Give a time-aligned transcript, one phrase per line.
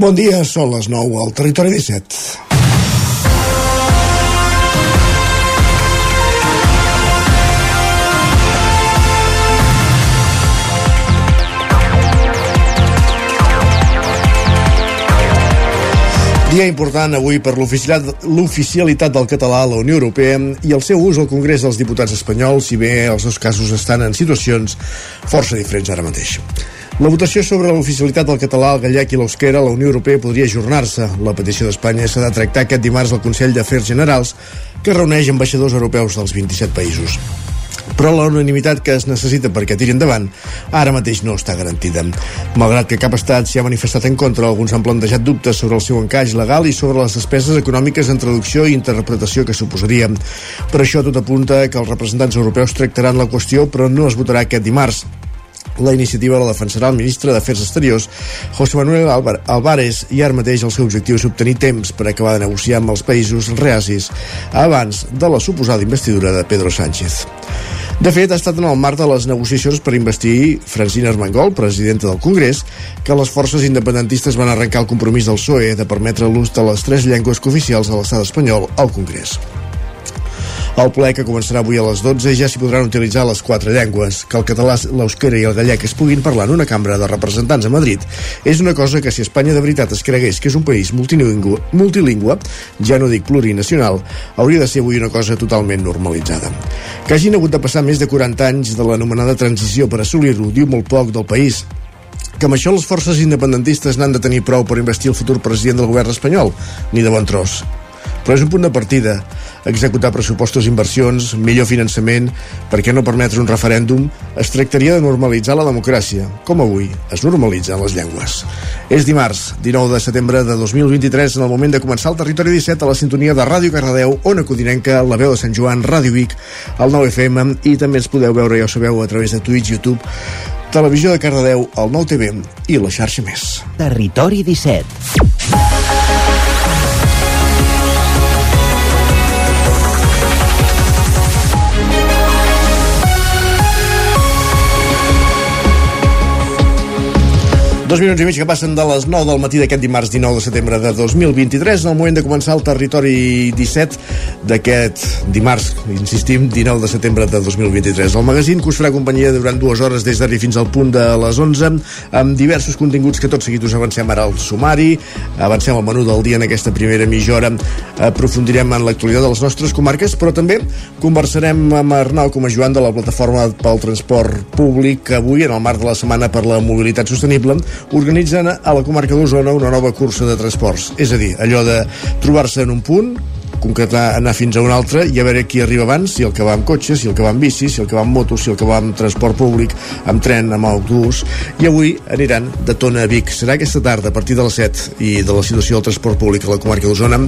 [0.00, 2.48] Bon dia, són les 9 al Territori 17.
[16.48, 21.20] Dia important avui per l'oficialitat del català a la Unió Europea i el seu ús
[21.20, 24.80] al Congrés dels Diputats espanyols, si bé els dos casos estan en situacions
[25.28, 26.38] força diferents ara mateix.
[27.00, 30.44] La votació sobre l'oficialitat del català, el gallec i l'eusquera a la Unió Europea podria
[30.44, 31.06] ajornar-se.
[31.24, 34.34] La petició d'Espanya s'ha de tractar aquest dimarts al Consell d'Afers Generals,
[34.84, 37.16] que reuneix ambaixadors europeus dels 27 països
[38.00, 40.28] però la unanimitat que es necessita perquè tiri endavant
[40.72, 42.04] ara mateix no està garantida.
[42.60, 45.84] Malgrat que cap estat s'hi ha manifestat en contra, alguns han plantejat dubtes sobre el
[45.84, 50.08] seu encaix legal i sobre les despeses econòmiques en traducció i interpretació que suposaria.
[50.72, 54.46] Per això tot apunta que els representants europeus tractaran la qüestió, però no es votarà
[54.46, 55.04] aquest dimarts.
[55.80, 58.08] La iniciativa la defensarà el ministre d'Afers Exteriors,
[58.58, 62.44] José Manuel Álvarez, i ara mateix el seu objectiu és obtenir temps per acabar de
[62.44, 64.10] negociar amb els països reacis
[64.52, 67.24] abans de la suposada investidura de Pedro Sánchez.
[68.00, 72.08] De fet, ha estat en el marc de les negociacions per investir Francina Armengol, presidenta
[72.08, 72.64] del Congrés,
[73.04, 76.88] que les forces independentistes van arrencar el compromís del PSOE de permetre l'ús de les
[76.88, 79.36] tres llengües cooficials de l'estat espanyol al Congrés.
[80.78, 84.22] Al ple, que començarà avui a les 12, ja s'hi podran utilitzar les quatre llengües.
[84.30, 87.66] Que el català, l'euskera i el gallec es puguin parlar en una cambra de representants
[87.66, 88.04] a Madrid
[88.44, 91.58] és una cosa que si Espanya de veritat es cregués que és un país multilingüe,
[91.76, 92.38] multilingüe
[92.86, 93.98] ja no dic plurinacional,
[94.36, 96.52] hauria de ser avui una cosa totalment normalitzada.
[97.06, 100.70] Que hagin hagut de passar més de 40 anys de l'anomenada transició per assolir-ho diu
[100.70, 101.64] molt poc del país,
[102.38, 105.82] que amb això les forces independentistes n'han de tenir prou per investir el futur president
[105.82, 106.54] del govern espanyol?
[106.94, 107.60] Ni de bon tros
[108.24, 109.18] però és un punt de partida
[109.66, 112.30] executar pressupostos, inversions, millor finançament,
[112.70, 114.06] per què no permetre un referèndum,
[114.40, 118.40] es tractaria de normalitzar la democràcia, com avui es normalitzen les llengües.
[118.90, 122.86] És dimarts, 19 de setembre de 2023, en el moment de començar el Territori 17
[122.86, 126.36] a la sintonia de Ràdio Cardedeu, Ona Codinenca, la veu de Sant Joan, Ràdio Vic,
[126.78, 130.00] el 9FM, i també ens podeu veure, ja ho sabeu, a través de Twitch, YouTube,
[130.70, 132.30] Televisió de Cardedeu, el 9TV
[132.70, 133.58] i la xarxa més.
[133.80, 135.69] Territori 17.
[147.90, 150.42] Dos minuts i mig que passen de les 9 del matí d'aquest dimarts 19 de
[150.44, 153.96] setembre de 2023, en el moment de començar el territori 17
[154.46, 158.14] d'aquest dimarts, insistim, 19 de setembre de 2023.
[158.14, 161.02] El magazín que us farà companyia durant dues hores des d'ara fins al punt de
[161.18, 161.72] les 11,
[162.20, 164.92] amb diversos continguts que tot seguit us avancem ara al sumari,
[165.42, 167.50] avancem al menú del dia en aquesta primera mitja hora,
[167.98, 170.60] aprofundirem en l'actualitat de les nostres comarques, però també
[171.02, 175.66] conversarem amb Arnau com a Joan de la plataforma pel transport públic, avui, en el
[175.66, 177.58] marc de la Setmana per la Mobilitat Sostenible,
[177.96, 180.92] organitzen a la comarca d'Osona una nova cursa de transports.
[180.98, 181.82] És a dir, allò de
[182.22, 183.14] trobar-se en un punt,
[183.60, 186.44] concretar anar fins a un altre i a veure qui arriba abans, si el que
[186.46, 188.38] va amb cotxe, si el que va amb bici, si el que va amb moto,
[188.40, 189.74] si el que va amb transport públic,
[190.10, 191.22] amb tren, amb autobús,
[191.60, 193.32] i avui aniran de Tona a Vic.
[193.34, 196.46] Serà aquesta tarda, a partir de les 7, i de la situació del transport públic
[196.48, 197.20] a la comarca d'Osona.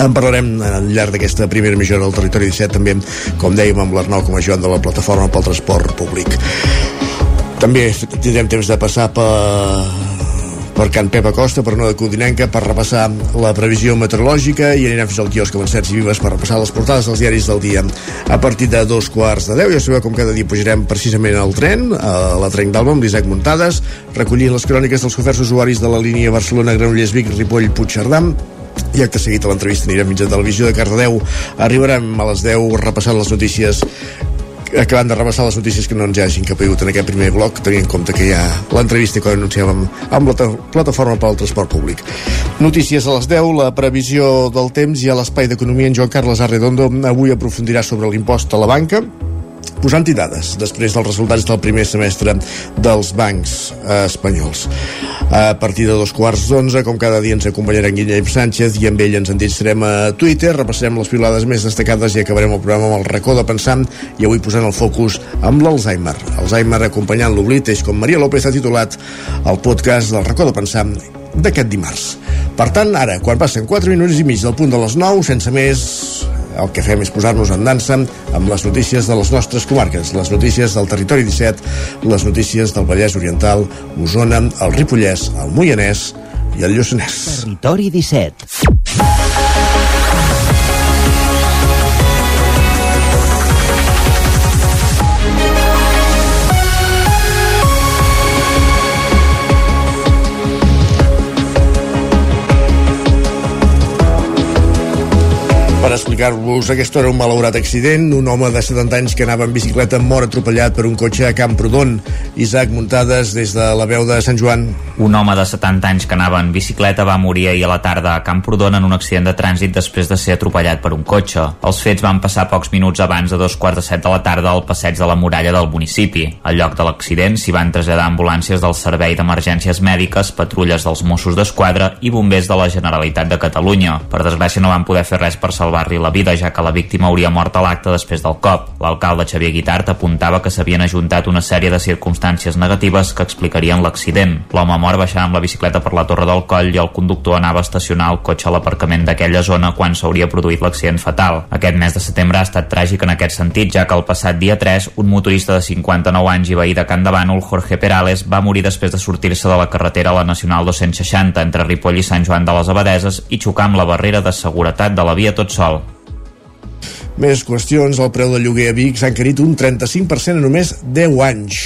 [0.00, 2.96] En parlarem al llarg d'aquesta primera hora del territori 17, també,
[3.38, 6.36] com dèiem, amb l'Arnau com a Joan de la Plataforma pel Transport Públic.
[7.60, 7.90] També
[8.24, 9.28] tindrem temps de passar per
[10.80, 13.02] per Can Pep Acosta, per no de Codinenca, per repassar
[13.36, 17.04] la previsió meteorològica i anirem fins al quiosc Avancets i Vives per repassar les portades
[17.04, 17.82] dels diaris del dia.
[18.32, 21.52] A partir de dos quarts de deu, ja sabeu com cada dia pujarem precisament al
[21.52, 23.82] tren, a la Trenc d'Alba amb l'Isaac Muntades,
[24.16, 28.24] recollint les cròniques dels oferts usuaris de la línia Barcelona-Granollers-Vic, Ripoll, Puigcerdà,
[28.96, 31.20] i acte seguit a l'entrevista anirem mitjà televisió de Cardedeu
[31.60, 33.84] arribarem a les 10 repassant les notícies
[34.78, 37.84] acabant de repassar les notícies que no ens hagin capigut en aquest primer bloc, tenint
[37.84, 38.42] en compte que hi ha
[38.76, 42.04] l'entrevista que anunciàvem amb la plataforma pel transport públic.
[42.60, 46.42] Notícies a les 10, la previsió del temps i a l'espai d'economia en Joan Carles
[46.44, 49.02] Arredondo avui aprofundirà sobre l'impost a la banca
[49.82, 52.34] posant-hi dades després dels resultats del primer semestre
[52.80, 54.66] dels bancs eh, espanyols.
[55.30, 58.88] A partir de dos quarts d'onze, com cada dia ens acompanyarà en Guillem Sánchez i
[58.90, 62.90] amb ell ens endinsarem a Twitter, repassarem les pilades més destacades i acabarem el programa
[62.90, 63.78] amb el racó de pensar
[64.18, 66.16] i avui posant el focus amb l'Alzheimer.
[66.42, 68.98] Alzheimer acompanyant l'oblit és com Maria López ha titulat
[69.44, 72.04] el podcast del racó de pensar d'aquest dimarts.
[72.58, 75.52] Per tant, ara, quan passen 4 minuts i mig del punt de les 9, sense
[75.54, 75.84] més,
[76.60, 78.00] el que fem és posar-nos en dansa
[78.36, 82.88] amb les notícies de les nostres comarques, les notícies del territori 17, les notícies del
[82.90, 83.66] Vallès Oriental,
[84.02, 86.10] Osona, el Ripollès, el Moianès
[86.58, 87.20] i el Lluçanès.
[87.44, 89.19] Territori 17.
[105.80, 109.54] Per explicar-vos aquesta hora un malaurat accident, un home de 70 anys que anava en
[109.54, 111.94] bicicleta mor atropellat per un cotxe a Camprodon.
[112.36, 114.66] Isaac Muntades des de la veu de Sant Joan.
[115.00, 118.12] Un home de 70 anys que anava en bicicleta va morir ahir a la tarda
[118.12, 121.46] a Camprodon en un accident de trànsit després de ser atropellat per un cotxe.
[121.64, 124.52] Els fets van passar pocs minuts abans de dos quarts de set de la tarda
[124.52, 126.26] al passeig de la muralla del municipi.
[126.44, 131.40] Al lloc de l'accident s'hi van traslladar ambulàncies del Servei d'Emergències Mèdiques, patrulles dels Mossos
[131.40, 133.96] d'Esquadra i bombers de la Generalitat de Catalunya.
[134.12, 136.72] Per desgràcia no van poder fer res per salvar salvar-li la vida, ja que la
[136.72, 138.72] víctima hauria mort a l'acte després del cop.
[138.82, 144.40] L'alcalde Xavier Guitart apuntava que s'havien ajuntat una sèrie de circumstàncies negatives que explicarien l'accident.
[144.52, 147.60] L'home mort baixava amb la bicicleta per la Torre del Coll i el conductor anava
[147.60, 151.44] a estacionar el cotxe a l'aparcament d'aquella zona quan s'hauria produït l'accident fatal.
[151.50, 154.58] Aquest mes de setembre ha estat tràgic en aquest sentit, ja que el passat dia
[154.58, 158.42] 3 un motorista de 59 anys i veí de Can de Bànol, Jorge Perales, va
[158.42, 162.26] morir després de sortir-se de la carretera a la Nacional 260 entre Ripoll i Sant
[162.26, 165.52] Joan de les Abadeses i xocar amb la barrera de seguretat de la via tot
[165.60, 165.82] sol.
[167.20, 171.18] Més qüestions, el preu del lloguer a Vic s'ha encarit un 35% en només 10
[171.26, 171.64] anys.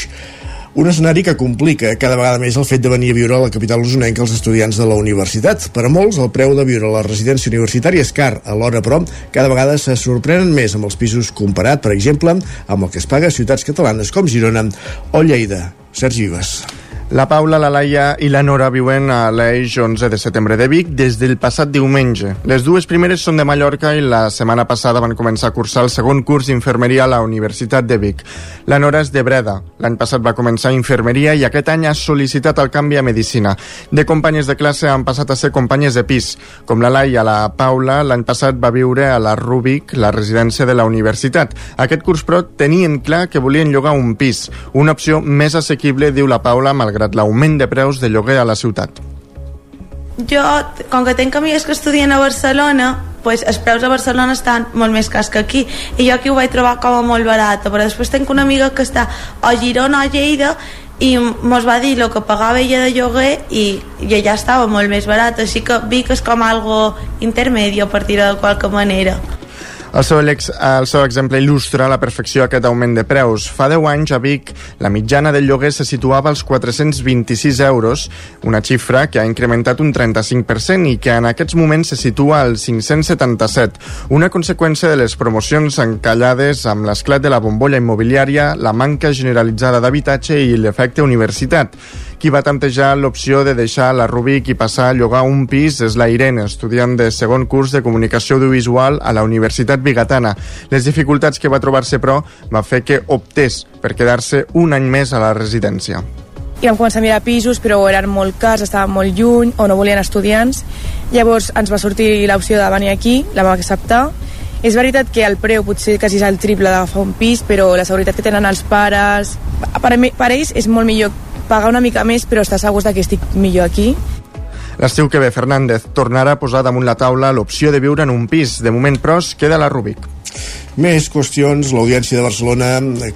[0.75, 3.53] Un escenari que complica cada vegada més el fet de venir a viure a la
[3.55, 5.69] capital usonenca els estudiants de la universitat.
[5.71, 8.41] Per a molts, el preu de viure a la residència universitària és car.
[8.43, 12.35] Alhora, però, cada vegada se sorprenen més amb els pisos comparat, per exemple,
[12.67, 14.67] amb el que es paga a ciutats catalanes com Girona
[15.15, 15.69] o Lleida.
[15.95, 16.84] Sergi Vives.
[17.15, 20.89] La Paula, la Laia i la Nora viuen a l'Eix 11 de setembre de Vic
[20.99, 22.33] des del passat diumenge.
[22.51, 25.93] Les dues primeres són de Mallorca i la setmana passada van començar a cursar el
[25.95, 28.25] segon curs d'infermeria a la Universitat de Vic.
[28.67, 29.61] La Nora és de Breda.
[29.79, 33.55] L'any passat va començar infermeria i aquest any ha sol·licitat el canvi a Medicina.
[33.95, 36.33] De companyes de classe han passat a ser companyes de pis.
[36.67, 40.75] Com la Laia, la Paula, l'any passat va viure a la Rubik, la residència de
[40.75, 41.55] la universitat.
[41.79, 44.49] Aquest curs, però, tenien clar que volien llogar un pis.
[44.75, 48.45] Una opció més assequible, diu la Paula, malgrat malgrat l'augment de preus de lloguer a
[48.45, 49.01] la ciutat.
[50.17, 50.43] Jo,
[50.91, 54.93] com que tinc amigues que estudien a Barcelona, pues, els preus a Barcelona estan molt
[54.93, 55.67] més cars que aquí.
[55.99, 58.71] I jo aquí ho vaig trobar com a molt barat però després tinc una amiga
[58.71, 59.09] que està
[59.43, 60.57] a Girona o a Lleida
[61.01, 64.89] i mos va dir el que pagava ella de lloguer i, i allà estava molt
[64.89, 69.17] més barat així que Vic és com algo intermedio per dir-ho de qualque manera
[69.95, 73.47] el seu, ex, el seu exemple il·lustra la perfecció aquest augment de preus.
[73.47, 74.51] Fa 10 anys a Vic
[74.83, 78.09] la mitjana del lloguer se situava als 426 euros,
[78.43, 82.67] una xifra que ha incrementat un 35% i que en aquests moments se situa als
[82.67, 89.13] 577, una conseqüència de les promocions encallades amb l'esclat de la bombolla immobiliària, la manca
[89.15, 91.79] generalitzada d'habitatge i l'efecte universitat.
[92.25, 95.93] Qui va tantejar l'opció de deixar la Rubik i passar a llogar un pis és
[96.01, 100.31] la Irene, estudiant de segon curs de comunicació audiovisual a la Universitat Bigatana.
[100.71, 105.13] Les dificultats que va trobar-se, però, va fer que optés per quedar-se un any més
[105.13, 106.01] a la residència
[106.63, 109.77] i vam començar a mirar pisos, però eren molt cars, estaven molt lluny o no
[109.77, 110.63] volien estudiants.
[111.13, 114.07] Llavors ens va sortir l'opció de venir aquí, la vam acceptar.
[114.65, 117.85] És veritat que el preu potser quasi és el triple d'agafar un pis, però la
[117.85, 119.37] seguretat que tenen els pares...
[119.61, 121.13] Per, per ells és molt millor
[121.49, 123.93] pagar una mica més, però estar segurs que estic millor aquí.
[124.79, 128.27] L'estiu que ve, Fernández tornarà a posar damunt la taula l'opció de viure en un
[128.27, 128.59] pis.
[128.63, 130.09] De moment, però, es queda la Rubik.
[130.75, 131.71] Més qüestions.
[131.71, 132.69] L'Audiència de Barcelona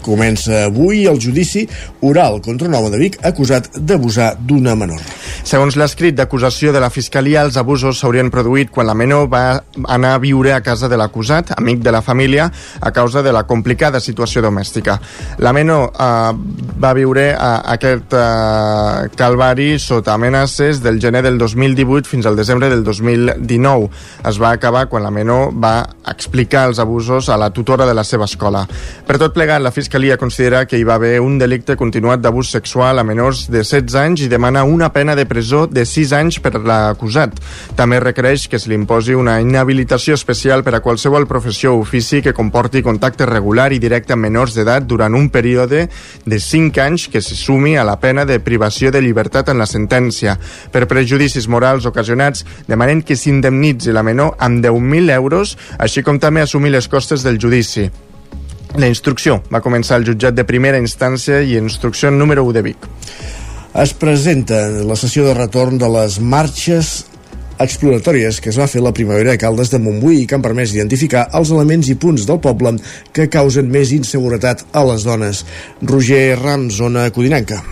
[0.06, 1.64] comença avui el judici
[2.06, 5.02] oral contra un home de Vic acusat d'abusar d'una menor.
[5.42, 9.42] Segons l'escrit d'acusació de la Fiscalia, els abusos s'haurien produït quan la menor va
[9.90, 12.46] anar a viure a casa de l'acusat, amic de la família,
[12.80, 15.00] a causa de la complicada situació domèstica.
[15.42, 16.32] La menor eh,
[16.78, 22.70] va viure a aquest eh, calvari sota amenaces del gener del 2018 fins al desembre
[22.70, 23.90] del 2019.
[24.30, 25.74] Es va acabar quan la menor va
[26.06, 28.64] explicar els abusos a la tutora de la seva escola.
[29.06, 32.98] Per tot plegat, la Fiscalia considera que hi va haver un delicte continuat d'abús sexual
[32.98, 36.54] a menors de 16 anys i demana una pena de presó de 6 anys per
[36.58, 37.34] l'acusat.
[37.76, 42.22] També requereix que se li imposi una inhabilitació especial per a qualsevol professió o ofici
[42.22, 45.86] que comporti contacte regular i directe amb menors d'edat durant un període
[46.24, 49.66] de 5 anys que se sumi a la pena de privació de llibertat en la
[49.66, 50.36] sentència.
[50.72, 56.42] Per prejudicis morals ocasionats, demanen que s'indemnitzi la menor amb 10.000 euros, així com també
[56.42, 57.88] assumir les costes del judici.
[58.76, 62.88] La instrucció va començar al jutjat de primera instància i instrucció número 1 de Vic.
[63.78, 67.06] Es presenta la sessió de retorn de les marxes
[67.58, 70.74] exploratòries que es va fer la primavera a Caldes de Montbui i que han permès
[70.76, 72.76] identificar els elements i punts del poble
[73.12, 75.44] que causen més inseguretat a les dones.
[75.82, 77.62] Roger Ram, zona Codinenca.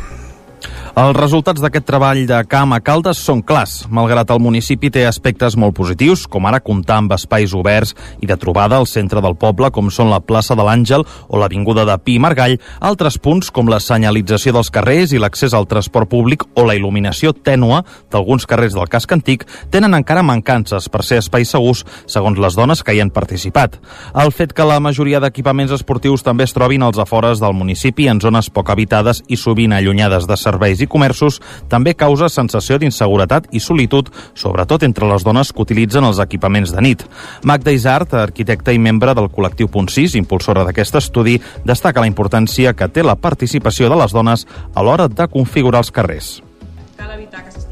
[0.96, 3.82] Els resultats d'aquest treball de camp a Caldes són clars.
[3.92, 7.90] Malgrat el municipi té aspectes molt positius, com ara comptar amb espais oberts
[8.24, 11.84] i de trobada al centre del poble, com són la plaça de l'Àngel o l'Avinguda
[11.84, 16.08] de Pi i Margall, altres punts, com la senyalització dels carrers i l'accés al transport
[16.14, 21.20] públic o la il·luminació tènua d'alguns carrers del casc antic, tenen encara mancances per ser
[21.20, 23.76] espais segurs, segons les dones que hi han participat.
[24.16, 28.24] El fet que la majoria d'equipaments esportius també es trobin als afores del municipi, en
[28.24, 31.40] zones poc habitades i sovint allunyades de serveis i i comerços
[31.72, 36.86] també causa sensació d'inseguretat i solitud, sobretot entre les dones que utilitzen els equipaments de
[36.86, 37.04] nit.
[37.44, 42.74] Magda Isart, arquitecta i membre del col·lectiu Punt 6, impulsora d'aquest estudi, destaca la importància
[42.76, 46.36] que té la participació de les dones a l'hora de configurar els carrers.
[46.96, 47.65] Cal evitar que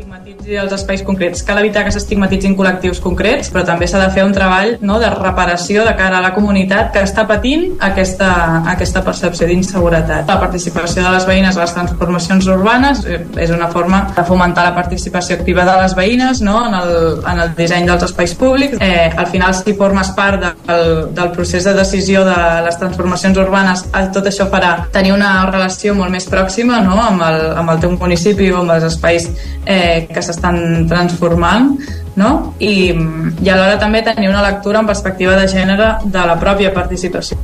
[0.44, 4.24] s'estigmatitzi els espais concrets, cal evitar que s'estigmatitzin col·lectius concrets, però també s'ha de fer
[4.24, 9.02] un treball no, de reparació de cara a la comunitat que està patint aquesta, aquesta
[9.04, 10.28] percepció d'inseguretat.
[10.28, 14.66] La participació de les veïnes a les transformacions urbanes eh, és una forma de fomentar
[14.68, 18.78] la participació activa de les veïnes no, en, el, en el disseny dels espais públics.
[18.80, 22.36] Eh, al final, si formes part del, del procés de decisió de
[22.66, 27.40] les transformacions urbanes, tot això farà tenir una relació molt més pròxima no, amb, el,
[27.62, 29.28] amb el teu municipi o amb els espais
[29.64, 31.74] eh, que s'estan transformant
[32.16, 32.54] no?
[32.62, 32.94] I,
[33.42, 37.38] i alhora també tenir una lectura en perspectiva de gènere de la pròpia participació.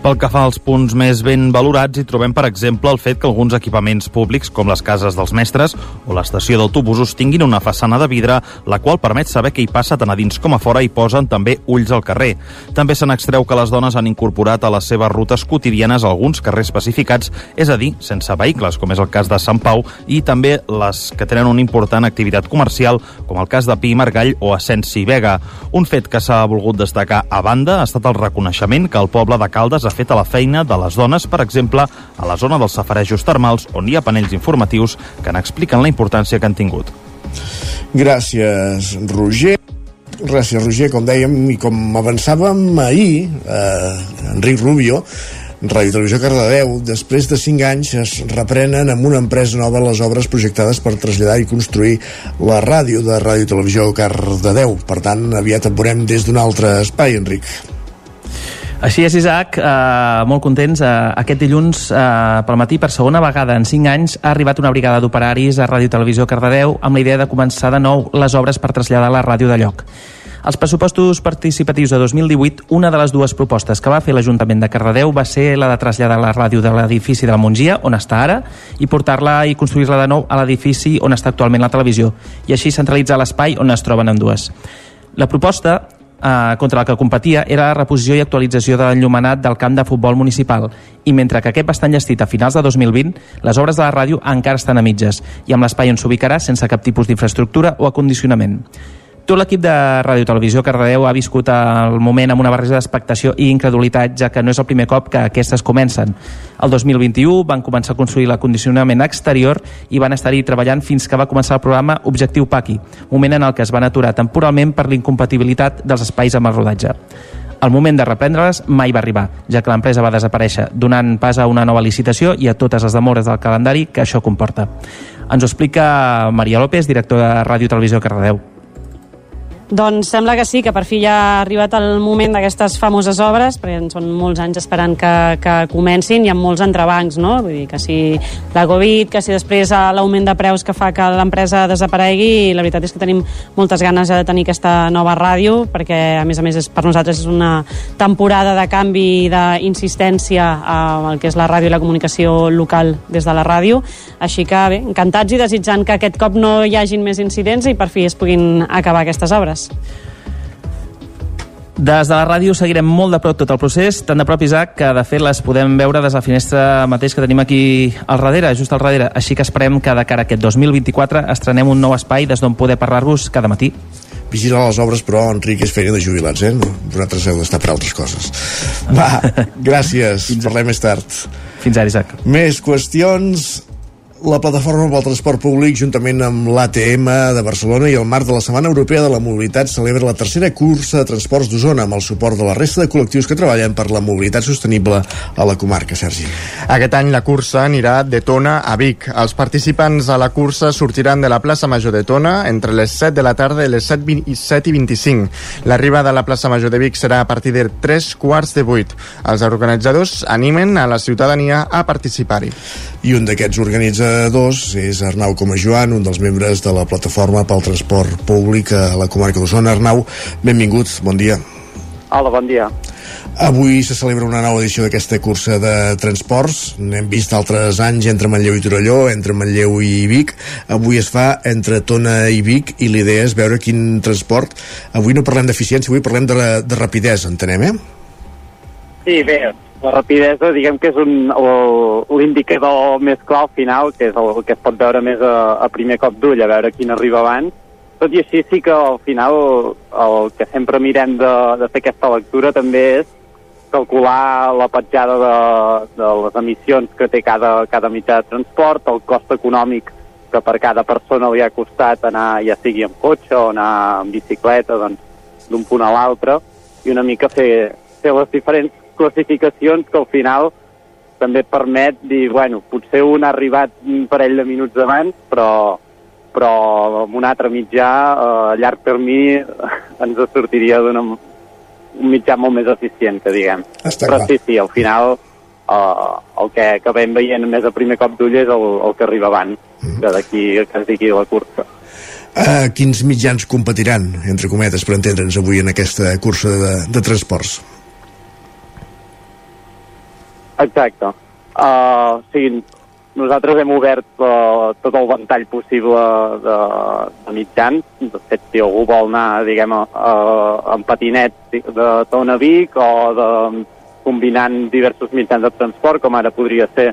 [0.00, 3.26] Pel que fa als punts més ben valorats, hi trobem, per exemple, el fet que
[3.28, 5.74] alguns equipaments públics, com les cases dels mestres
[6.08, 9.98] o l'estació d'autobusos, tinguin una façana de vidre, la qual permet saber què hi passa
[10.00, 12.30] tant a dins com a fora i posen també ulls al carrer.
[12.72, 16.70] També se n'extreu que les dones han incorporat a les seves rutes quotidianes alguns carrers
[16.72, 17.28] especificats,
[17.60, 21.02] és a dir, sense vehicles, com és el cas de Sant Pau, i també les
[21.12, 25.36] que tenen una important activitat comercial, com el cas de Pi Margall o Ascensi Vega.
[25.76, 29.36] Un fet que s'ha volgut destacar a banda ha estat el reconeixement que el poble
[29.36, 32.58] de Caldes ha fet a la feina de les dones, per exemple, a la zona
[32.62, 36.94] dels safarejos termals, on hi ha panells informatius que n'expliquen la importància que han tingut.
[37.90, 39.58] Gràcies, Roger.
[40.20, 40.90] Gràcies, Roger.
[40.92, 45.02] Com dèiem i com avançàvem ahir, eh, Enric Rubio,
[45.60, 50.28] Ràdio Televisió Cardedeu, després de 5 anys es reprenen amb una empresa nova les obres
[50.32, 51.98] projectades per traslladar i construir
[52.40, 54.78] la ràdio de Ràdio Televisió Cardedeu.
[54.88, 57.44] Per tant, aviat et veurem des d'un altre espai, Enric.
[58.80, 60.80] Així és, Isaac, eh, molt contents.
[60.80, 60.86] Eh,
[61.20, 65.00] aquest dilluns, eh, pel matí, per segona vegada en 5 anys, ha arribat una brigada
[65.00, 68.72] d'operaris a Ràdio Televisió Cardedeu amb la idea de començar de nou les obres per
[68.72, 69.84] traslladar la ràdio de lloc.
[70.42, 74.70] Als pressupostos participatius de 2018, una de les dues propostes que va fer l'Ajuntament de
[74.70, 78.22] Cardedeu va ser la de traslladar la ràdio de l'edifici de la Mongia, on està
[78.24, 78.42] ara,
[78.78, 82.14] i portar-la i construir-la de nou a l'edifici on està actualment la televisió,
[82.46, 84.50] i així centralitzar l'espai on es troben ambdues.
[85.16, 85.82] La proposta
[86.22, 89.84] eh, contra la que competia era la reposició i actualització de l'enllumenat del camp de
[89.88, 90.70] futbol municipal
[91.04, 93.92] i mentre que aquest va estar enllestit a finals de 2020, les obres de la
[93.94, 97.88] ràdio encara estan a mitges i amb l'espai on s'ubicarà sense cap tipus d'infraestructura o
[97.88, 98.60] acondicionament.
[99.30, 99.72] Tot l'equip de
[100.02, 104.42] Ràdio Televisió Cardedeu ha viscut el moment amb una barreja d'expectació i incredulitat, ja que
[104.42, 106.16] no és el primer cop que aquestes comencen.
[106.58, 109.62] El 2021 van començar a construir l'acondicionament exterior
[109.94, 112.80] i van estar-hi treballant fins que va començar el programa Objectiu Paqui,
[113.12, 116.98] moment en el que es van aturar temporalment per l'incompatibilitat dels espais amb el rodatge.
[117.62, 121.46] El moment de reprendre-les mai va arribar, ja que l'empresa va desaparèixer, donant pas a
[121.46, 124.66] una nova licitació i a totes les demores del calendari que això comporta.
[125.30, 128.49] Ens ho explica Maria López, directora de Ràdio Televisió Cardedeu.
[129.70, 133.54] Doncs sembla que sí, que per fi ja ha arribat el moment d'aquestes famoses obres,
[133.62, 137.36] perquè són molts anys esperant que, que comencin i amb molts entrebancs, no?
[137.44, 138.18] Vull dir que si
[138.50, 142.64] la Covid, que si després l'augment de preus que fa que l'empresa desaparegui, i la
[142.64, 143.20] veritat és que tenim
[143.54, 146.84] moltes ganes ja de tenir aquesta nova ràdio, perquè a més a més és, per
[146.88, 147.52] nosaltres és una
[148.00, 153.22] temporada de canvi i d'insistència al que és la ràdio i la comunicació local des
[153.22, 153.84] de la ràdio,
[154.18, 157.78] així que bé, encantats i desitjant que aquest cop no hi hagin més incidents i
[157.78, 159.59] per fi es puguin acabar aquestes obres.
[161.80, 164.74] Des de la ràdio seguirem molt de prop tot el procés, tan de prop, Isaac,
[164.76, 167.62] que de fet les podem veure des de la finestra mateix que tenim aquí
[168.04, 169.06] al darrere, just al darrere.
[169.16, 172.54] Així que esperem que de cara a aquest 2024 estrenem un nou espai des d'on
[172.58, 173.72] poder parlar-vos cada matí.
[174.30, 176.52] Vigilar les obres, però, Enric, és feina de jubilats, eh?
[176.92, 178.28] Vosaltres heu d'estar per altres coses.
[178.92, 179.08] Va,
[179.70, 180.28] gràcies.
[180.34, 181.18] Fins Parlem més tard.
[181.64, 182.12] Fins ara, Isaac.
[182.28, 183.48] Més qüestions
[184.20, 188.42] la plataforma pel transport públic, juntament amb l'ATM de Barcelona i el marc de la
[188.44, 192.36] Setmana Europea de la Mobilitat, celebra la tercera cursa de transports d'Osona amb el suport
[192.36, 196.26] de la resta de col·lectius que treballen per la mobilitat sostenible a la comarca, Sergi.
[196.68, 199.06] Aquest any la cursa anirà de Tona a Vic.
[199.08, 203.16] Els participants a la cursa sortiran de la plaça Major de Tona entre les 7
[203.16, 205.30] de la tarda i les 7, 20, 7 i 25.
[205.64, 209.00] L'arribada a la plaça Major de Vic serà a partir de 3 quarts de 8.
[209.32, 212.52] Els organitzadors animen a la ciutadania a participar-hi.
[213.08, 217.62] I un d'aquests organitza dos és Arnau Comajoan, un dels membres de la plataforma pel
[217.64, 219.74] transport públic a la comarca d'Osona.
[219.76, 220.04] Arnau,
[220.42, 221.38] benvinguts, bon dia.
[222.10, 222.66] Hola, bon dia.
[223.40, 226.74] Avui se celebra una nova edició d'aquesta cursa de transports.
[226.82, 230.34] N'hem vist altres anys entre Manlleu i Torelló, entre Manlleu i Vic.
[230.68, 234.58] Avui es fa entre Tona i Vic i l'idea és veure quin transport...
[234.98, 237.74] Avui no parlem d'eficiència, avui parlem de, la, de rapidesa, entenem, eh?
[239.06, 239.40] Sí, bé,
[239.82, 244.52] la rapidesa diguem que és el- l'indicador més clar al final, que és el que
[244.52, 247.52] es pot veure més a, a primer cop d'ull, a veure quin arriba abans.
[248.00, 249.34] Tot i així sí que al final
[249.92, 253.06] el que sempre mirem de, de fer aquesta lectura també és
[253.70, 255.34] calcular la petjada de,
[255.96, 259.92] de les emissions que té cada, cada mitjà de transport, el cost econòmic
[260.32, 264.10] que per cada persona li ha costat anar, ja sigui en cotxe o anar en
[264.14, 266.38] bicicleta, doncs d'un punt a l'altre,
[266.86, 270.50] i una mica fer, fer les diferents classificacions que al final
[271.20, 275.50] també et permet dir, bueno, potser un ha arribat un parell de minuts abans, però,
[276.34, 276.52] però
[277.04, 279.40] amb un altre mitjà eh, a llarg termini
[280.04, 283.64] ens sortiria d'una un mitjà molt més eficient, que diguem.
[283.82, 284.28] Està però clar.
[284.30, 288.48] sí, sí, al final eh, el que acabem veient més a primer cop d'ull és
[288.48, 291.66] el, el que arriba abans, que d'aquí que es digui la cursa.
[292.30, 297.58] Uh, quins mitjans competiran, entre cometes, per entendre'ns avui en aquesta cursa de, de transports?
[300.60, 301.10] Exacte.
[301.50, 302.60] Uh, sigui,
[303.18, 306.04] nosaltres hem obert uh, tot el ventall possible
[306.44, 306.56] de,
[307.26, 307.84] de mitjans.
[308.00, 313.28] De fet, si algú vol anar, diguem, uh, en patinet de Tona Vic o de,
[314.04, 316.90] combinant diversos mitjans de transport, com ara podria ser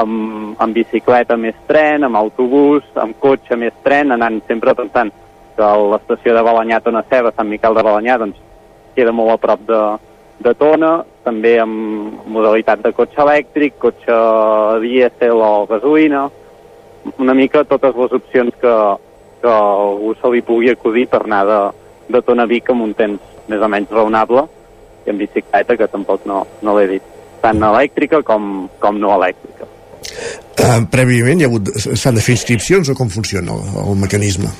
[0.00, 5.12] amb, amb bicicleta més tren, amb autobús, amb cotxe més tren, anant sempre pensant
[5.54, 8.40] que l'estació de Balanyà, Tona Ceba, Sant Miquel de Balanyà, doncs
[8.94, 9.80] queda molt a prop de,
[10.42, 14.16] de Tona, també amb modalitat de cotxe elèctric, cotxe
[14.82, 16.26] dièsel o gasolina,
[17.18, 18.74] una mica totes les opcions que,
[19.42, 21.60] que algú se li pugui acudir per anar de,
[22.08, 24.46] de Tona Vic amb un temps més o menys raonable
[25.04, 27.08] i en bicicleta, que tampoc no, no l'he dit,
[27.44, 29.68] tant elèctrica com, com no elèctrica.
[30.54, 34.52] Uh, prèviament hi ha hagut s'han de fer inscripcions o com funciona el, el mecanisme?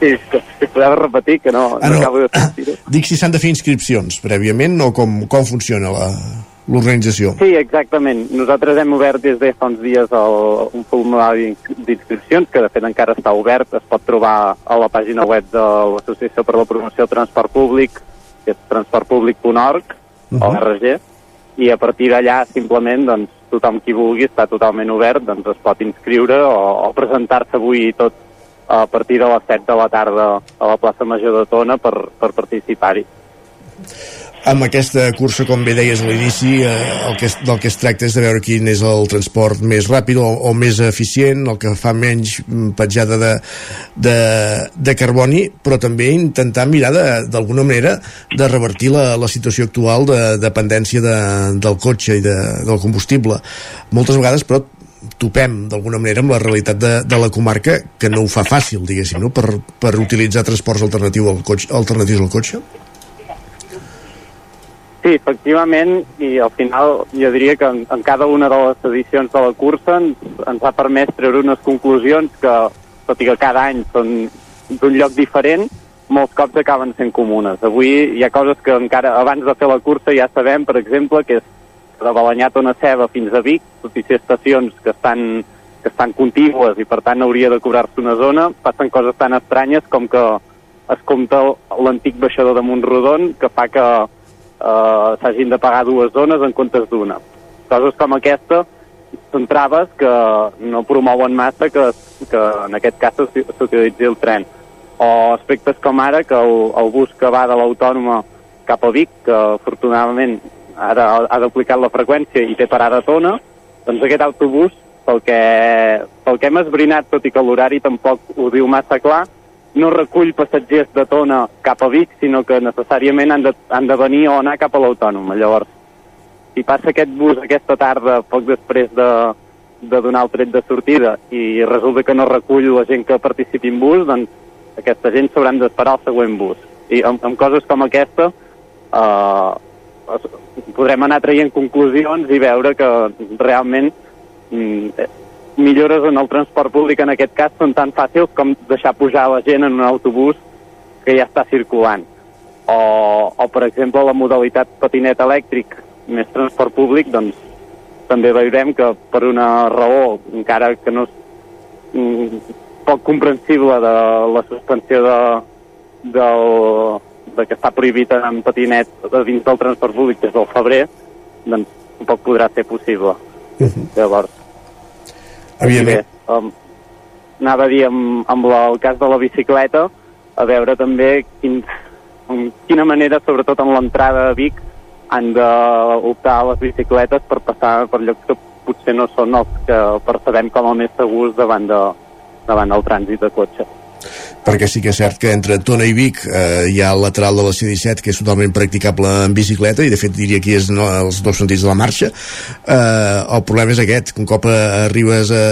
[0.00, 2.00] Sí, que, si podeu repetir, que no, Ah, no, no.
[2.00, 2.72] acabo de sentir-ho.
[2.88, 6.14] Dic si s'han de fer inscripcions prèviament o com, com funciona la-
[6.70, 7.34] l'organització.
[7.38, 8.30] Sí, exactament.
[8.30, 10.36] Nosaltres hem obert des de fa uns dies el,
[10.72, 15.24] un formulari d'inscripcions, que de fet encara està obert, es pot trobar a la pàgina
[15.26, 15.58] web de
[15.94, 18.00] l'Associació per la Promoció del Transport Públic,
[18.44, 20.40] que és transportpúblic.org, uh Mhm.
[20.42, 20.56] -huh.
[20.62, 21.00] ORG,
[21.58, 25.80] i a partir d'allà simplement doncs, tothom qui vulgui està totalment obert, doncs es pot
[25.82, 28.12] inscriure o, o presentar-se avui tot
[28.70, 31.96] a partir de les 7 de la tarda a la plaça Major de Tona per,
[32.20, 33.02] per participar-hi.
[34.50, 36.70] Amb aquesta cursa, com bé deies a l'inici, eh,
[37.10, 40.16] el que del que es tracta és de veure quin és el transport més ràpid
[40.16, 43.34] o, o més eficient, el que fa menys mm, petjada de,
[44.08, 44.16] de,
[44.88, 47.98] de carboni, però també intentar mirar de- d'alguna manera
[48.32, 51.16] de revertir la, la situació actual de dependència de,
[51.60, 53.42] del cotxe i de, del combustible.
[53.92, 54.64] Moltes vegades, però,
[55.20, 58.84] topem d'alguna manera amb la realitat de, de la comarca que no ho fa fàcil,
[58.86, 59.30] diguéssim, no?
[59.32, 59.46] per,
[59.80, 62.60] per utilitzar transports alternatiu al cotxe, alternatius al cotxe.
[65.00, 69.32] Sí, efectivament, i al final jo diria que en, en cada una de les edicions
[69.32, 72.56] de la cursa ens, ens ha permès treure unes conclusions que,
[73.08, 74.28] tot i que cada any són
[74.68, 75.64] d'un lloc diferent,
[76.12, 77.62] molts cops acaben sent comunes.
[77.64, 81.24] Avui hi ha coses que encara abans de fer la cursa ja sabem, per exemple,
[81.24, 81.48] que és
[82.00, 85.44] de Balanyà a Tona Ceba fins a Vic, tot i ser estacions que estan,
[85.82, 89.84] que estan contígues i per tant hauria de cobrar-se una zona, passen coses tan estranyes
[89.88, 90.24] com que
[90.90, 91.42] es compta
[91.78, 96.88] l'antic baixador de Montrodon que fa que eh, s'hagin de pagar dues zones en comptes
[96.90, 97.20] d'una.
[97.70, 98.64] Coses com aquesta
[99.30, 100.10] són traves que
[100.72, 101.90] no promouen massa que,
[102.30, 104.46] que en aquest cas s'uti- s'utilitzi el tren.
[105.00, 108.20] O aspectes com ara que el, el bus que va de l'Autònoma
[108.66, 110.36] cap a Vic, que afortunadament
[110.80, 113.34] ara ha, duplicat la freqüència i té parada a Tona,
[113.86, 114.72] doncs aquest autobús,
[115.04, 115.40] pel que,
[116.24, 119.24] pel que hem esbrinat, tot i que l'horari tampoc ho diu massa clar,
[119.74, 123.98] no recull passatgers de Tona cap a Vic, sinó que necessàriament han de, han de
[124.00, 125.36] venir o anar cap a l'Autònoma.
[125.38, 125.70] Llavors,
[126.54, 129.10] si passa aquest bus aquesta tarda, poc després de,
[129.82, 133.70] de donar el tret de sortida, i resulta que no recull la gent que participi
[133.70, 136.68] en bus, doncs aquesta gent s'hauran d'esperar el següent bus.
[136.90, 139.52] I amb, amb coses com aquesta eh,
[140.76, 142.88] podrem anar traient conclusions i veure que
[143.38, 143.90] realment
[144.50, 145.08] mm,
[145.60, 149.42] millores en el transport públic en aquest cas són tan fàcils com deixar pujar la
[149.46, 150.38] gent en un autobús
[151.04, 152.04] que ja està circulant.
[152.70, 152.80] O,
[153.36, 155.76] o per exemple, la modalitat patinet elèctric
[156.10, 157.38] més transport públic, doncs
[158.10, 161.14] també veurem que per una raó, encara que no és
[161.94, 162.40] mm,
[162.86, 163.94] poc comprensible de
[164.34, 165.18] la suspensió de,
[166.16, 166.44] del,
[167.36, 168.88] de que està prohibit en patinet
[169.26, 170.84] dins del transport públic des del febrer,
[171.44, 173.14] doncs tampoc podrà ser possible.
[173.60, 173.86] Uh -huh.
[173.96, 174.30] Llavors,
[175.60, 176.06] Evidentment.
[176.06, 176.52] Bé, um,
[177.40, 179.88] anava a dir amb, amb la, el cas de la bicicleta,
[180.36, 181.62] a veure també quin,
[182.28, 184.54] en quina manera, sobretot en l'entrada a Vic,
[185.10, 190.50] han d'optar les bicicletes per passar per llocs que potser no són els que percebem
[190.54, 191.80] com a més segurs davant, de,
[192.46, 193.66] davant del trànsit de cotxe
[194.44, 197.36] perquè sí que és cert que entre Tona i Vic eh, hi ha el lateral
[197.36, 200.70] de la C-17 que és totalment practicable en bicicleta i de fet diria que és
[200.72, 202.10] no, els dos sentits de la marxa.
[202.10, 205.44] Eh, el problema és aquest que un cop arribes a,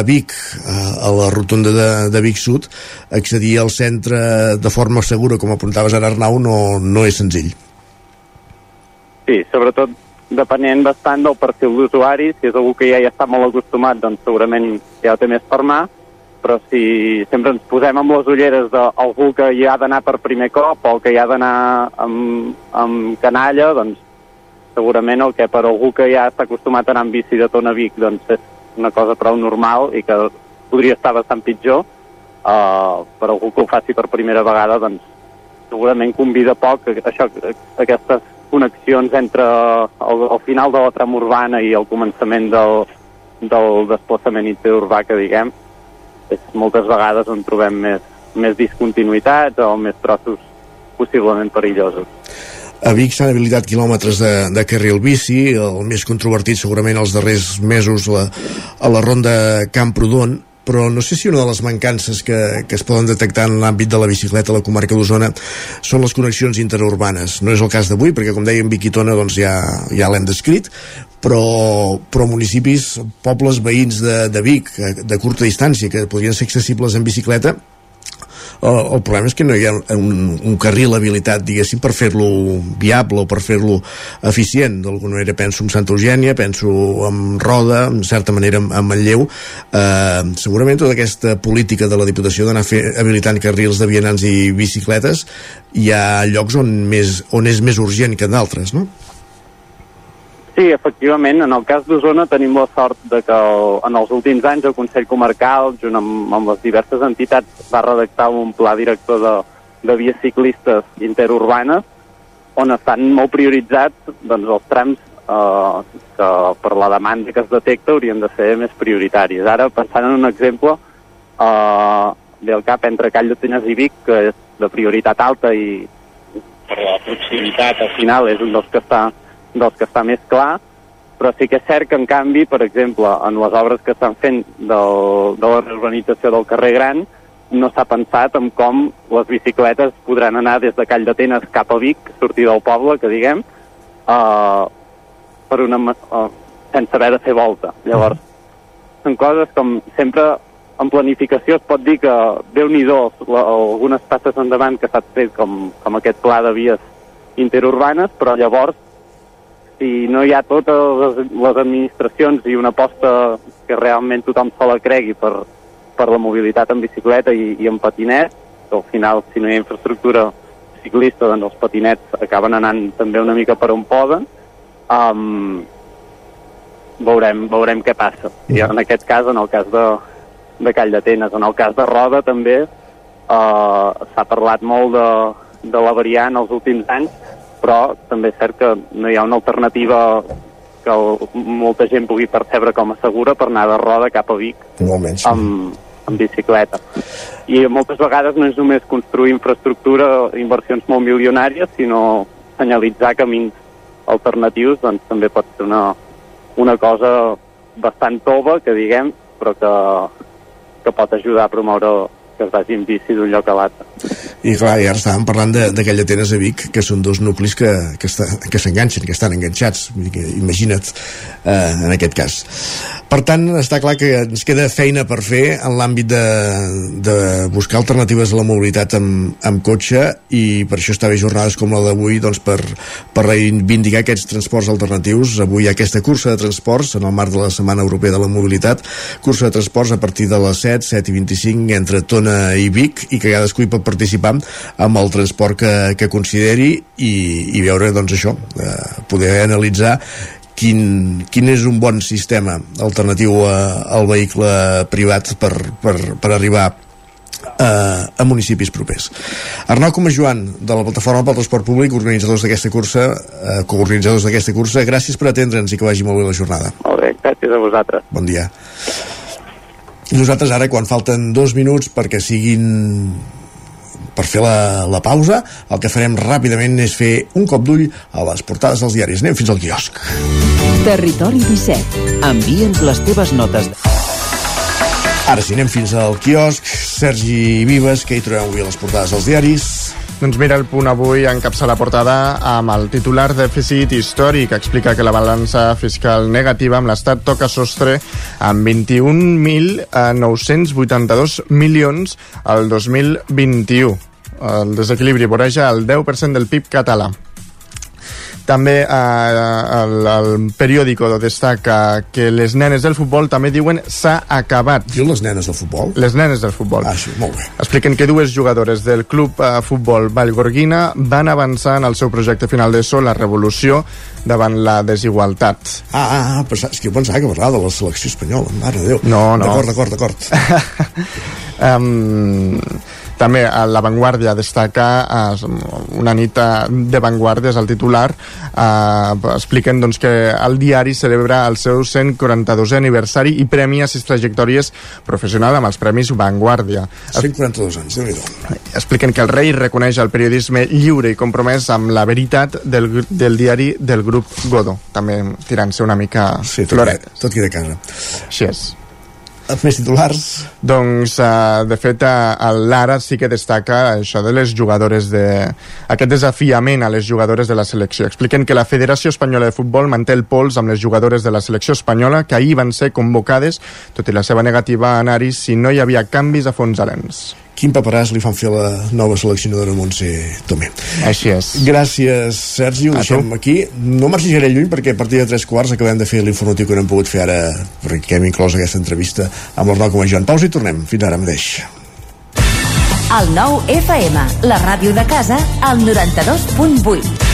[0.00, 2.68] a Vic a, a la rotonda de, de Vic Sud
[3.14, 4.20] accedir al centre
[4.60, 7.52] de forma segura com apuntaves ara Arnau no, no és senzill.
[9.24, 9.92] Sí, sobretot
[10.34, 14.24] depenent bastant del perfil d'usuaris, si és algú que ja hi està molt acostumat, doncs
[14.26, 15.84] segurament ja ho té més per mà,
[16.44, 20.50] però si sempre ens posem amb les ulleres d'algú que hi ha d'anar per primer
[20.52, 21.54] cop o que hi ha d'anar
[22.04, 24.02] amb, amb canalla, doncs
[24.74, 27.72] segurament el que per algú que ja està acostumat a anar amb bici de Tona
[27.72, 28.44] Vic doncs és
[28.76, 30.18] una cosa prou normal i que
[30.68, 31.86] podria estar bastant pitjor,
[32.44, 35.00] uh, per algú que ho faci per primera vegada doncs
[35.70, 37.30] segurament convida poc això,
[37.80, 39.48] aquestes connexions entre
[40.12, 42.84] el, el final de la trama urbana i el començament del,
[43.40, 45.56] del desplaçament interurbà que diguem
[46.32, 50.40] és moltes vegades on trobem més, més discontinuïtats o més trossos
[50.98, 52.06] possiblement perillosos.
[52.84, 57.54] A Vic s'han habilitat quilòmetres de, de carril bici, el més controvertit segurament els darrers
[57.64, 58.26] mesos la,
[58.80, 59.34] a la ronda
[59.72, 63.58] Camprodon, però no sé si una de les mancances que, que es poden detectar en
[63.62, 65.30] l'àmbit de la bicicleta a la comarca d'Osona
[65.84, 67.42] són les connexions interurbanes.
[67.44, 69.58] No és el cas d'avui, perquè com dèiem, Viquitona doncs ja,
[69.92, 70.70] ja l'hem descrit,
[71.24, 71.44] però,
[72.10, 74.72] però municipis, pobles veïns de, de Vic,
[75.04, 77.56] de curta distància, que podrien ser accessibles en bicicleta,
[78.62, 82.28] el problema és que no hi ha un, un carril habilitat, diguéssim, per fer-lo
[82.80, 83.80] viable o per fer-lo
[84.22, 84.80] eficient.
[84.84, 86.70] D'alguna manera penso en Santa Eugènia, penso
[87.08, 89.26] en Roda, en certa manera en, en Manlleu.
[89.72, 92.64] Eh, segurament tota aquesta política de la Diputació d'anar
[93.00, 95.26] habilitant carrils de vianants i bicicletes
[95.74, 98.86] hi ha llocs on, més, on és més urgent que d'altres, no?
[100.54, 104.44] Sí, efectivament, en el cas d'Osona tenim la sort de que el, en els últims
[104.46, 109.18] anys el Consell Comarcal, junt amb, amb les diverses entitats, va redactar un pla director
[109.18, 109.32] de,
[109.82, 111.82] de vies ciclistes interurbanes
[112.54, 116.28] on estan molt prioritzats doncs, els trams eh, que
[116.62, 119.42] per la demanda que es detecta haurien de ser més prioritaris.
[119.42, 120.76] Ara, pensant en un exemple,
[121.40, 122.06] eh,
[122.46, 125.82] ve cap entre Call de Tenes i Vic, que és de prioritat alta i
[126.68, 129.08] per la proximitat al final és un dels que està
[129.54, 130.58] dels que està més clar,
[131.18, 134.16] però sí que és cert que, en canvi, per exemple, en les obres que estan
[134.20, 137.04] fent del, de la reurbanització del carrer Gran,
[137.54, 141.78] no s'ha pensat en com les bicicletes podran anar des de Call d'Atenes cap a
[141.78, 143.44] Vic, sortir del poble, que diguem,
[144.08, 144.64] uh,
[145.48, 146.26] per una, uh,
[146.74, 147.70] sense haver de fer volta.
[147.86, 148.18] Llavors,
[149.04, 150.34] són coses com sempre
[150.80, 152.14] en planificació es pot dir que
[152.56, 156.80] déu nhi algunes passes endavant que s'ha fet com, com aquest pla de vies
[157.38, 158.74] interurbanes, però llavors
[159.78, 164.68] si no hi ha totes les, les administracions i una aposta que realment tothom se
[164.70, 165.32] la cregui per,
[165.96, 168.32] per la mobilitat en bicicleta i, i en patinet,
[168.68, 170.28] que al final, si no hi ha infraestructura
[170.84, 174.26] ciclista, doncs els patinets acaben anant també una mica per on poden,
[174.92, 175.62] um,
[177.00, 178.30] veurem, veurem què passa.
[178.52, 179.84] I en aquest cas, en el cas de,
[180.60, 185.08] de Call d'Atenes, en el cas de Roda també uh, s'ha parlat molt de,
[185.72, 187.14] de la variant els últims anys,
[187.64, 189.98] però també és cert que no hi ha una alternativa
[190.84, 194.36] que el, molta gent pugui percebre com a segura per anar de roda cap a
[194.36, 195.72] Vic menys, amb,
[196.04, 196.80] amb bicicleta.
[197.48, 200.08] I moltes vegades no és només construir infraestructura,
[200.40, 202.26] inversions molt milionàries, sinó
[202.58, 203.56] senyalitzar camins
[204.12, 205.94] alternatius, doncs també pot ser una,
[206.60, 207.34] una cosa
[207.80, 209.72] bastant tova, que diguem, però que,
[210.84, 211.94] que pot ajudar a promoure
[212.36, 213.86] que es vagi en bici d'un lloc a l'altre.
[214.44, 217.70] I clar, ara estàvem parlant d'aquella Atenes a Vic, que són dos nuclis que,
[218.00, 220.90] que, està, que s'enganxen, que estan enganxats, que imagina't
[221.44, 222.42] eh, en aquest cas.
[223.08, 226.22] Per tant, està clar que ens queda feina per fer en l'àmbit de,
[227.04, 227.16] de
[227.54, 230.02] buscar alternatives a la mobilitat amb, amb cotxe
[230.34, 232.58] i per això està bé jornades com la d'avui doncs per,
[233.14, 235.36] per reivindicar aquests transports alternatius.
[235.44, 238.22] Avui hi ha aquesta cursa de transports en el marc de la Setmana Europea de
[238.24, 238.82] la Mobilitat,
[239.22, 242.23] cursa de transports a partir de les 7, 7 i 25 entre Tona
[242.60, 247.12] i Vic i que cadascú hi pot participar amb el transport que, que consideri i,
[247.58, 249.98] i veure doncs això, eh, poder analitzar
[250.58, 253.58] quin, quin és un bon sistema alternatiu a,
[253.98, 254.48] al vehicle
[254.92, 256.70] privat per, per, per arribar
[257.58, 259.10] a, a municipis propers.
[259.68, 264.84] Arnau Joan, de la Plataforma pel Transport Públic, organitzadors d'aquesta cursa, eh, coorganitzadors d'aquesta cursa,
[264.84, 266.72] gràcies per atendre'ns i que vagi molt bé la jornada.
[266.84, 268.08] Molt bé, gràcies a vosaltres.
[268.10, 268.48] Bon dia.
[270.12, 272.64] I nosaltres ara, quan falten dos minuts perquè siguin
[274.14, 275.40] per fer la, la pausa,
[275.72, 279.24] el que farem ràpidament és fer un cop d'ull a les portades dels diaris.
[279.24, 279.98] Anem fins al quiosc.
[280.84, 282.20] Territori 17.
[282.28, 283.70] Envia'ns les teves notes.
[285.24, 286.68] Ara sí, anem fins al quiosc.
[286.68, 289.68] Sergi Vives, que hi trobem avui a les portades dels diaris?
[290.20, 295.02] Doncs mira, el punt avui encapça la portada amb el titular dèficit històric explica que
[295.04, 298.00] la balança fiscal negativa amb l'Estat toca sostre
[298.38, 303.98] amb 21.982 milions al 2021.
[304.54, 307.10] El desequilibri voreja el 10% del PIB català.
[308.44, 308.86] També eh,
[309.80, 311.76] el, el periòdico destaca
[312.12, 314.86] que les nenes del futbol també diuen s'ha acabat.
[314.92, 315.94] Diu les nenes del futbol?
[315.96, 316.84] Les nenes del futbol.
[316.84, 317.46] Ah, sí, molt bé.
[317.64, 322.48] Expliquen que dues jugadores del club eh, futbol Vallgorguina van avançar en el seu projecte
[322.48, 323.80] final de sol, la revolució,
[324.24, 325.78] davant la desigualtat.
[325.92, 328.92] Ah, ah, ah és que jo pensava que parlava de la selecció espanyola, mare de
[328.94, 329.00] Déu.
[329.08, 329.48] No, no.
[329.48, 331.33] D'acord, d'acord, d'acord.
[331.60, 332.58] um,
[333.18, 335.46] també a La Vanguardia destaca eh,
[335.98, 341.56] una nit eh, de vanguardies al titular eh, expliquen doncs, que el diari celebra el
[341.60, 344.72] seu 142è aniversari i premia sis trajectòries
[345.06, 346.84] professionals amb els Premis Vanguardia.
[347.14, 351.94] 142 anys, déu nhi Expliquen que el rei reconeix el periodisme lliure i compromès amb
[351.94, 357.12] la veritat del, del diari del grup Godó, també tirant-se una mica sí, tot floret.
[357.20, 357.78] Tot queda a casa.
[358.28, 358.64] Així és
[359.64, 360.22] més titulars?
[360.64, 365.26] Doncs, uh, de fet, uh, l'Ara sí que destaca això de les jugadores de...
[365.88, 368.08] aquest desafiament a les jugadores de la selecció.
[368.08, 371.44] Expliquen que la Federació Espanyola de Futbol manté el pols amb les jugadores de la
[371.44, 373.60] selecció espanyola que ahir van ser convocades,
[373.94, 377.34] tot i la seva negativa a anar-hi si no hi havia canvis a fons alens
[377.64, 380.10] quin paperàs li fan fer la nova seleccionadora Montse
[380.48, 380.68] Tomé.
[381.08, 381.54] Així és.
[381.64, 383.38] Gràcies, Sergi, ho deixem tu?
[383.38, 383.56] aquí.
[383.80, 386.76] No marxis gaire lluny perquè a partir de tres quarts acabem de fer l'informatiu que
[386.76, 387.38] no hem pogut fer ara
[387.86, 390.28] perquè hem inclòs aquesta entrevista amb l'Arnau Joan.
[390.28, 390.84] Pausa i tornem.
[390.90, 391.48] Fins ara mateix.
[393.14, 397.33] El nou FM, la ràdio de casa, al 92.8.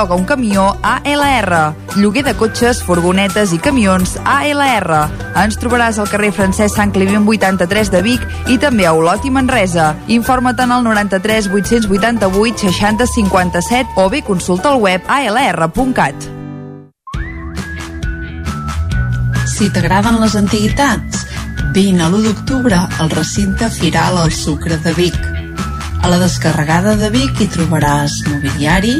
[0.00, 1.74] un camió ALR.
[1.96, 5.08] Lloguer de cotxes, furgonetes i camions ALR.
[5.36, 9.30] Ens trobaràs al carrer Francesc Sant Climent 83 de Vic i també a Olot i
[9.30, 9.94] Manresa.
[10.08, 16.16] Informa't en el 93 888 60 57 o bé consulta el web alr.cat.
[19.44, 21.26] Si t'agraden les antiguitats,
[21.76, 25.20] vine a l'1 d'octubre al recinte Firal al Sucre de Vic.
[26.02, 28.96] A la descarregada de Vic hi trobaràs mobiliari,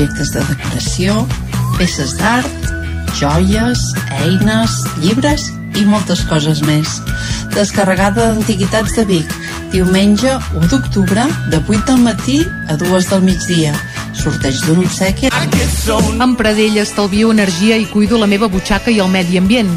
[0.00, 1.14] objectes de decoració,
[1.76, 2.68] peces d'art,
[3.18, 3.82] joies,
[4.24, 6.94] eines, llibres i moltes coses més.
[7.52, 9.34] Descarregada d'Antiguitats de Vic,
[9.74, 13.74] diumenge 1 d'octubre, de 8 del matí a 2 del migdia.
[14.16, 15.28] Sorteig d'un obsequi.
[15.28, 19.76] En Pradell estalvio energia i cuido la meva butxaca i el medi ambient.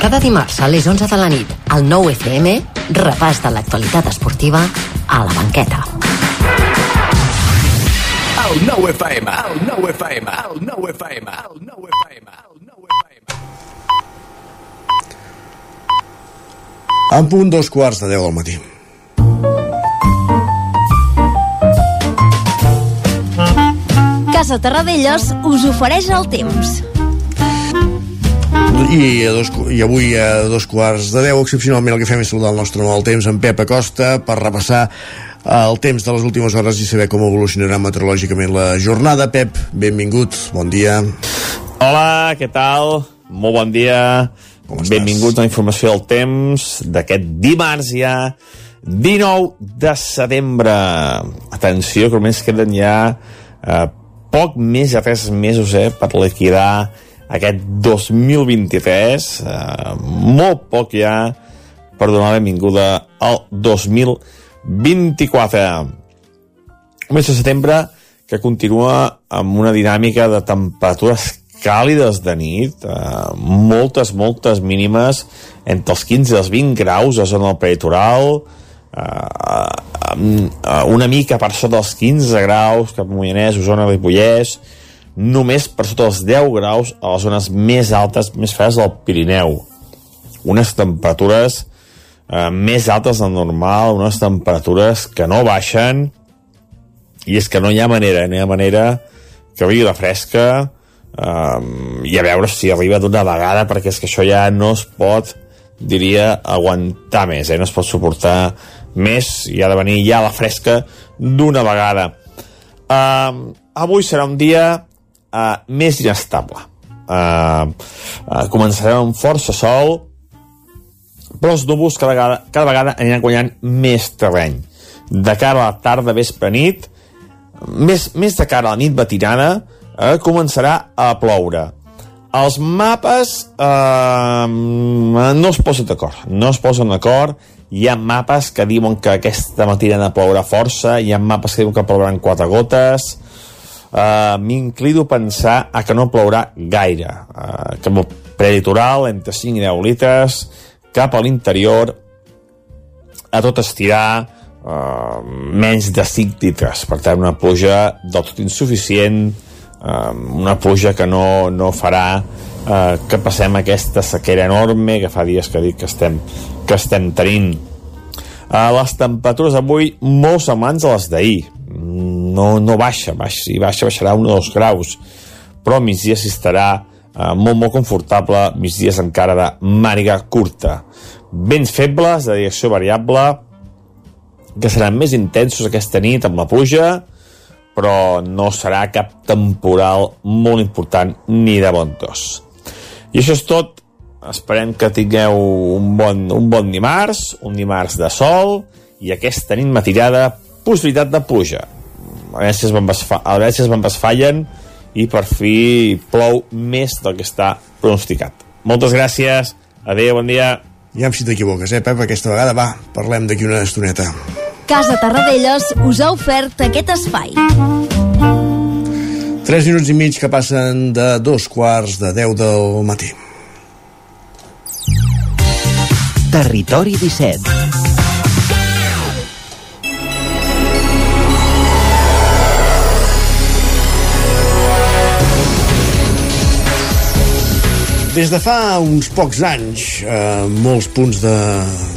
[0.00, 2.52] Cada dimarts a les 11 de la nit, al 9 FM,
[2.94, 4.60] repàs de l'actualitat esportiva
[5.06, 5.82] a la banqueta.
[8.48, 13.28] El 9 FM, el 9 FM, el 9 FM, el 9 FM, el 9 FM.
[17.18, 18.58] En punt dos quarts de 10 del matí.
[24.32, 26.84] Casa Terradellos us ofereix el temps.
[28.86, 32.30] I, a dos, I avui a dos quarts de deu, excepcionalment el que fem és
[32.30, 34.84] saludar el nostre mal temps en Pep Acosta per repassar
[35.42, 39.26] el temps de les últimes hores i saber com evolucionarà meteorològicament la jornada.
[39.34, 41.00] Pep, benvingut, bon dia.
[41.82, 43.02] Hola, què tal?
[43.28, 44.00] Molt bon dia.
[44.68, 48.14] Benvinguts a la informació del temps d'aquest dimarts ja
[48.86, 50.78] 19 de setembre.
[51.56, 53.84] Atenció, que només queden ja eh,
[54.32, 56.90] poc més de 3 mesos eh, per liquidar
[57.28, 59.44] aquest 2023.
[59.44, 59.92] Eh,
[60.38, 61.34] molt poc ja
[61.98, 65.88] per donar benvinguda al 2024.
[67.08, 67.88] Un mes de setembre
[68.28, 72.88] que continua amb una dinàmica de temperatures càlides de nit, eh,
[73.36, 75.26] moltes, moltes mínimes,
[75.64, 78.42] entre els 15 i els 20 graus a zona del peritoral,
[78.94, 79.66] eh,
[80.86, 84.58] una mica per sota dels 15 graus cap a Mollanès, Osona, Ripollès,
[85.18, 89.58] només per sota dels 10 graus a les zones més altes, més fredes del Pirineu.
[90.46, 91.64] Unes temperatures
[92.30, 96.06] eh, més altes del normal, unes temperatures que no baixen,
[97.26, 98.84] i és que no hi ha manera, no hi ha manera
[99.58, 100.46] que vingui la fresca,
[101.18, 104.84] um, i a veure si arriba d'una vegada perquè és que això ja no es
[104.98, 105.34] pot
[105.78, 107.58] diria aguantar més eh?
[107.58, 108.52] no es pot suportar
[108.98, 110.80] més i ha de venir ja la fresca
[111.18, 112.08] d'una vegada
[112.90, 114.87] um, avui serà un dia
[115.32, 116.60] uh, més inestable
[117.08, 119.98] uh, uh, començarem amb força sol
[121.38, 124.60] però els núvols cada vegada, cada vegada aniran guanyant més terreny
[125.08, 126.88] de cara a la tarda, vespre, nit
[127.66, 129.48] més, més de cara a la nit matinada
[129.98, 131.64] eh, començarà a ploure.
[132.38, 137.38] Els mapes eh, no es posen d'acord, no es posen d'acord.
[137.68, 141.74] Hi ha mapes que diuen que aquesta matinada plourà força, hi ha mapes que diuen
[141.76, 143.16] que plouran quatre gotes.
[143.88, 147.08] Uh, M'inclido a pensar a que no plourà gaire.
[147.32, 147.92] Uh, que
[148.38, 150.42] preditoral, entre 5 i 10 litres,
[150.94, 151.94] cap a l'interior,
[153.32, 154.28] a tot estirar,
[154.62, 156.84] uh, menys de 5 litres.
[156.88, 159.32] Per tant, una pluja del tot insuficient,
[159.80, 165.26] uh, una pluja que no, no farà uh, que passem aquesta sequera enorme que fa
[165.28, 166.20] dies que dic que estem,
[166.66, 167.54] que estem tenint.
[168.48, 171.40] Uh, les temperatures avui molt semblants a les d'ahir.
[171.68, 174.94] No, no baixa, baixa, si baixa baixarà un o dos graus,
[175.64, 180.80] però a migdia s'hi estarà uh, molt, molt confortable, migdies encara de màniga curta.
[181.32, 183.26] Vents febles, de direcció variable,
[184.58, 186.88] que seran més intensos aquesta nit amb la pluja,
[187.78, 192.24] però no serà cap temporal molt important ni de bon tos.
[193.12, 193.84] I això és tot.
[194.26, 195.36] Esperem que tingueu
[195.76, 198.64] un bon, un bon dimarts, un dimarts de sol,
[198.98, 200.32] i aquesta nit matinada,
[200.66, 201.62] possibilitat de pluja.
[202.32, 204.42] A veure si es van, a veure si es van fallen
[204.98, 208.32] i per fi plou més del que està pronosticat.
[208.66, 209.54] Moltes gràcies,
[209.86, 210.58] adeu, bon dia.
[210.98, 212.52] Ja si t'equivoques, eh, Pep, aquesta vegada.
[212.52, 214.10] Va, parlem d'aquí una estoneta.
[214.66, 217.32] Casa Tarradellas us ha ofert aquest espai.
[219.48, 223.14] 3 minuts i mig que passen de dos quarts de 10 del matí.
[226.30, 227.67] Territori 17
[238.18, 241.34] Des de fa uns pocs anys, eh, molts punts de,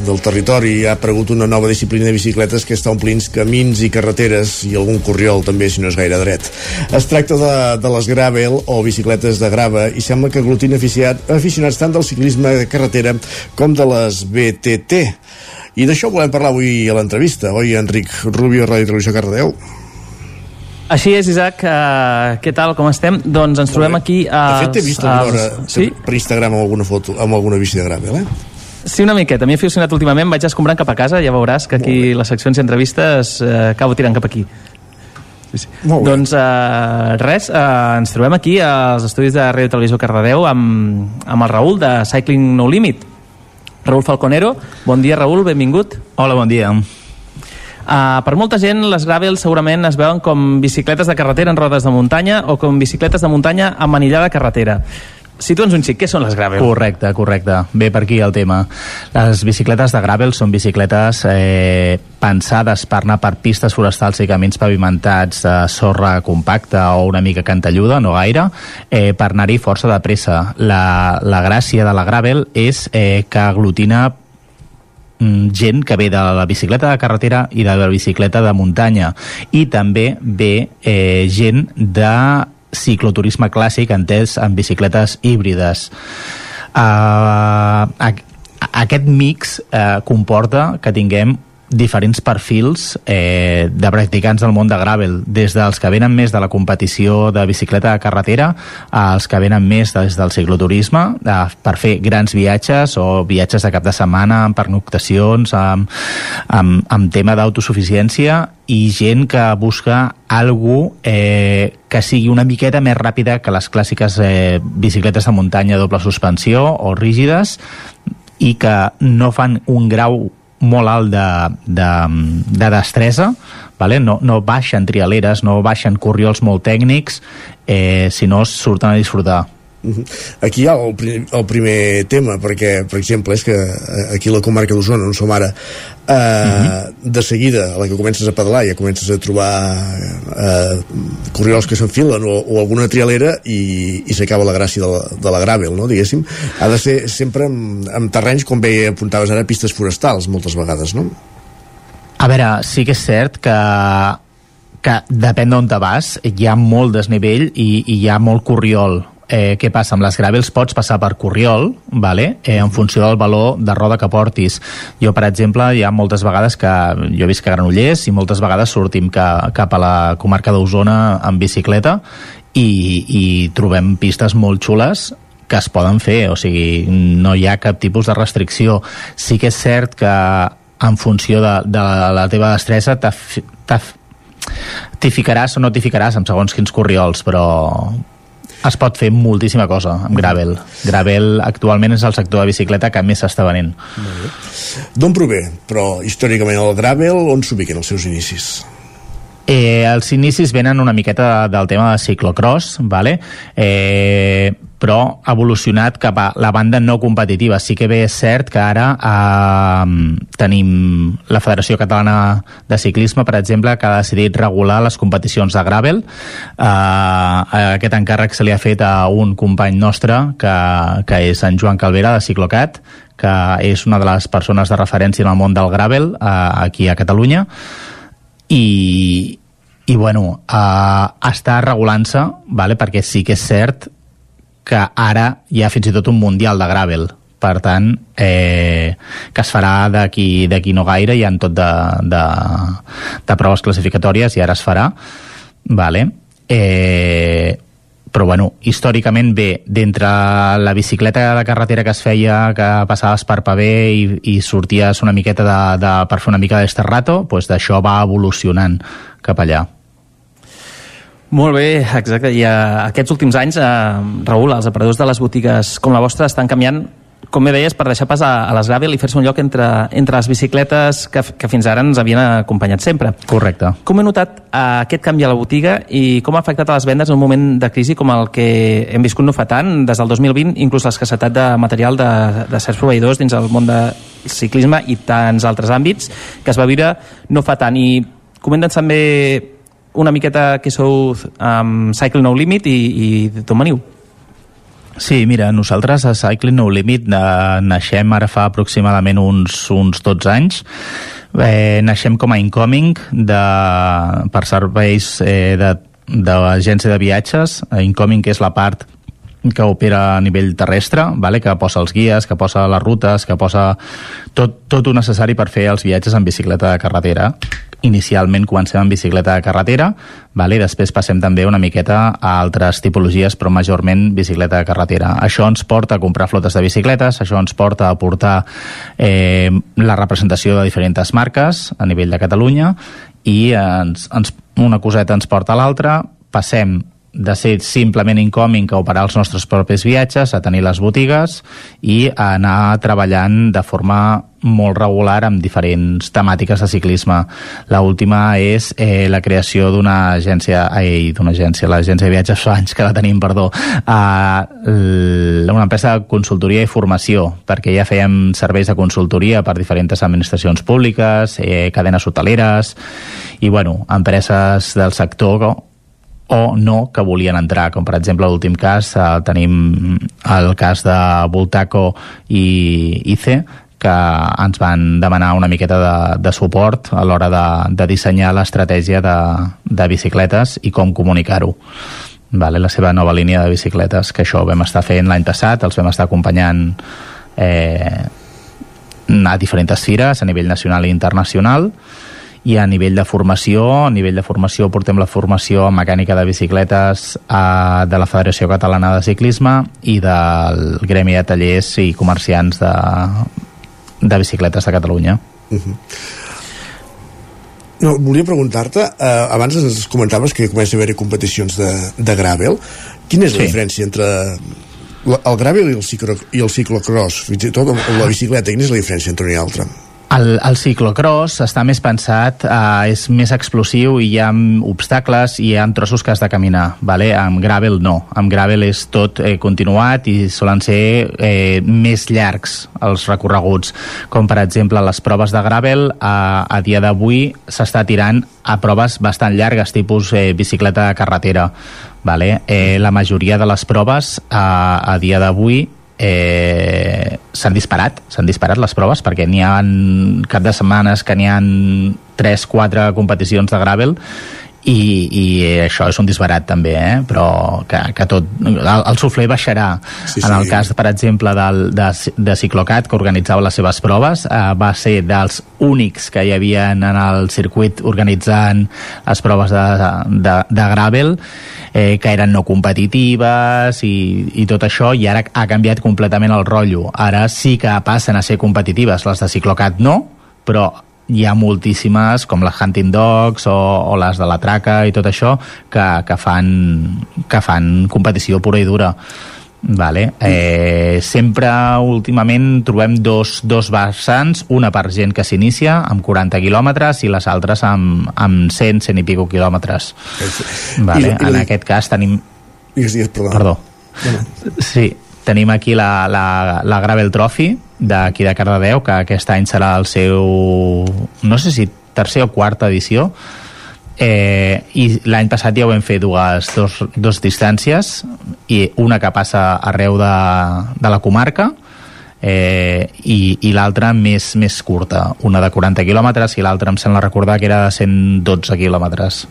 [0.05, 4.51] del territori ha aparegut una nova disciplina de bicicletes que està omplint camins i carreteres
[4.69, 6.45] i algun corriol també, si no és gaire dret.
[6.93, 11.25] Es tracta de, de les gravel o bicicletes de grava i sembla que aglutina aficionat,
[11.41, 13.17] aficionats tant del ciclisme de carretera
[13.57, 15.05] com de les BTT.
[15.81, 17.49] I d'això volem parlar avui a l'entrevista.
[17.49, 19.55] Oi, Enric Rubio, Ràdio Televisió Cardedeu?
[20.91, 21.61] Així és, Isaac.
[21.63, 23.21] Uh, què tal, com estem?
[23.23, 24.23] Doncs ens trobem aquí...
[24.27, 25.87] Uh, de fet, t'he vist alguna hora sí?
[26.03, 28.49] per Instagram amb alguna foto, amb alguna bici de gravel, eh?
[28.81, 29.47] Sí, una miqueta.
[29.47, 32.59] M'hi he aficionat últimament, vaig escombrant cap a casa, ja veuràs que aquí les seccions
[32.59, 34.43] i entrevistes uh, acabo tirant cap aquí.
[35.51, 35.67] Sí, sí.
[35.87, 41.47] Doncs uh, res, uh, ens trobem aquí als estudis de Ràdio Televisió Cardedeu amb, amb
[41.47, 43.05] el Raül de Cycling No Limit.
[43.85, 46.01] Raül Falconero, bon dia Raül, benvingut.
[46.19, 46.73] Hola, bon dia.
[47.81, 51.83] Uh, per molta gent, les gravel segurament es veuen com bicicletes de carretera en rodes
[51.83, 54.81] de muntanya o com bicicletes de muntanya amb manillar de carretera.
[55.41, 56.61] Situa'ns un xic, què són les gravel?
[56.61, 57.55] Correcte, correcte.
[57.73, 58.59] Ve per aquí el tema.
[59.15, 64.61] Les bicicletes de gravel són bicicletes eh, pensades per anar per pistes forestals i camins
[64.61, 68.47] pavimentats de sorra compacta o una mica cantelluda, no gaire,
[68.91, 70.53] eh, per anar-hi força de pressa.
[70.61, 74.11] La, la gràcia de la gravel és eh, que aglutina
[75.53, 79.13] gent que ve de la bicicleta de carretera i de la bicicleta de muntanya
[79.51, 82.15] i també ve eh, gent de
[82.71, 85.89] cicloturisme clàssic entès en bicicletes híbrides.
[86.71, 87.83] Uh,
[88.71, 91.35] aquest mix uh, comporta que tinguem
[91.71, 96.39] diferents perfils eh, de practicants del món de gravel, des dels que venen més de
[96.43, 98.51] la competició de bicicleta de carretera
[98.91, 103.71] als que venen més des del cicloturisme eh, per fer grans viatges o viatges de
[103.71, 105.87] cap de setmana amb pernoctacions, amb,
[106.47, 112.99] amb, amb tema d'autosuficiència i gent que busca algú eh, que sigui una miqueta més
[112.99, 117.57] ràpida que les clàssiques eh, bicicletes de muntanya doble suspensió o rígides
[118.39, 120.31] i que no fan un grau
[120.61, 121.27] molt alt de,
[121.65, 121.89] de,
[122.57, 123.31] de destresa,
[123.79, 123.99] vale?
[123.99, 127.21] no, no baixen trialeres, no baixen corriols molt tècnics,
[127.67, 129.43] eh, sinó surten a disfrutar.
[130.41, 130.93] Aquí hi ha el,
[131.25, 135.15] el primer tema, perquè, per exemple, és que eh, aquí a la comarca d'Osona, on
[135.17, 136.13] som ara, eh, uh.
[136.13, 136.93] -huh.
[137.01, 139.51] de seguida, a la que comences a pedalar, ja comences a trobar
[140.37, 140.79] eh,
[141.31, 145.31] corriols que s'enfilen o, o alguna trialera i, i s'acaba la gràcia de la, de
[145.31, 145.87] la gravel, no?
[145.87, 146.25] diguéssim.
[146.59, 150.93] Ha de ser sempre amb, amb terrenys, com bé apuntaves ara, pistes forestals, moltes vegades,
[150.93, 151.09] no?
[152.17, 153.57] A veure, sí que és cert que
[154.81, 159.03] que depèn d'on te vas, hi ha molt desnivell i, i hi ha molt corriol
[159.31, 159.95] eh, què passa?
[159.95, 161.71] Amb les gravels pots passar per Corriol,
[162.03, 162.37] vale?
[162.43, 164.59] eh, en funció del valor de roda que portis.
[165.01, 166.71] Jo, per exemple, hi ha moltes vegades que
[167.15, 169.25] jo visc a Granollers i moltes vegades sortim que,
[169.55, 172.01] cap a la comarca d'Osona en bicicleta
[172.53, 172.67] i,
[173.07, 173.23] i
[173.55, 175.13] trobem pistes molt xules
[175.47, 178.79] que es poden fer, o sigui, no hi ha cap tipus de restricció.
[179.19, 180.11] Sí que és cert que
[180.81, 181.81] en funció de, de
[182.15, 182.95] la teva destresa
[185.01, 187.43] t'hi ficaràs o no t'hi ficaràs en segons quins corriols, però,
[188.67, 190.55] es pot fer moltíssima cosa amb gravel.
[190.85, 193.73] Gravel actualment és el sector de bicicleta que més s'està venent.
[194.95, 198.51] D'on prové, però, històricament el gravel, on s'ubiquen els seus inicis?
[199.51, 203.19] Eh, els inicis venen una miqueta del tema de ciclocross, vale?
[203.55, 207.59] eh, però ha evolucionat cap a la banda no competitiva.
[207.61, 209.91] Sí que bé és cert que ara eh,
[210.41, 210.71] tenim
[211.29, 216.01] la Federació Catalana de Ciclisme, per exemple, que ha decidit regular les competicions de gravel.
[216.01, 220.57] Eh, aquest encàrrec se li ha fet a un company nostre, que,
[221.05, 222.81] que és en Joan Calvera, de Ciclocat,
[223.21, 223.37] que
[223.69, 226.97] és una de les persones de referència en el món del gravel eh, aquí a
[226.97, 227.45] Catalunya,
[228.49, 229.37] i,
[229.85, 232.75] i bueno, uh, està regulant-se vale?
[232.75, 233.87] perquè sí que és cert
[234.67, 237.09] que ara hi ha fins i tot un mundial de gravel
[237.41, 237.89] per tant,
[238.21, 238.93] eh,
[239.33, 241.69] que es farà d'aquí no gaire, hi ha tot de,
[242.05, 242.23] de,
[243.25, 244.91] de proves classificatòries i ara es farà,
[245.65, 246.05] vale?
[246.51, 247.57] eh,
[248.11, 250.07] però bueno, històricament bé, d'entre
[250.59, 254.01] la bicicleta de carretera que es feia, que passaves per Pavé i,
[254.33, 258.81] i sorties una miqueta de, de, per fer una mica d'esterrato, doncs d'això va evolucionant
[259.23, 259.63] cap allà.
[261.31, 262.31] Molt bé, exacte.
[262.31, 266.27] I uh, aquests últims anys, uh, Raül, els aparadors de les botigues com la vostra
[266.27, 266.83] estan canviant
[267.31, 269.65] com bé deies, per deixar pas a, a les gravel i fer-se un lloc entre,
[269.95, 273.13] entre les bicicletes que, que fins ara ens havien acompanyat sempre.
[273.29, 273.71] Correcte.
[273.87, 276.87] Com he notat uh, aquest canvi a la botiga i com ha afectat a les
[276.89, 278.49] vendes en un moment de crisi com el que
[278.91, 282.09] hem viscut no fa tant, des del 2020, inclús l'escassetat de material de,
[282.51, 283.95] de certs proveïdors dins el món del
[284.27, 286.11] ciclisme i tants altres àmbits
[286.43, 286.91] que es va viure
[287.31, 287.79] no fa tant.
[287.79, 288.03] I
[288.43, 289.01] comenta'ns també
[289.93, 293.09] una miqueta que sou um, Cycle No Limit i, i
[293.41, 293.81] d'on veniu.
[295.01, 300.29] Sí, mira, nosaltres a Cycling No Limit eh, naixem ara fa aproximadament uns, uns 12
[300.29, 300.61] anys.
[301.31, 303.43] Eh, naixem com a incoming de,
[304.33, 305.71] per serveis eh, de,
[306.11, 307.61] de l'agència de viatges.
[307.81, 308.85] Incoming és la part
[309.41, 311.41] que opera a nivell terrestre, vale?
[311.41, 313.71] que posa els guies, que posa les rutes, que posa
[314.37, 317.31] tot, tot el necessari per fer els viatges en bicicleta de carretera
[317.81, 319.89] inicialment comencem amb bicicleta de carretera,
[320.37, 320.59] vale?
[320.61, 325.15] després passem també una miqueta a altres tipologies, però majorment bicicleta de carretera.
[325.25, 328.43] Això ens porta a comprar flotes de bicicletes, això ens porta a portar
[328.97, 329.49] eh,
[329.81, 332.75] la representació de diferents marques a nivell de Catalunya
[333.25, 336.79] i ens, ens, una coseta ens porta a l'altra, passem
[337.13, 341.41] de ser simplement incoming a operar els nostres propis viatges, a tenir les botigues
[341.81, 344.01] i a anar treballant de forma
[344.41, 347.19] molt regular amb diferents temàtiques de ciclisme.
[347.69, 352.55] La última és eh, la creació d'una agència, ai, d'una agència, l'agència de viatges fa
[352.57, 358.31] anys que la tenim, perdó, eh, una empresa de consultoria i formació, perquè ja fèiem
[358.37, 362.75] serveis de consultoria per diferents administracions públiques, eh, cadenes hoteleres,
[363.41, 365.70] i bueno, empreses del sector
[366.31, 369.97] o no que volien entrar, com per exemple l'últim cas eh, tenim
[370.31, 370.95] el cas de
[371.31, 371.89] Voltaco
[372.29, 372.45] i
[373.13, 373.41] ICE
[373.81, 373.95] que
[374.45, 379.17] ens van demanar una miqueta de, de suport a l'hora de, de dissenyar l'estratègia de,
[379.65, 381.55] de bicicletes i com comunicar-ho.
[382.31, 385.65] Vale, la seva nova línia de bicicletes que això ho vam estar fent l'any passat
[385.67, 386.69] els vam estar acompanyant
[387.35, 388.05] eh,
[389.11, 391.71] a diferents fires a nivell nacional i internacional
[392.43, 396.25] i a nivell de formació, a nivell de formació portem la formació en mecànica de
[396.25, 402.61] bicicletes eh, de la Federació Catalana de Ciclisme i del Gremi de Tallers i Comerciants
[402.63, 402.73] de,
[404.01, 405.19] de Bicicletes de Catalunya.
[405.51, 405.77] Uh -huh.
[407.81, 412.57] No, volia preguntar-te, eh, abans ens comentaves que comença a haver-hi competicions de, de gravel.
[413.07, 413.47] Quina és la sí.
[413.47, 414.37] diferència entre
[415.25, 417.23] el gravel i el, ciclo, i el ciclocross?
[417.25, 419.65] Fins i tot la bicicleta, quina és la diferència entre un i altre?
[420.11, 424.27] El, el ciclocross està més pensat, eh, és més explosiu i hi ha
[424.67, 427.13] obstacles i hi ha trossos que has de caminar, vale?
[427.15, 430.81] amb gravel no, amb gravel és tot eh, continuat i solen ser
[431.15, 433.71] eh, més llargs els recorreguts,
[434.11, 438.99] com per exemple les proves de gravel a, a dia d'avui s'està tirant a proves
[438.99, 441.53] bastant llargues, tipus eh, bicicleta de carretera.
[442.03, 442.41] Vale?
[442.49, 445.69] Eh, la majoria de les proves a, a dia d'avui
[446.01, 449.59] eh, s'han disparat, s'han disparat les proves perquè n'hi ha
[450.31, 451.37] cap de setmanes que n'hi ha
[452.17, 453.93] 3-4 competicions de gravel
[454.63, 454.77] i,
[455.09, 455.23] i
[455.63, 456.97] això és un disbarat també, eh?
[457.07, 459.71] però que, que tot, el, el sufler baixarà
[460.05, 460.25] sí, sí.
[460.27, 461.87] en el cas, per exemple del, de,
[462.17, 466.69] de Ciclocat que organitzava les seves proves eh, va ser dels únics que hi havia
[466.75, 468.67] en el circuit organitzant
[469.07, 469.65] les proves de,
[470.21, 471.15] de, de gravel
[471.73, 473.95] eh, que eren no competitives i,
[474.43, 476.89] i tot això, i ara ha canviat completament el rotllo.
[476.93, 479.97] Ara sí que passen a ser competitives, les de Ciclocat no,
[480.45, 480.69] però
[481.11, 483.57] hi ha moltíssimes, com les Hunting Dogs o,
[483.91, 485.35] o les de la Traca i tot això,
[485.71, 486.49] que, que, fan,
[487.27, 488.93] que fan competició pura i dura.
[489.61, 490.07] Vale.
[490.19, 491.49] Eh, sempre
[491.85, 497.27] últimament trobem dos, dos vessants, una per gent que s'inicia amb 40 quilòmetres i les
[497.29, 499.93] altres amb, amb 100, 100 i pico quilòmetres.
[500.81, 501.13] Vale.
[501.13, 502.17] I, i, en aquest cas tenim...
[502.73, 503.59] Digues, digues, perdó.
[504.01, 504.25] Perdó.
[504.63, 504.89] Sí,
[505.25, 509.87] tenim aquí la, la, la Gravel Trophy d'aquí de Cardedeu, que aquest any serà el
[509.89, 510.85] seu,
[511.23, 511.67] no sé si
[511.97, 513.09] tercer o quarta edició,
[514.01, 518.01] eh, i l'any passat ja ho vam fer dues dos, dos distàncies
[518.49, 520.13] i una que passa arreu de,
[520.81, 521.51] de la comarca
[522.21, 527.01] eh, i, i l'altra més, més curta, una de 40 quilòmetres i l'altra em sembla
[527.01, 529.25] recordar que era de 112 quilòmetres.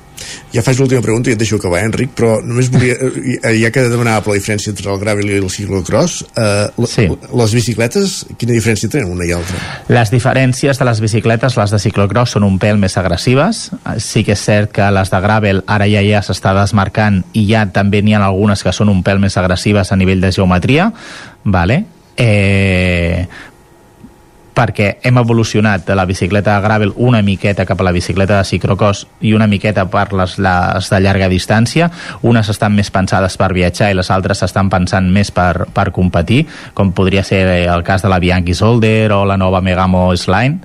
[0.53, 3.70] Ja faig l'última pregunta i et deixo acabar, eh, Enric, però només volia, eh, ja
[3.72, 7.07] que demanava la diferència entre el gravel i el ciclocross, eh, sí.
[7.09, 9.61] les bicicletes, quina diferència tenen una i altra?
[9.88, 13.70] Les diferències de les bicicletes, les de ciclocross són un pèl més agressives,
[14.03, 17.64] sí que és cert que les de gravel ara ja ja s'està desmarcant i ja
[17.72, 20.91] també n'hi ha algunes que són un pèl més agressives a nivell de geometria,
[21.45, 21.84] vale?
[22.16, 23.26] Eh,
[24.61, 28.44] perquè hem evolucionat de la bicicleta de gravel una miqueta cap a la bicicleta de
[28.44, 31.88] ciclocross i una miqueta per les, les de llarga distància.
[32.22, 36.44] Unes estan més pensades per viatjar i les altres estan pensant més per, per competir,
[36.74, 40.58] com podria ser el cas de la Bianchi Solder o la nova Megamo S-Line,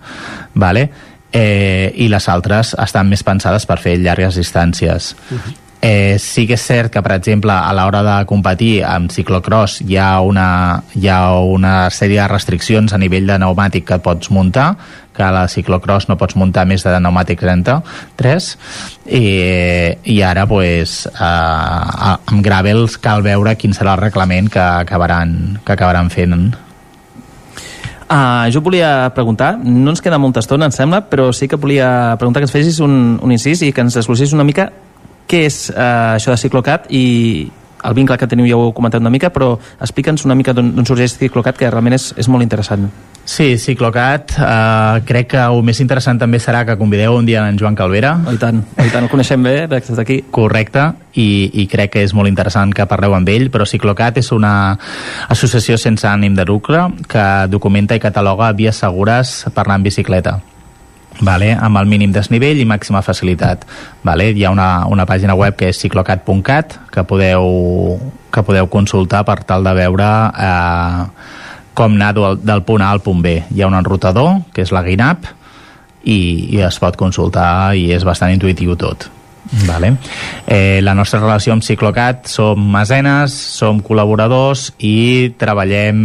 [0.55, 0.89] vale?
[1.35, 5.13] eh, i les altres estan més pensades per fer llargues distàncies.
[5.29, 5.53] Uh -huh.
[5.87, 9.99] Eh, sí que és cert que, per exemple, a l'hora de competir amb ciclocross hi
[10.01, 14.71] ha, una, hi ha una sèrie de restriccions a nivell de pneumàtic que pots muntar,
[15.13, 18.47] que a la ciclocross no pots muntar més de pneumàtic 33
[19.13, 19.21] i,
[20.15, 25.75] i ara pues, eh, amb gravels cal veure quin serà el reglament que acabaran, que
[25.75, 26.33] acabaran fent.
[28.05, 32.15] Uh, jo volia preguntar, no ens queda molta estona, em sembla, però sí que volia
[32.17, 34.71] preguntar que ens fessis un, un incís i que ens desglossis una mica
[35.27, 37.05] què és eh, això de Ciclocat i
[37.85, 40.85] el vincle que teniu ja ho heu comentat una mica, però explica'ns una mica d'on
[40.87, 42.87] sorgeix Ciclocat, que realment és, és molt interessant.
[43.25, 47.57] Sí, Ciclocat, eh, crec que el més interessant també serà que convideu un dia en
[47.57, 48.13] Joan Calvera.
[48.25, 50.19] Oh, I tant, oh, i tant, el coneixem bé des d'aquí.
[50.31, 51.27] Correcte, i,
[51.61, 54.55] i crec que és molt interessant que parleu amb ell, però Ciclocat és una
[55.29, 60.39] associació sense ànim de lucre que documenta i cataloga vies segures per anar en bicicleta
[61.21, 61.53] vale?
[61.53, 63.65] amb el mínim desnivell i màxima facilitat.
[64.03, 64.31] Vale?
[64.31, 67.97] Hi ha una, una pàgina web que és ciclocat.cat que podeu,
[68.31, 71.01] que podeu consultar per tal de veure eh,
[71.75, 73.41] com anar del, del punt A al punt B.
[73.51, 75.27] Hi ha un enrutador, que és la GAINAP,
[76.05, 76.19] i,
[76.55, 79.09] i es pot consultar i és bastant intuïtiu tot.
[79.65, 79.91] Vale.
[80.47, 86.01] Eh, la nostra relació amb Ciclocat som mesenes, som col·laboradors i treballem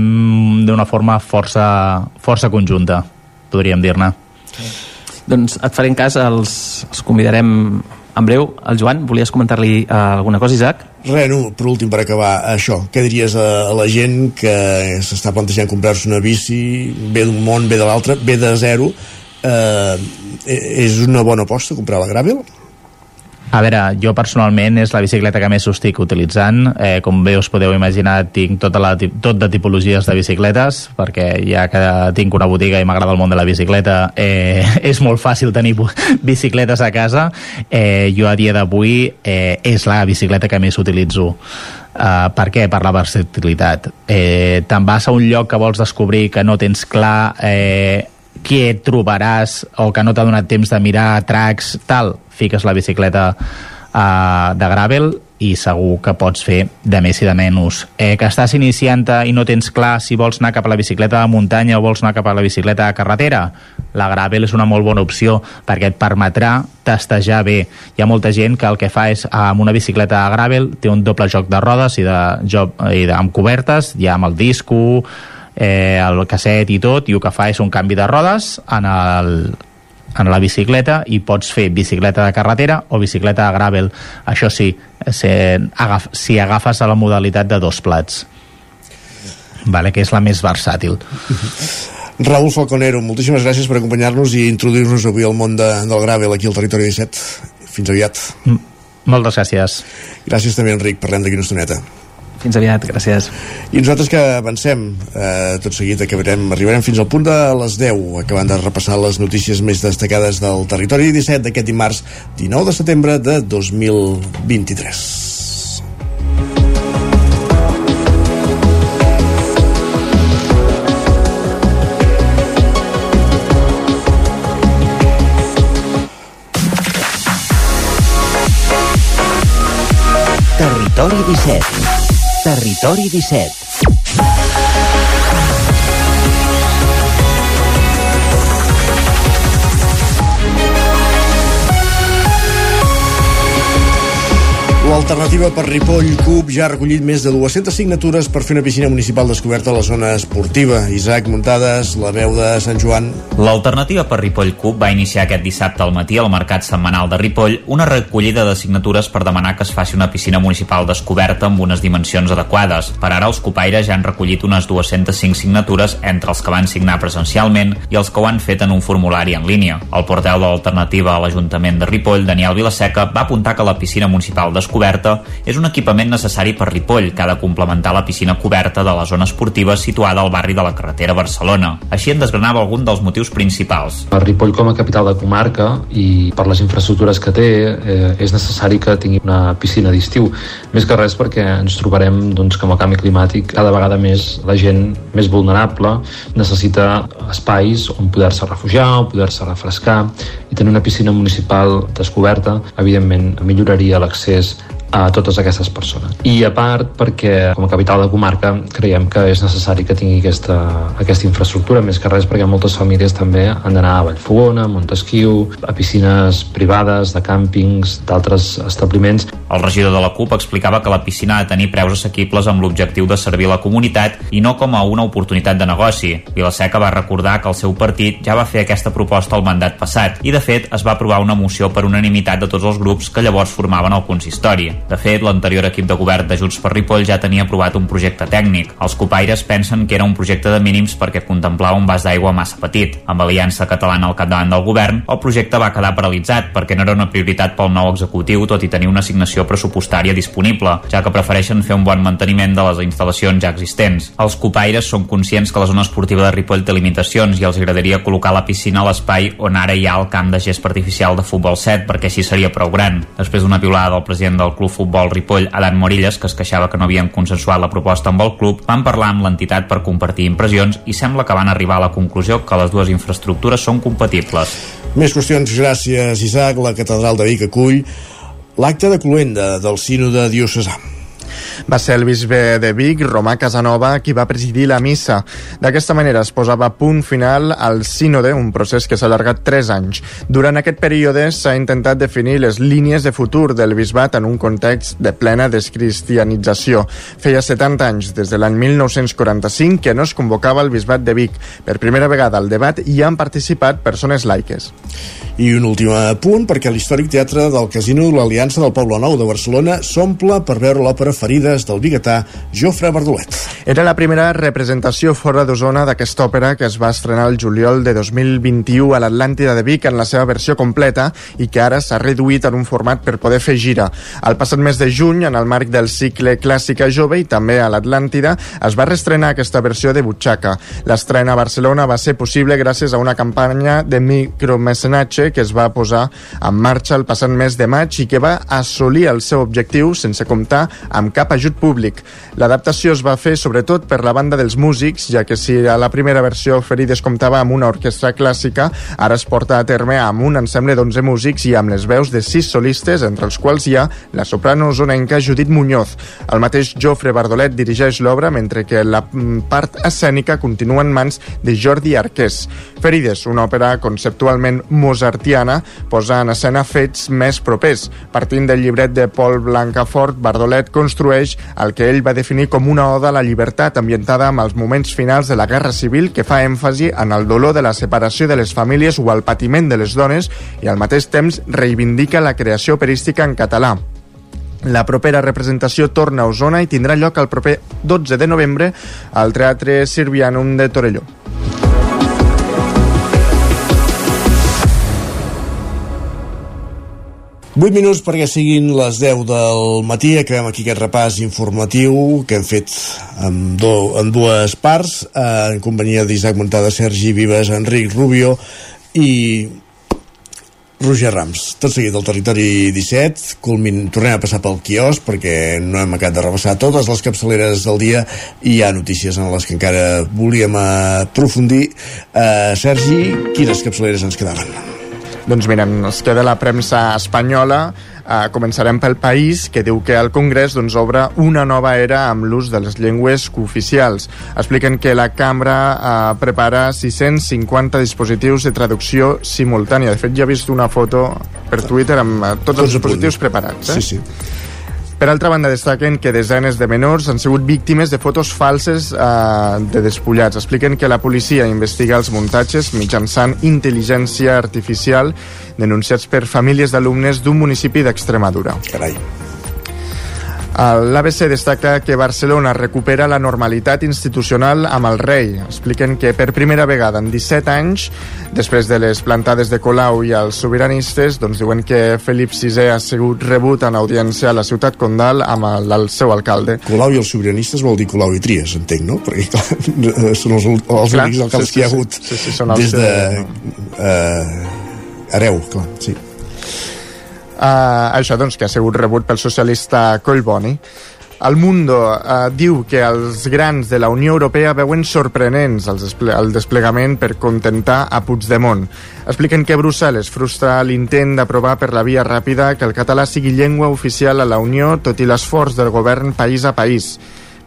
[0.68, 1.64] d'una forma força,
[2.20, 3.02] força conjunta,
[3.50, 4.12] podríem dir-ne.
[5.30, 6.52] Doncs et farem cas, els,
[6.88, 7.50] els convidarem
[8.18, 8.48] en breu.
[8.66, 10.82] El Joan, volies comentar-li uh, alguna cosa, Isaac?
[11.06, 14.54] Res, no, per últim, per acabar, això, què diries a, a la gent que
[15.06, 16.60] s'està plantejant comprar-se una bici,
[17.14, 18.90] ve d'un món, ve de l'altre, ve de zero,
[19.46, 19.96] eh,
[20.50, 22.42] és una bona aposta comprar la Gravel?
[23.50, 26.68] A veure, jo personalment és la bicicleta que més estic utilitzant.
[26.78, 31.32] Eh, com bé us podeu imaginar, tinc tota la, tot de tipologies de bicicletes, perquè
[31.48, 31.82] ja que
[32.14, 35.74] tinc una botiga i m'agrada el món de la bicicleta, eh, és molt fàcil tenir
[36.22, 37.26] bicicletes a casa.
[37.66, 41.34] Eh, jo a dia d'avui eh, és la bicicleta que més utilitzo.
[41.90, 42.68] Uh, per què?
[42.70, 43.90] Per la versatilitat.
[44.06, 48.06] Eh, Te'n vas a un lloc que vols descobrir que no tens clar eh,
[48.46, 53.30] què trobaràs o que no t'ha donat temps de mirar tracks, tal, fiques la bicicleta
[53.36, 57.86] uh, de gravel i segur que pots fer de més i de menys.
[57.96, 61.22] Eh, que estàs iniciant i no tens clar si vols anar cap a la bicicleta
[61.22, 63.46] de muntanya o vols anar cap a la bicicleta de carretera,
[63.96, 67.58] la gravel és una molt bona opció perquè et permetrà testejar bé.
[67.96, 70.92] Hi ha molta gent que el que fa és amb una bicicleta de gravel té
[70.92, 74.36] un doble joc de rodes i, de, joc, i de, amb cobertes, ja amb el
[74.36, 75.00] disco,
[75.56, 78.92] eh, el casset i tot, i el que fa és un canvi de rodes en
[78.92, 79.34] el,
[80.18, 83.92] en la bicicleta i pots fer bicicleta de carretera o bicicleta de gravel.
[84.26, 84.72] Això sí,
[85.12, 88.24] si, agaf, si agafes a la modalitat de dos plats.
[89.70, 90.96] Vale, que és la més versàtil.
[92.20, 96.50] Raúl Falconero, moltíssimes gràcies per acompanyar-nos i introduir-nos avui al món de, del gravel aquí
[96.50, 97.24] al Territori 17.
[97.70, 98.20] Fins aviat.
[99.08, 99.80] Moltes gràcies.
[100.26, 101.00] Gràcies també, Enric.
[101.00, 101.80] Parlem d'aquí una estoneta.
[102.40, 103.28] Fins aviat, gràcies.
[103.68, 108.16] I nosaltres que avancem, eh, tot seguit acabarem, arribarem fins al punt de les 10,
[108.22, 112.02] acabant de repassar les notícies més destacades del territori 17 d'aquest dimarts
[112.38, 115.28] 19 de setembre de 2023.
[130.60, 131.99] Territori 17
[132.42, 133.99] Territori 17
[144.90, 148.88] L'alternativa per Ripoll CUP ja ha recollit més de 200 signatures per fer una piscina
[148.90, 150.80] municipal descoberta a la zona esportiva.
[150.90, 153.06] Isaac Muntades, la veu de Sant Joan.
[153.38, 157.54] L'alternativa per Ripoll CUP va iniciar aquest dissabte al matí al Mercat Setmanal de Ripoll
[157.70, 161.84] una recollida de signatures per demanar que es faci una piscina municipal descoberta amb unes
[161.86, 162.90] dimensions adequades.
[162.98, 166.98] Per ara, els copaires ja han recollit unes 205 signatures entre els que van signar
[166.98, 169.78] presencialment i els que ho han fet en un formulari en línia.
[169.94, 174.10] El porteu de l'alternativa a l'Ajuntament de Ripoll, Daniel Vilaseca, va apuntar que la piscina
[174.10, 174.79] municipal descoberta
[175.44, 179.06] és un equipament necessari per Ripoll, que ha de complementar la piscina coberta de la
[179.06, 181.76] zona esportiva situada al barri de la carretera Barcelona.
[181.90, 184.04] Així en desgranava algun dels motius principals.
[184.10, 188.34] Per Ripoll com a capital de comarca i per les infraestructures que té eh, és
[188.34, 190.30] necessari que tingui una piscina d'estiu.
[190.74, 194.40] Més que res perquè ens trobarem doncs, que amb el canvi climàtic cada vegada més
[194.48, 195.96] la gent més vulnerable
[196.38, 200.00] necessita espais on poder-se refugiar, on poder-se refrescar
[200.50, 204.56] i tenir una piscina municipal descoberta evidentment milloraria l'accés
[204.90, 206.16] a totes aquestes persones.
[206.26, 210.18] I a part perquè com a capital de comarca creiem que és necessari que tingui
[210.20, 210.56] aquesta,
[211.00, 215.46] aquesta infraestructura, més que res perquè moltes famílies també han d'anar a Vallfogona, a Montesquieu,
[215.62, 219.28] a piscines privades, de càmpings, d'altres establiments.
[219.50, 222.62] El regidor de la CUP explicava que la piscina ha de tenir preus assequibles amb
[222.62, 226.12] l'objectiu de servir la comunitat i no com a una oportunitat de negoci.
[226.34, 230.20] Vilaseca va recordar que el seu partit ja va fer aquesta proposta al mandat passat
[230.22, 233.24] i, de fet, es va aprovar una moció per unanimitat de tots els grups que
[233.26, 234.70] llavors formaven el consistori.
[234.88, 238.26] De fet, l'anterior equip de govern de Junts per Ripoll ja tenia aprovat un projecte
[238.30, 238.72] tècnic.
[238.82, 242.58] Els copaires pensen que era un projecte de mínims perquè contemplava un vas d'aigua massa
[242.62, 242.98] petit.
[243.06, 246.96] Amb Aliança Catalana al capdavant del govern, el projecte va quedar paralitzat perquè no era
[246.96, 251.62] una prioritat pel nou executiu, tot i tenir una assignació pressupostària disponible, ja que prefereixen
[251.66, 254.10] fer un bon manteniment de les instal·lacions ja existents.
[254.18, 258.02] Els copaires són conscients que la zona esportiva de Ripoll té limitacions i els agradaria
[258.04, 261.26] col·locar la piscina a l'espai on ara hi ha el camp de gest artificial de
[261.26, 263.00] futbol 7 perquè així seria prou gran.
[263.18, 266.78] Després d'una piulada del president del club futbol Ripoll, Adam Morillas, que es queixava que
[266.78, 270.80] no havien consensuat la proposta amb el club, van parlar amb l'entitat per compartir impressions
[270.86, 274.54] i sembla que van arribar a la conclusió que les dues infraestructures són compatibles.
[274.94, 276.62] Més qüestions, gràcies Isaac.
[276.62, 277.82] La catedral de Vic acull
[278.60, 280.99] l'acte de cloenda del sínode diocesà.
[281.70, 285.20] Va ser el bisbe de Vic, Romà Casanova, qui va presidir la missa.
[285.60, 290.02] D'aquesta manera es posava punt final al sínode, un procés que s'ha allargat 3 anys.
[290.28, 294.98] Durant aquest període s'ha intentat definir les línies de futur del bisbat en un context
[295.00, 296.86] de plena descristianització.
[297.20, 301.36] Feia 70 anys, des de l'any 1945, que no es convocava el bisbat de Vic.
[301.64, 304.70] Per primera vegada al debat hi han participat persones laiques.
[305.40, 309.24] I un últim punt, perquè l'històric teatre del Casino de l'Aliança del Poble Nou de
[309.28, 313.36] Barcelona s'omple per veure l'òpera Ferides del biguetà Jofre Bardolet.
[313.70, 317.92] Era la primera representació fora d'Osona d'aquesta òpera que es va estrenar el juliol de
[317.94, 321.04] 2021 a l'Atlàntida de Vic en la seva versió completa
[321.38, 323.86] i que ara s'ha reduït en un format per poder fer gira.
[324.26, 327.68] El passat mes de juny, en el marc del cicle Clàssica Jove i també a
[327.70, 328.34] l'Atlàntida,
[328.66, 330.56] es va reestrenar aquesta versió de butxaca.
[330.90, 335.68] L'estrena a Barcelona va ser possible gràcies a una campanya de micromecenatge que es va
[335.70, 336.08] posar
[336.40, 340.26] en marxa el passat mes de maig i que va assolir el seu objectiu sense
[340.26, 342.00] comptar amb cap ajut públic.
[342.40, 345.90] L'adaptació es va fer sobretot per la banda dels músics, ja que si a la
[345.92, 350.40] primera versió Ferides comptava amb una orquestra clàssica, ara es porta a terme amb un
[350.40, 353.88] ensemble d'11 músics i amb les veus de sis solistes, entre els quals hi ha
[354.16, 355.96] la soprano zonenca Judit Muñoz.
[356.32, 361.20] El mateix Jofre Bardolet dirigeix l'obra, mentre que la mm, part escènica continua en mans
[361.42, 362.46] de Jordi Arqués.
[362.80, 365.58] Ferides, una òpera conceptualment mozartiana,
[365.92, 367.88] posa en escena fets més propers.
[368.12, 372.88] Partint del llibret de Paul Blancafort, Bardolet construeix el que ell va definir com una
[372.94, 376.40] oda a la llibertat ambientada amb els moments finals de la Guerra Civil que fa
[376.46, 379.94] èmfasi en el dolor de la separació de les famílies o el patiment de les
[379.94, 383.76] dones i al mateix temps reivindica la creació operística en català.
[384.64, 388.74] La propera representació torna a Osona i tindrà lloc el proper 12 de novembre
[389.12, 391.19] al Teatre Sirvianum de Torelló.
[397.60, 400.14] 8 minuts perquè siguin les 10 del matí.
[400.16, 402.72] Acabem aquí aquest repàs informatiu que hem fet
[403.20, 408.38] en, do, en dues parts, eh, en companyia d'Isaac Montada, Sergi Vives, Enric Rubio
[408.96, 409.10] i
[410.80, 411.44] Roger Rams.
[411.60, 416.16] Tot seguit del territori 17, culmin, tornem a passar pel quios perquè no hem acabat
[416.16, 418.06] de repassar totes les capçaleres del dia
[418.40, 421.66] i hi ha notícies en les que encara volíem aprofundir.
[422.14, 423.02] Eh, Sergi,
[423.36, 424.79] quines capçaleres ens quedaven?
[425.28, 427.60] Doncs mira, ens queda la premsa espanyola.
[428.00, 432.26] Uh, començarem pel país, que diu que el Congrés doncs, obre una nova era amb
[432.26, 434.08] l'ús de les llengües cooficials.
[434.34, 439.94] Expliquen que la cambra uh, prepara 650 dispositius de traducció simultània.
[439.94, 441.06] De fet, ja he vist una foto
[441.50, 443.70] per Twitter amb tots, tots els dispositius preparats.
[443.70, 443.78] Eh?
[443.78, 444.48] Sí, sí.
[445.00, 449.56] Per altra banda, destaquen que desenes de menors han sigut víctimes de fotos falses eh,
[449.72, 450.36] de despullats.
[450.36, 455.14] Expliquen que la policia investiga els muntatges mitjançant intel·ligència artificial
[455.56, 458.58] denunciats per famílies d'alumnes d'un municipi d'Extremadura.
[458.68, 458.92] Carai.
[460.56, 465.30] L'ABC destaca que Barcelona recupera la normalitat institucional amb el rei.
[465.40, 467.86] Expliquen que per primera vegada en 17 anys,
[468.36, 472.80] després de les plantades de Colau i els sobiranistes, doncs diuen que Felip VI ha
[472.82, 476.58] sigut rebut en audiència a la ciutat condal amb el, el seu alcalde.
[476.66, 478.98] Colau i els sobiranistes vol dir Colau i Tries, entenc, no?
[479.06, 479.46] Perquè clar,
[480.20, 482.54] són els, els clar, únics alcaldes sí, sí, que hi ha hagut sí, sí, són
[482.58, 482.92] des de...
[483.78, 484.46] Eh,
[485.16, 485.96] hereu, clar, sí.
[487.40, 490.50] Uh, això, doncs, que ha sigut rebut pel socialista Collboni.
[491.24, 496.12] El Mundo uh, diu que els grans de la Unió Europea veuen sorprenents el, desple
[496.16, 498.66] el desplegament per contentar a Puigdemont.
[499.06, 503.72] Expliquen que Brussel·les frustra l'intent d'aprovar per la via ràpida que el català sigui llengua
[503.72, 506.94] oficial a la Unió, tot i l'esforç del govern país a país.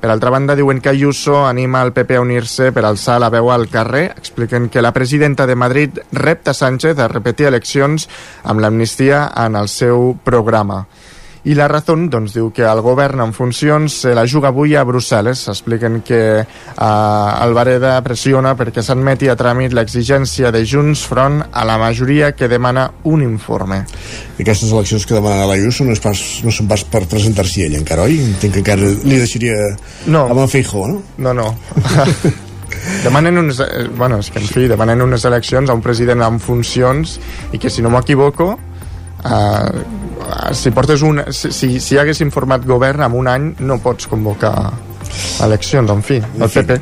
[0.03, 3.47] Per altra banda, diuen que Ayuso anima el PP a unir-se per alçar la veu
[3.53, 4.09] al carrer.
[4.19, 8.09] Expliquen que la presidenta de Madrid repta Sánchez a repetir eleccions
[8.43, 10.81] amb l'amnistia en el seu programa.
[11.43, 14.85] I la Razón doncs, diu que el govern en funcions se la juga avui a
[14.87, 15.41] Brussel·les.
[15.51, 16.45] Expliquen que eh,
[16.77, 22.85] Alvareda pressiona perquè s'admeti a tràmit l'exigència de Junts front a la majoria que demana
[23.11, 23.81] un informe.
[24.39, 28.07] Aquestes eleccions que demana l'Ayuso no, és pas, no són pas per presentar-s'hi ell encara,
[28.07, 28.21] oi?
[28.23, 29.57] Entenc que encara li deixaria
[30.07, 30.29] no.
[30.29, 31.01] amb en Feijó, no?
[31.27, 31.51] No, no.
[33.03, 36.39] demanen unes, eh, bueno, és que en fi, demanen unes eleccions a un president en
[36.39, 37.19] funcions
[37.51, 40.02] i que si no m'equivoco uh,
[40.53, 44.71] si portes un, si, si, si hagués informat govern en un any no pots convocar
[45.43, 46.81] eleccions, en fi, el PP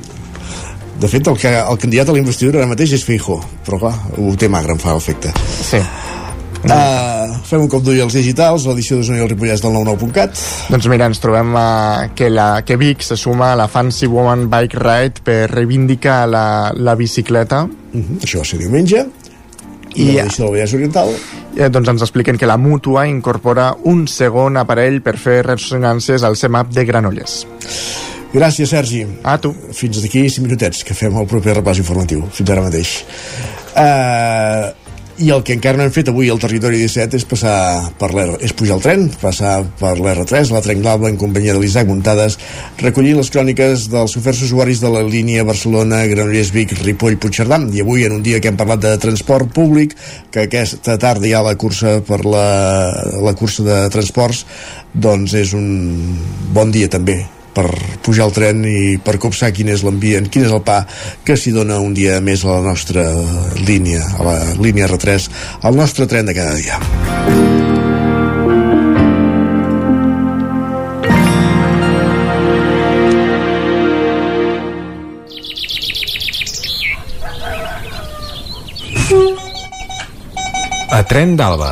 [1.02, 3.94] de fet, el, que, el candidat a la investidura ara mateix és Feijó, però clar,
[4.22, 5.32] ho té magre, em fa efecte.
[5.66, 5.80] Sí.
[6.62, 10.44] Uh, fem un cop d'ull als digitals, l'edició d'Osona i el Ripollès del 99.cat.
[10.70, 14.46] Doncs mira, ens trobem uh, que, la, que Vic se suma a la Fancy Woman
[14.52, 16.46] Bike Ride per reivindicar la,
[16.78, 17.64] la bicicleta.
[17.66, 18.22] Uh -huh.
[18.22, 19.08] Això va ser diumenge.
[19.96, 21.12] I, Divisió del Vallès Oriental
[21.58, 26.38] eh, doncs ens expliquen que la Mútua incorpora un segon aparell per fer ressonàncies al
[26.40, 27.42] CEMAP de Granollers.
[28.32, 29.02] Gràcies, Sergi.
[29.28, 29.52] A tu.
[29.76, 32.24] Fins d'aquí 5 minutets, que fem el proper repàs informatiu.
[32.32, 32.94] Fins ara mateix.
[33.72, 34.72] Uh,
[35.22, 37.56] i el que encara no hem fet avui al territori 17 és passar
[38.00, 41.62] per l'R, és pujar el tren, passar per l'R3, la Tren Glava en companyia de
[41.62, 42.38] l'Isaac Muntades,
[42.82, 47.62] recollir les cròniques dels oferts usuaris de la línia Barcelona, Granollers, Vic, Ripoll, Puigcerdà.
[47.72, 49.94] I avui en un dia que hem parlat de transport públic
[50.34, 52.48] que aquesta tarda hi ha la cursa per la,
[53.22, 54.46] la cursa de transports
[54.94, 55.70] doncs és un
[56.56, 57.22] bon dia també
[57.56, 57.68] per
[58.04, 60.82] pujar al tren i per copsar quin és l'ambient, quin és el pa
[61.26, 63.06] que s'hi dona un dia més a la nostra
[63.68, 65.30] línia, a la línia R3,
[65.68, 66.80] al nostre tren de cada dia.
[80.92, 81.72] A Tren d'Alba,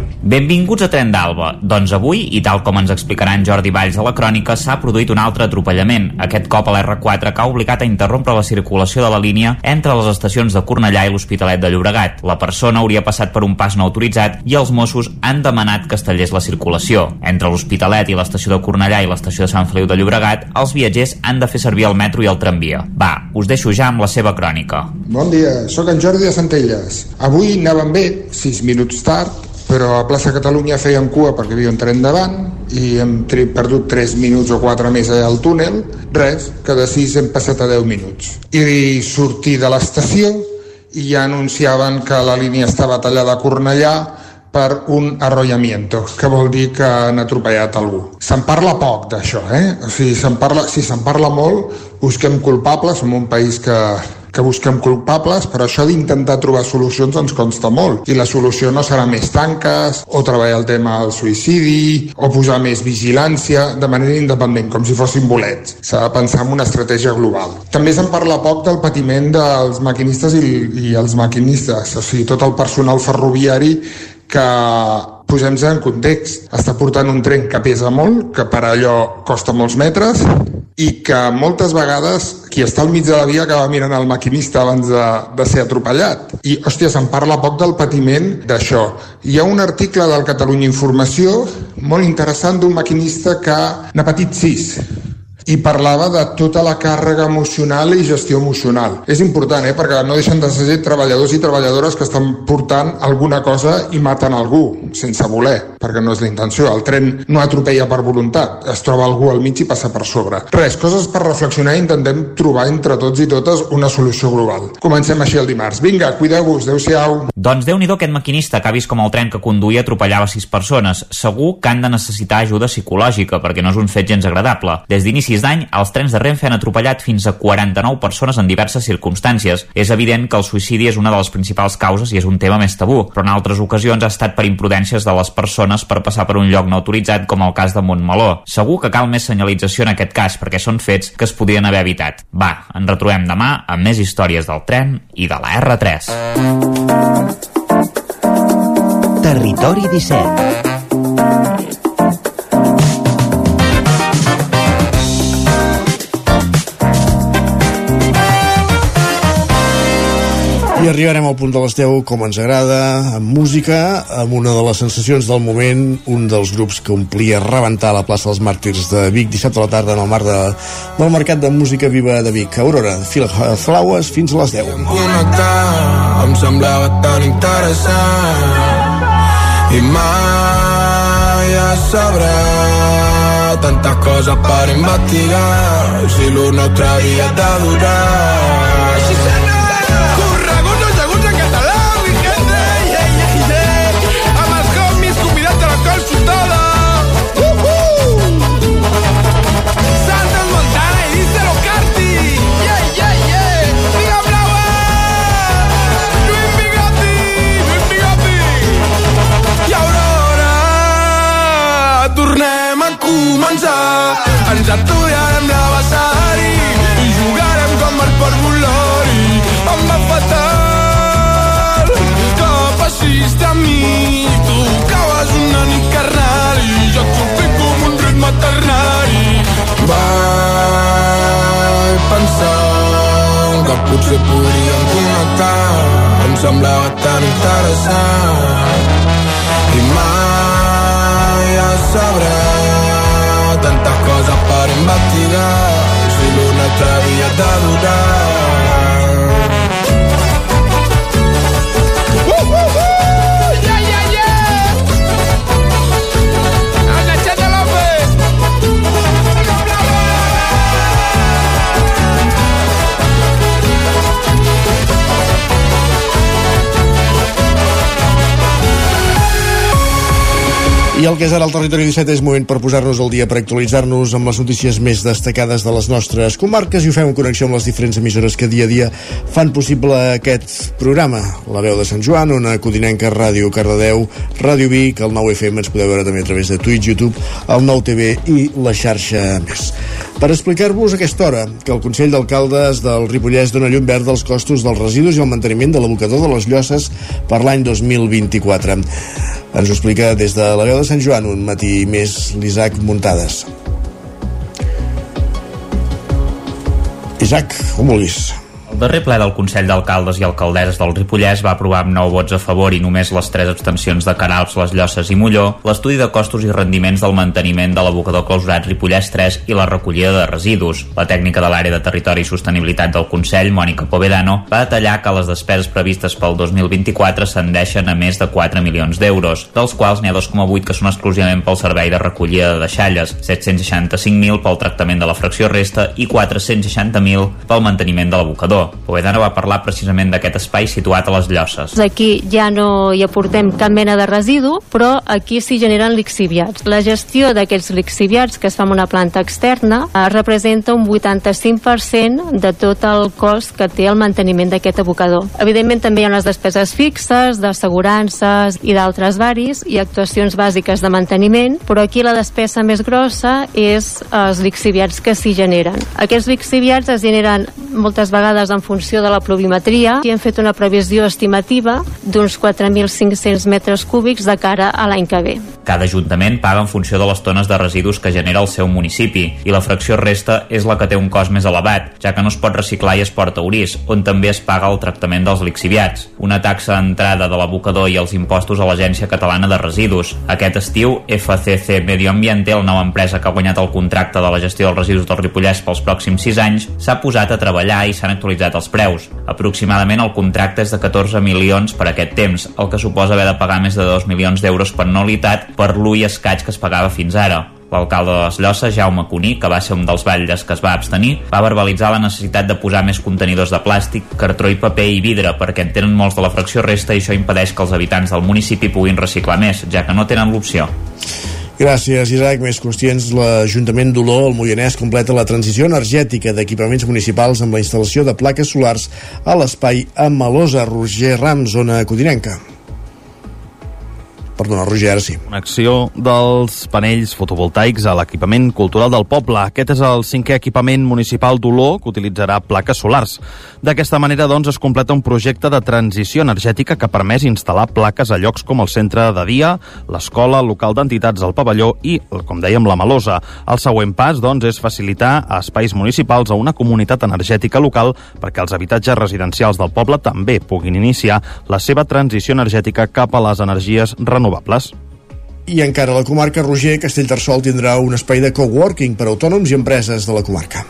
[0.21, 1.47] Benvinguts a Tren d'Alba.
[1.65, 5.09] Doncs avui, i tal com ens explicarà en Jordi Valls a la crònica, s'ha produït
[5.09, 9.09] un altre atropellament, aquest cop a l'R4 que ha obligat a interrompre la circulació de
[9.09, 12.21] la línia entre les estacions de Cornellà i l'Hospitalet de Llobregat.
[12.21, 15.97] La persona hauria passat per un pas no autoritzat i els Mossos han demanat que
[15.97, 17.09] es tallés la circulació.
[17.25, 21.17] Entre l'Hospitalet i l'estació de Cornellà i l'estació de Sant Feliu de Llobregat, els viatgers
[21.25, 22.85] han de fer servir el metro i el tramvia.
[22.93, 24.85] Va, us deixo ja amb la seva crònica.
[25.09, 27.07] Bon dia, sóc en Jordi de Centelles.
[27.17, 31.71] Avui anàvem bé, 6 minuts tard, però a plaça Catalunya fèiem cua perquè hi havia
[31.71, 32.33] un tren davant
[32.75, 33.21] i hem
[33.55, 35.79] perdut 3 minuts o 4 més al túnel,
[36.11, 38.33] res, que de 6 hem passat a 10 minuts.
[38.51, 40.33] I sortir de l'estació
[40.99, 43.95] i ja anunciaven que la línia estava tallada a Cornellà
[44.51, 48.01] per un arrollamiento, que vol dir que han atropellat algú.
[48.19, 49.77] Se'n parla poc d'això, eh?
[49.87, 53.77] O sigui, se'n parla, si se'n parla molt, busquem culpables, som un país que
[54.31, 58.07] que busquem culpables, però això d'intentar trobar solucions ens consta molt.
[58.09, 62.61] I la solució no serà més tanques, o treballar el tema del suïcidi, o posar
[62.63, 65.77] més vigilància de manera independent, com si fossin bolets.
[65.85, 67.57] S'ha de pensar en una estratègia global.
[67.71, 70.55] També se'n parla poc del patiment dels maquinistes i,
[70.91, 73.75] i els maquinistes, o sigui, tot el personal ferroviari
[74.31, 74.47] que
[75.31, 76.49] posem-se en context.
[76.51, 78.95] Està portant un tren que pesa molt, que per allò
[79.27, 80.25] costa molts metres,
[80.81, 84.63] i que moltes vegades qui està al mig de la via acaba mirant el maquinista
[84.63, 85.05] abans de,
[85.37, 86.35] de ser atropellat.
[86.41, 88.87] I, hòstia, se'n parla poc del patiment d'això.
[89.27, 91.45] Hi ha un article del Catalunya Informació
[91.81, 93.57] molt interessant d'un maquinista que
[93.93, 94.75] n'ha patit sis
[95.47, 99.01] i parlava de tota la càrrega emocional i gestió emocional.
[99.07, 99.75] És important, eh?
[99.77, 104.35] perquè no deixen de ser treballadors i treballadores que estan portant alguna cosa i maten
[104.37, 106.69] algú, sense voler, perquè no és la intenció.
[106.71, 110.43] El tren no atropella per voluntat, es troba algú al mig i passa per sobre.
[110.53, 114.69] Res, coses per reflexionar i intentem trobar entre tots i totes una solució global.
[114.81, 115.81] Comencem així el dimarts.
[115.83, 117.17] Vinga, cuideu-vos, adeu-siau.
[117.35, 120.45] Doncs déu nhi aquest maquinista que ha vist com el tren que conduïa atropellava sis
[120.47, 121.03] persones.
[121.11, 124.79] Segur que han de necessitar ajuda psicològica, perquè no és un fet gens agradable.
[124.91, 128.83] Des d'inicis d'any, els trens de Renfe han atropellat fins a 49 persones en diverses
[128.83, 129.65] circumstàncies.
[129.73, 132.57] És evident que el suïcidi és una de les principals causes i és un tema
[132.59, 136.27] més tabú, però en altres ocasions ha estat per imprudències de les persones per passar
[136.27, 138.41] per un lloc no autoritzat, com el cas de Montmeló.
[138.45, 141.85] Segur que cal més senyalització en aquest cas, perquè són fets que es podien haver
[141.85, 142.25] evitat.
[142.35, 146.11] Va, ens retrobem demà amb més històries del tren i de la R3.
[149.21, 150.70] Territori 17
[160.81, 162.77] I arribarem al punt de les 10, com ens agrada,
[163.19, 167.91] amb música, amb una de les sensacions del moment, un dels grups que omplia rebentar
[167.93, 170.39] la plaça dels Màrtirs de Vic dissabte a la tarda en el marc de,
[170.97, 172.57] del Mercat de Música Viva de Vic.
[172.65, 174.73] Aurora, Phil Flowers, fins a les 10.
[176.25, 179.05] Em semblava tan interessant
[179.77, 182.41] i mai a sabrà
[183.61, 188.70] tantes coses per investigar si l'un nostre havia de durar
[229.91, 231.61] Vaig
[232.11, 232.65] pensar
[233.67, 235.65] que potser podríem connectar.
[236.25, 238.85] Em semblava tan interessant.
[239.79, 242.41] I mai es sabrà
[243.67, 245.59] tantes coses per investigar.
[246.15, 248.50] Si l'una t'havia de durar
[271.01, 273.39] I el que és ara el Territori 17 és moment per posar-nos al dia, per
[273.39, 277.47] actualitzar-nos amb les notícies més destacades de les nostres comarques i ho fem en connexió
[277.47, 278.91] amb les diferents emissores que dia a dia
[279.33, 281.23] fan possible aquest programa.
[281.49, 284.05] La veu de Sant Joan, una Codinenca, Ràdio Cardedeu,
[284.43, 287.65] Ràdio Vic, el 9 FM, ens podeu veure també a través de Twitch, YouTube, el
[287.65, 289.71] 9 TV i la xarxa més.
[290.21, 294.61] Per explicar-vos aquesta hora que el Consell d'Alcaldes del Ripollès dona llum verd als costos
[294.61, 296.91] dels residus i el manteniment de l'abocador de les Llosses
[297.25, 298.83] per l'any 2024.
[299.51, 303.43] Ens ho explica des de la veu de Sant Joan, un matí més l'Isaac Muntades.
[307.21, 308.40] Isaac, com vulguis.
[308.81, 312.39] Darrer ple del Consell d'Alcaldes i Alcaldesses del Ripollès va aprovar amb 9 vots a
[312.41, 316.41] favor i només les 3 abstencions de Canals, les Llosses i Molló l'estudi de costos
[316.41, 320.81] i rendiments del manteniment de l'abocador clausurat Ripollès 3 i la recollida de residus.
[320.97, 325.13] La tècnica de l'àrea de territori i sostenibilitat del Consell, Mònica Povedano, va detallar que
[325.13, 330.09] les despeses previstes pel 2024 s'endeixen a més de 4 milions d'euros, dels quals n'hi
[330.09, 335.13] ha 2,8 que són exclusivament pel servei de recollida de deixalles, 765.000 pel tractament de
[335.13, 338.70] la fracció resta i 460.000 pel manteniment de l'abocador.
[338.85, 341.77] Povedano va parlar precisament d'aquest espai situat a les Llosses.
[341.79, 346.65] Aquí ja no hi aportem cap mena de residu, però aquí s'hi generen lixiviats.
[346.65, 352.31] La gestió d'aquests lixiviats, que es fa en una planta externa, eh, representa un 85%
[352.31, 355.27] de tot el cost que té el manteniment d'aquest abocador.
[355.39, 360.89] Evidentment també hi ha les despeses fixes, d'assegurances i d'altres varis i actuacions bàsiques de
[360.89, 365.77] manteniment, però aquí la despesa més grossa és els lixiviats que s'hi generen.
[366.01, 370.53] Aquests lixiviats es generen moltes vegades en funció de la pluviometria i hem fet una
[370.53, 375.35] previsió estimativa d'uns 4.500 metres cúbics de cara a l'any que ve.
[375.63, 379.27] Cada ajuntament paga en funció de les tones de residus que genera el seu municipi
[379.45, 382.31] i la fracció resta és la que té un cost més elevat, ja que no
[382.33, 386.07] es pot reciclar i es porta Orís, on també es paga el tractament dels lixiviats,
[386.17, 390.15] una taxa d'entrada de l'abocador i els impostos a l'Agència Catalana de Residus.
[390.27, 394.41] Aquest estiu, FCC Medio Ambiente, la nova empresa que ha guanyat el contracte de la
[394.41, 398.15] gestió dels residus del Ripollès pels pròxims 6 anys, s'ha posat a treballar i s'han
[398.17, 399.07] actualitzat els preus.
[399.29, 403.37] Aproximadament el contracte és de 14 milions per aquest temps, el que suposa haver de
[403.37, 406.89] pagar més de 2 milions d'euros per nul·litat per l'1 i escaig que es pagava
[406.89, 407.43] fins ara.
[407.71, 410.73] L'alcalde de les Llosses, Jaume Cuní, que va ser un dels batlles que es va
[410.75, 414.99] abstenir, va verbalitzar la necessitat de posar més contenidors de plàstic, cartró i paper i
[415.05, 418.11] vidre, perquè en tenen molts de la fracció resta i això impedeix que els habitants
[418.11, 420.67] del municipi puguin reciclar més, ja que no tenen l'opció.
[421.61, 422.39] Gràcies, Isaac.
[422.41, 423.11] Més qüestions.
[423.13, 428.49] L'Ajuntament d'Oló, el Moianès, completa la transició energètica d'equipaments municipals amb la instal·lació de plaques
[428.55, 428.87] solars
[429.21, 432.39] a l'espai Amalosa, Roger Ram, zona codinenca.
[434.41, 435.19] Perdona, Roger, ara sí.
[435.21, 439.37] Connexió dels panells fotovoltaics a l'equipament cultural del poble.
[439.37, 443.19] Aquest és el cinquè equipament municipal d'Oló que utilitzarà plaques solars.
[443.61, 448.17] D'aquesta manera, doncs, es completa un projecte de transició energètica que permès instal·lar plaques a
[448.17, 449.51] llocs com el centre de dia,
[449.85, 453.19] l'escola, el local d'entitats del pavelló i, com dèiem, la Malosa.
[453.45, 458.41] El següent pas, doncs, és facilitar a espais municipals a una comunitat energètica local perquè
[458.41, 463.45] els habitatges residencials del poble també puguin iniciar la seva transició energètica cap a les
[463.45, 464.30] energies renovables.
[465.51, 469.51] I encara a la comarca, Roger, Castellterçol tindrà un espai de coworking per a autònoms
[469.51, 470.63] i empreses de la comarca.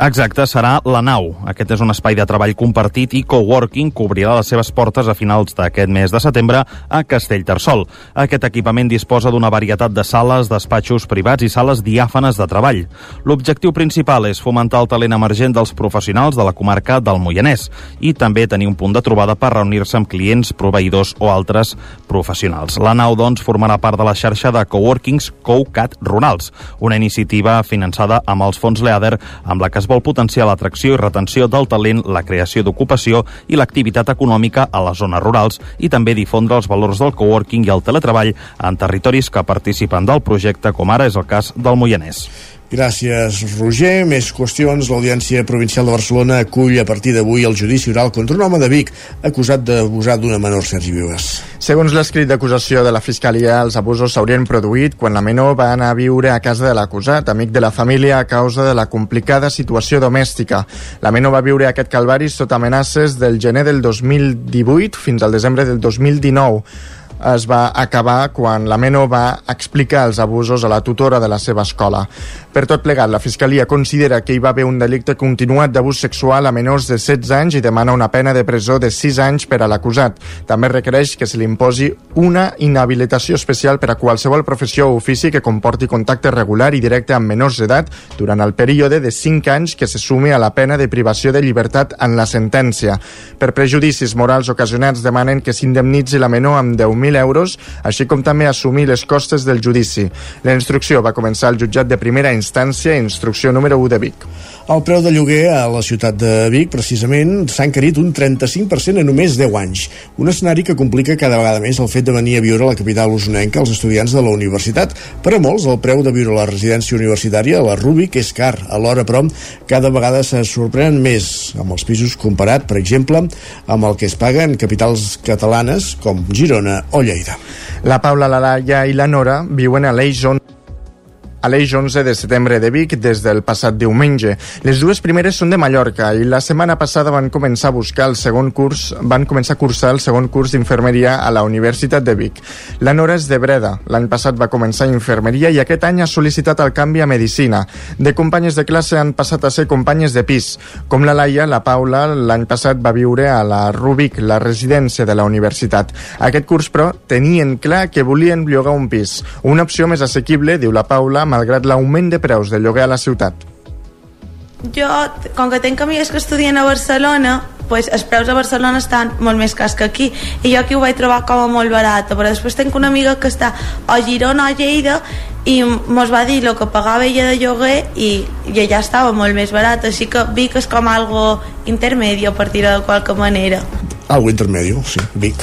[0.00, 1.32] Exacte, serà la nau.
[1.50, 5.14] Aquest és un espai de treball compartit i coworking que obrirà les seves portes a
[5.16, 7.86] finals d'aquest mes de setembre a Castellterçol.
[8.14, 12.82] Aquest equipament disposa d'una varietat de sales, despatxos privats i sales diàfanes de treball.
[13.24, 17.68] L'objectiu principal és fomentar el talent emergent dels professionals de la comarca del Moianès
[18.00, 21.76] i també tenir un punt de trobada per reunir-se amb clients, proveïdors o altres
[22.08, 22.78] professionals.
[22.80, 28.20] La nau, doncs, formarà part de la xarxa de coworkings CoCat Ronals, una iniciativa finançada
[28.26, 32.04] amb els fons LEADER amb la que es vol potenciar l'atracció i retenció del talent,
[32.04, 37.00] la creació d'ocupació i l'activitat econòmica a les zones rurals i també difondre els valors
[37.00, 41.28] del coworking i el teletreball en territoris que participen del projecte, com ara és el
[41.30, 42.26] cas del Moianès.
[42.70, 44.04] Gràcies, Roger.
[44.06, 44.86] Més qüestions.
[44.92, 48.68] L'Audiència Provincial de Barcelona acull a partir d'avui el judici oral contra un home de
[48.70, 48.92] Vic
[49.26, 51.26] acusat d'abusar d'una menor Sergi Vives.
[51.58, 55.90] Segons l'escrit d'acusació de la Fiscalia, els abusos s'haurien produït quan la menor va anar
[55.90, 59.50] a viure a casa de l'acusat, amic de la família, a causa de la complicada
[59.50, 60.62] situació domèstica.
[61.02, 65.66] La menor va viure aquest calvari sota amenaces del gener del 2018 fins al desembre
[65.66, 66.62] del 2019
[67.20, 71.38] es va acabar quan la Meno va explicar els abusos a la tutora de la
[71.38, 72.06] seva escola.
[72.50, 76.46] Per tot plegat, la Fiscalia considera que hi va haver un delicte continuat d'abús sexual
[76.46, 79.60] a menors de 16 anys i demana una pena de presó de 6 anys per
[79.62, 80.18] a l'acusat.
[80.46, 85.30] També requereix que se li imposi una inhabilitació especial per a qualsevol professió o ofici
[85.30, 89.76] que comporti contacte regular i directe amb menors d'edat durant el període de 5 anys
[89.76, 92.98] que se sume a la pena de privació de llibertat en la sentència.
[93.38, 98.22] Per prejudicis morals ocasionats demanen que s'indemnitzi la menor amb 10.000 1.000 euros, així com
[98.22, 100.06] també assumir les costes del judici.
[100.44, 102.39] La instrucció va començar al jutjat de primera instància,
[102.98, 104.14] instrucció número 1 de Vic.
[104.70, 109.08] El preu de lloguer a la ciutat de Vic, precisament, s'ha encarit un 35% en
[109.08, 109.88] només 10 anys.
[110.22, 112.78] Un escenari que complica cada vegada més el fet de venir a viure a la
[112.78, 114.94] capital usonenca als estudiants de la universitat.
[115.24, 118.52] Per a molts, el preu de viure a la residència universitària, la Rubik, és car.
[118.70, 119.24] Alhora, però,
[119.66, 123.24] cada vegada se sorprenen més amb els pisos comparat, per exemple,
[123.66, 127.40] amb el que es paga en capitals catalanes com Girona o Lleida.
[127.82, 130.59] La Paula, la Laia i la Nora viuen a l'Eix 11
[131.40, 134.36] a l'Eix 11 de setembre de Vic des del passat diumenge.
[134.66, 138.16] Les dues primeres són de Mallorca i la setmana passada van començar a buscar el
[138.20, 142.42] segon curs, van començar a cursar el segon curs d'infermeria a la Universitat de Vic.
[142.80, 143.78] La Nora és de Breda.
[143.88, 147.62] L'any passat va començar infermeria i aquest any ha sol·licitat el canvi a medicina.
[147.98, 150.52] De companyes de classe han passat a ser companyes de pis.
[150.88, 155.16] Com la Laia, la Paula l'any passat va viure a la Rubik, la residència de
[155.16, 155.94] la universitat.
[156.20, 159.20] Aquest curs, però, tenien clar que volien llogar un pis.
[159.42, 162.98] Una opció més assequible, diu la Paula, malgrat l'augment de preus de lloguer a la
[162.98, 163.46] ciutat.
[164.76, 164.90] Jo,
[165.38, 167.38] com que tenc amigues que estudien a Barcelona,
[167.70, 170.10] pues, els preus a Barcelona estan molt més cars que aquí.
[170.42, 172.10] I jo aquí ho vaig trobar com a molt barat.
[172.10, 173.54] Però després tenc una amiga que està
[173.86, 174.98] a Girona o a Lleida
[175.48, 178.10] i mos va dir el que pagava ella de lloguer i,
[178.52, 179.86] i allà estava molt més barat.
[179.88, 183.62] Així que Vic és com algo intermedio per dir de qualque manera.
[184.08, 185.40] Algo intermedio, sí, Vic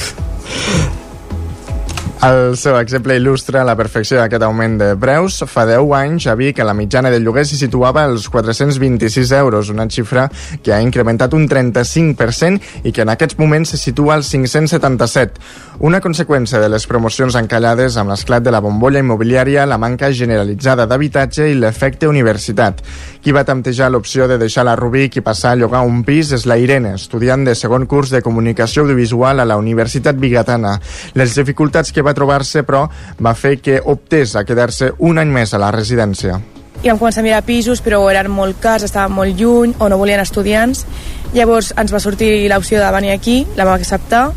[2.26, 5.36] el seu exemple il·lustra la perfecció d'aquest augment de preus.
[5.46, 9.86] Fa 10 anys a Vic, la mitjana del lloguer s'hi situava als 426 euros, una
[9.86, 10.26] xifra
[10.62, 15.38] que ha incrementat un 35% i que en aquests moments se situa als 577.
[15.78, 20.88] Una conseqüència de les promocions encallades amb l'esclat de la bombolla immobiliària, la manca generalitzada
[20.90, 22.82] d'habitatge i l'efecte universitat.
[23.22, 26.48] Qui va temptejar l'opció de deixar la Rubik i passar a llogar un pis és
[26.50, 30.80] la Irene, estudiant de segon curs de comunicació audiovisual a la Universitat Bigatana.
[31.14, 32.86] Les dificultats que va trobar-se, però,
[33.20, 36.40] va fer que optés a quedar-se un any més a la residència
[36.78, 39.96] i vam començar a mirar pisos però eren molt cars, estaven molt lluny o no
[39.98, 40.84] volien estudiants
[41.34, 44.28] llavors ens va sortir l'opció de venir aquí la vam acceptar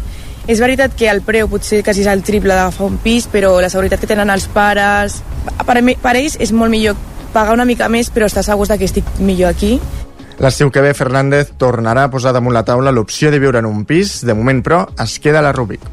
[0.48, 3.70] és veritat que el preu potser quasi és el triple d'agafar un pis, però la
[3.70, 5.22] seguretat que tenen els pares...
[5.68, 6.98] Per, mi, per ells és molt millor
[7.32, 9.76] pagar una mica més, però estar segurs que estic millor aquí.
[10.42, 13.86] L'estiu que ve, Fernández tornarà a posar damunt la taula l'opció de viure en un
[13.86, 14.18] pis.
[14.26, 15.86] De moment, però, es queda a la Rubik.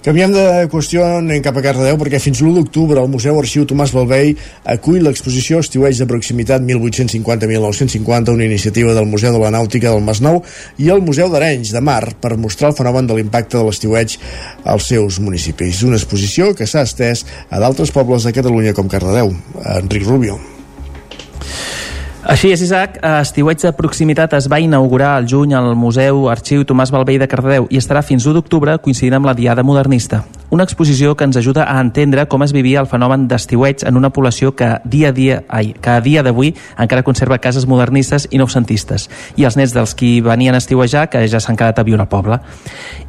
[0.00, 0.42] Canviem de
[0.72, 4.30] qüestió, anem cap a Cardedeu, perquè fins l'1 d'octubre el Museu Arxiu Tomàs Balvei
[4.72, 10.40] acull l'exposició Estiueig de proximitat 1850-1950, una iniciativa del Museu de la Nàutica del Masnou
[10.80, 14.16] i el Museu d'Arenys de Mar per mostrar el fenomen de l'impacte de l'estiueig
[14.64, 15.82] als seus municipis.
[15.84, 19.34] Una exposició que s'ha estès a d'altres pobles de Catalunya com Cardedeu.
[19.76, 20.40] Enric Rubio.
[22.28, 22.98] Així és, Isaac.
[23.00, 27.70] Estiueig de proximitat es va inaugurar al juny al Museu Arxiu Tomàs Balvei de Cardedeu
[27.72, 30.20] i estarà fins 1 d'octubre coincidint amb la Diada Modernista.
[30.50, 34.08] Una exposició que ens ajuda a entendre com es vivia el fenomen d'estiueig en una
[34.10, 38.40] població que dia a dia, ai, que a dia d'avui encara conserva cases modernistes i
[38.40, 39.06] noucentistes
[39.38, 42.10] i els nets dels qui venien a estiuejar que ja s'han quedat a viure al
[42.10, 42.40] poble.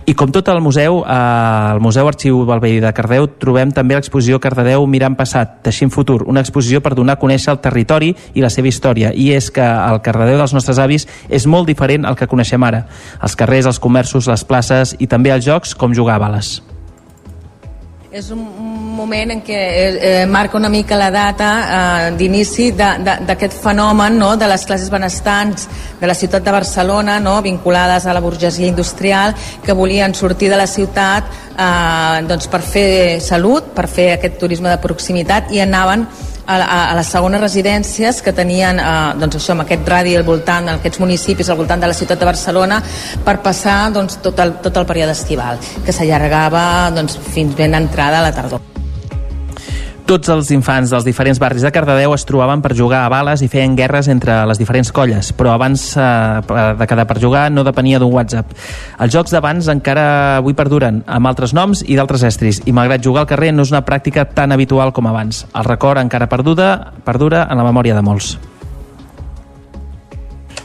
[0.06, 4.38] I com tot el museu, eh, al Museu Arxiu Balvei de Cardedeu trobem també l'exposició
[4.40, 8.54] Cardedeu mirant passat, teixint futur, una exposició per donar a conèixer el territori i la
[8.54, 9.16] seva història.
[9.16, 12.86] I és que el Cardedeu dels nostres avis és molt diferent al que coneixem ara.
[13.22, 16.62] Els carrers, els comerços, les places i també els jocs com jugar a bales.
[18.12, 18.42] És un
[18.92, 24.34] moment en què eh, marca una mica la data eh, d'inici d'aquest fenomen no?
[24.36, 25.70] de les classes benestants
[26.02, 27.38] de la ciutat de Barcelona, no?
[27.42, 29.32] vinculades a la burgesia industrial,
[29.64, 32.92] que volien sortir de la ciutat eh, doncs per fer
[33.24, 36.04] salut, per fer aquest turisme de proximitat i anaven
[36.46, 38.90] a, a, a les segones residències que tenien eh,
[39.22, 42.20] doncs això, amb aquest radi al voltant, en aquests municipis al voltant de la ciutat
[42.20, 42.82] de Barcelona
[43.26, 46.66] per passar doncs, tot, el, tot el període estival que s'allargava
[46.96, 48.81] doncs, fins ben entrada a la tardor.
[50.12, 53.48] Tots els infants dels diferents barris de Cardedeu es trobaven per jugar a bales i
[53.48, 56.04] feien guerres entre les diferents colles, però abans eh,
[56.76, 58.52] de quedar per jugar no depenia d'un WhatsApp.
[59.00, 60.04] Els jocs d'abans encara
[60.44, 63.72] avui perduren, amb altres noms i d'altres estris, i malgrat jugar al carrer no és
[63.72, 65.46] una pràctica tan habitual com abans.
[65.56, 66.74] El record encara perduda,
[67.08, 68.36] perdura en la memòria de molts.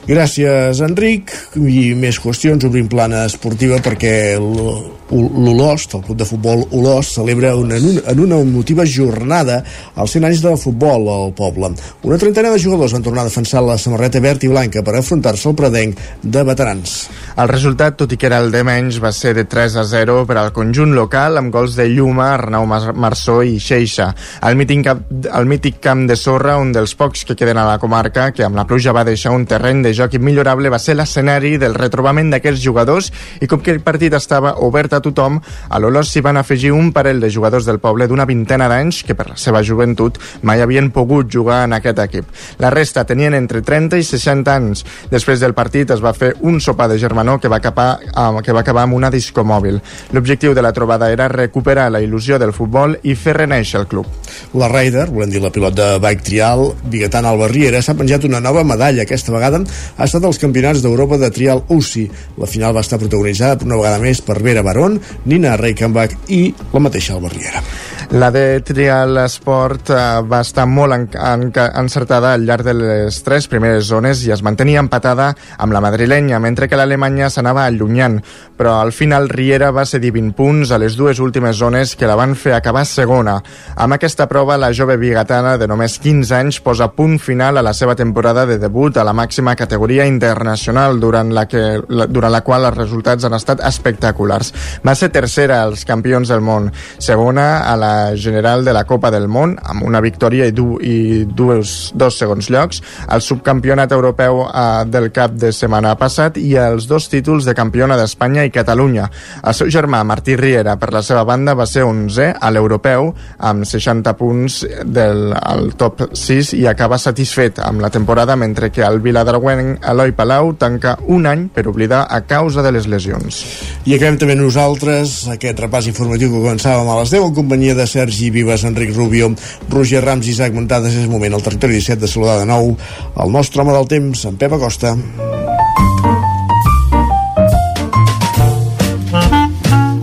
[0.07, 1.33] Gràcies, Enric.
[1.59, 7.75] I més qüestions, obrim plana esportiva perquè l'Olost, el club de futbol Olost, celebra una,
[7.75, 9.65] en una emotiva jornada
[9.97, 11.73] als 100 anys de futbol al poble.
[12.07, 15.49] Una trentena de jugadors van tornar a defensar la samarreta verd i blanca per afrontar-se
[15.51, 16.95] al predenc de veterans.
[17.37, 20.21] El resultat, tot i que era el de menys, va ser de 3 a 0
[20.31, 24.13] per al conjunt local amb gols de Lluma, Arnau Marçó i Xeixa.
[24.47, 28.31] El mític, el mític camp de sorra, un dels pocs que queden a la comarca,
[28.31, 31.75] que amb la pluja va deixar un terreny de joc immillorable, va ser l'escenari del
[31.75, 33.11] retrobament d'aquests jugadors
[33.41, 36.93] i com que el partit estava obert a tothom, a l'Olós s'hi van afegir un
[36.93, 40.91] parell de jugadors del poble d'una vintena d'anys que per la seva joventut mai havien
[40.95, 42.31] pogut jugar en aquest equip.
[42.63, 44.85] La resta tenien entre 30 i 60 anys.
[45.11, 47.99] Després del partit es va fer un sopar de germanor que va, acabar,
[48.45, 49.81] que va acabar amb una discomòbil.
[50.13, 54.07] L'objectiu de la trobada era recuperar la il·lusió del futbol i fer reneixer el club.
[54.57, 58.41] La Raider, volem dir la pilot de bike trial, Biguetan Alba Riera, s'ha penjat una
[58.41, 59.05] nova medalla.
[59.07, 59.63] Aquesta vegada
[59.97, 62.07] ha estat als Campionats d'Europa de Trial UCI.
[62.41, 66.83] La final va estar protagonitzada una vegada més per Vera Barón, Nina Reichenbach i la
[66.83, 67.63] mateixa Alba Riera.
[68.11, 69.97] La de Trial Sport eh,
[70.31, 71.49] va estar molt en, en,
[71.81, 76.39] encertada al llarg de les tres primeres zones i es mantenia empatada amb la madrilenya,
[76.39, 78.21] mentre que l'Alemanya s'anava allunyant.
[78.57, 82.19] Però al final Riera va cedir 20 punts a les dues últimes zones que la
[82.19, 83.41] van fer acabar segona.
[83.75, 87.75] Amb aquesta prova, la jove bigatana de només 15 anys posa punt final a la
[87.75, 89.76] seva temporada de debut a la màxima categoria
[90.07, 94.53] internacional, durant la, que, la, durant la qual els resultats han estat espectaculars.
[94.87, 99.29] Va ser tercera als campions del món, segona a la general de la Copa del
[99.29, 102.83] Món amb una victòria i, du, i dues, dos segons llocs,
[103.13, 107.97] el subcampionat europeu eh, del cap de setmana passat i els dos títols de campiona
[107.97, 109.09] d'Espanya i Catalunya.
[109.45, 113.67] El seu germà Martí Riera, per la seva banda, va ser 11 a l'europeu amb
[113.67, 119.01] 60 punts del al top 6 i acaba satisfet amb la temporada mentre que el
[119.67, 123.45] viladarguenc Eloi Palau tanca un any per oblidar a causa de les lesions.
[123.87, 127.87] I acabem també nosaltres aquest repàs informatiu que començàvem a les 10 en companyia de
[127.87, 129.33] Sergi Vives, Enric Rubio,
[129.71, 130.95] Roger Rams i Isaac Montades.
[130.95, 132.77] És moment al territori 17 de saludar de nou
[133.23, 134.97] el nostre home del temps, en Pep Acosta.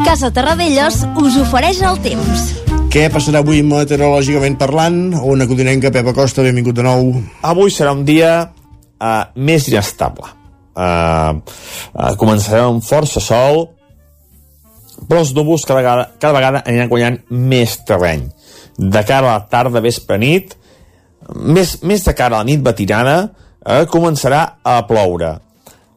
[0.04, 2.52] Casa Terradellos us ofereix el temps.
[2.94, 5.16] Què passarà avui meteorològicament parlant?
[5.18, 7.16] Ona Codinenca, Pep Acosta, benvingut de nou.
[7.42, 8.52] Avui serà un dia
[9.04, 10.32] uh, més inestable.
[10.74, 11.44] Uh,
[11.94, 13.68] uh, començarem amb força sol,
[15.04, 18.28] però els núvols cada vegada, cada vegada aniran guanyant més terreny.
[18.78, 20.56] De cara a la tarda, vespre, nit,
[21.30, 23.18] més, més de cara a la nit matinada,
[23.66, 25.36] eh, començarà a ploure.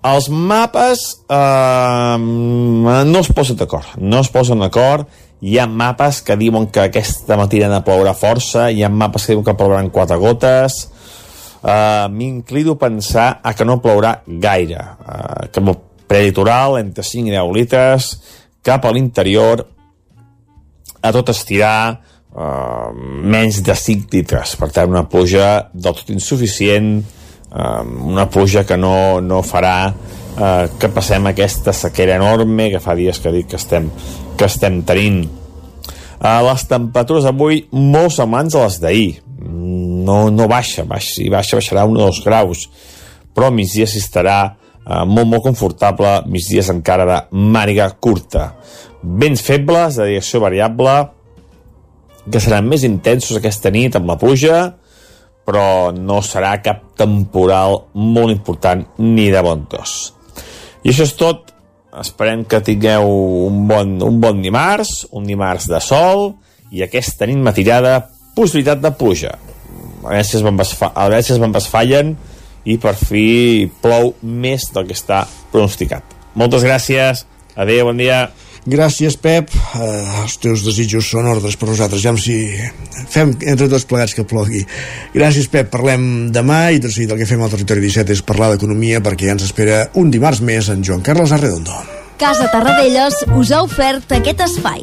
[0.07, 1.05] Els mapes
[1.35, 5.09] eh, no es posen d'acord, no es posen d'acord,
[5.43, 9.47] hi ha mapes que diuen que aquesta matinada plourà força, hi ha mapes que diuen
[9.47, 10.87] que plouran quatre gotes,
[11.63, 15.63] uh, m'inclido a pensar a que no plourà gaire, uh, que
[16.07, 18.11] preditoral, entre 5 i 10 litres,
[18.63, 19.65] cap a l'interior
[21.03, 21.99] a tot estirar
[22.35, 24.57] uh, menys de 5 litres.
[24.59, 26.99] Per tant una pluja del tot insuficient
[27.53, 32.97] uh, una pluja que no, no farà uh, que passem aquesta sequera enorme que fa
[32.99, 33.91] dies que dic que estem,
[34.37, 35.25] que estem tenint.
[36.17, 39.09] Uh, les temperatures avui molt semblants a les d'ahir
[39.41, 42.69] no, no baixa, baixa, si baixa baixarà un o dos graus
[43.37, 48.55] però a migdia s'hi estarà eh, molt, molt confortable, migdies encara de màriga curta.
[49.05, 50.95] Vents febles, de direcció variable,
[52.25, 54.63] que seran més intensos aquesta nit amb la pluja,
[55.47, 60.15] però no serà cap temporal molt important ni de bon tos.
[60.83, 61.53] I això és tot.
[61.97, 63.07] Esperem que tingueu
[63.47, 66.27] un bon, un bon dimarts, un dimarts de sol,
[66.73, 67.95] i aquesta nit matinada
[68.37, 69.35] possibilitat de pluja.
[70.05, 72.15] A veure si es van, a veure si es van fallen
[72.67, 76.17] i per fi plou més del que està pronosticat.
[76.37, 77.25] Moltes gràcies,
[77.57, 78.27] adeu, bon dia.
[78.67, 79.53] Gràcies, Pep.
[79.79, 82.03] Uh, els teus desitjos són ordres per nosaltres.
[82.03, 82.35] Ja si
[83.13, 84.65] fem entre tots plegats que plogui.
[85.15, 85.71] Gràcies, Pep.
[85.71, 89.31] Parlem demà i tot seguit el que fem al Territori 17 és parlar d'economia perquè
[89.31, 91.79] ja ens espera un dimarts més en Joan Carles Arredondo.
[92.19, 94.83] Casa Tarradellas us ha ofert aquest espai.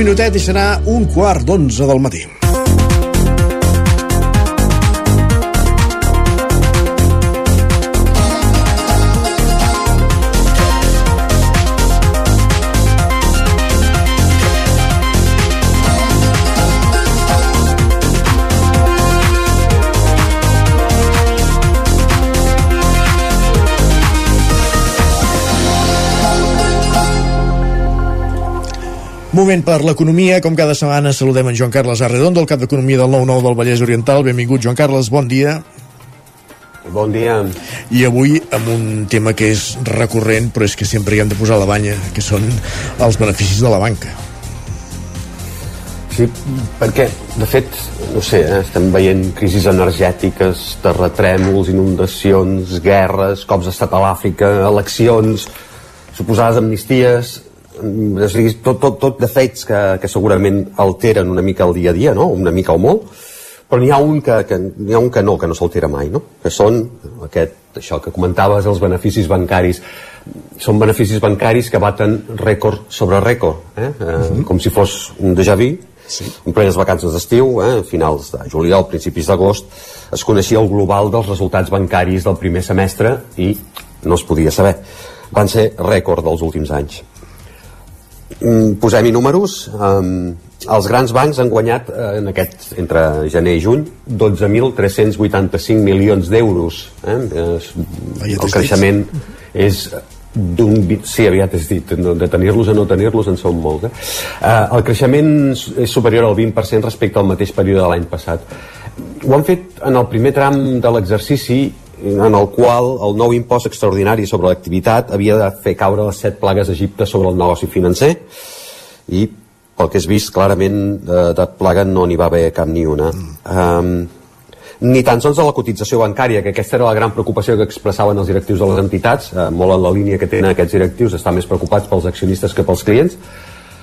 [0.00, 2.39] Minutet i serà un quart d'onze del matí.
[29.30, 30.40] Moment per l'economia.
[30.42, 33.82] Com cada setmana saludem en Joan Carles Arredondo, el cap d'Economia del 9-9 del Vallès
[33.84, 34.24] Oriental.
[34.26, 35.60] Benvingut, Joan Carles, bon dia.
[36.90, 37.36] Bon dia.
[37.94, 41.38] I avui amb un tema que és recurrent, però és que sempre hi hem de
[41.38, 42.42] posar la banya, que són
[42.98, 44.10] els beneficis de la banca.
[46.10, 46.26] Sí,
[46.80, 47.06] perquè,
[47.38, 47.76] de fet,
[48.10, 55.46] no sé, eh, estem veient crisis energètiques, terratrèmols, inundacions, guerres, cops d'estat a l'Àfrica, eleccions,
[56.18, 57.36] suposades amnisties,
[57.80, 61.90] o sigui, tot, tot, tot de fets que, que segurament alteren una mica el dia
[61.90, 62.28] a dia, no?
[62.34, 63.08] una mica o molt,
[63.70, 64.56] però n'hi ha un que, que,
[64.94, 66.22] ha un que no, que no s'altera mai, no?
[66.42, 66.80] que són
[67.26, 69.78] aquest, això que comentaves, els beneficis bancaris.
[70.60, 73.86] Són beneficis bancaris que baten rècord sobre rècord, eh?
[73.86, 74.44] eh uh -huh.
[74.44, 75.76] com si fos un déjà vu,
[76.06, 76.26] sí.
[76.46, 77.82] en plenes vacances d'estiu, eh?
[77.86, 79.66] finals de juliol, principis d'agost,
[80.12, 83.56] es coneixia el global dels resultats bancaris del primer semestre i
[84.02, 84.76] no es podia saber.
[85.30, 87.02] Van ser rècord dels últims anys.
[88.38, 90.30] Mm, posem-hi números um,
[90.70, 93.02] els grans bancs han guanyat eh, en aquest, entre
[93.32, 96.78] gener i juny 12.385 milions d'euros
[97.10, 97.18] eh?
[98.30, 99.02] el creixement
[99.66, 99.82] és
[100.30, 100.78] d'un...
[101.02, 103.88] Sí, aviat és dit, de tenir-los a no tenir-los en són molts.
[103.88, 103.90] Eh?
[104.38, 108.44] Uh, el creixement és superior al 20% respecte al mateix període de l'any passat.
[109.26, 111.64] Ho han fet en el primer tram de l'exercici
[112.02, 116.40] en el qual el nou impost extraordinari sobre l'activitat havia de fer caure les set
[116.40, 118.14] plagues d'Egipte sobre el negoci financer
[119.08, 119.26] i
[119.76, 123.08] pel que és vist clarament de, de plaga no n'hi va haver cap ni una.
[123.48, 123.94] Um,
[124.80, 128.18] ni tan sols de la cotització bancària que aquesta era la gran preocupació que expressaven
[128.18, 131.36] els directius de les entitats eh, molt en la línia que tenen aquests directius estan
[131.36, 133.18] més preocupats pels accionistes que pels clients.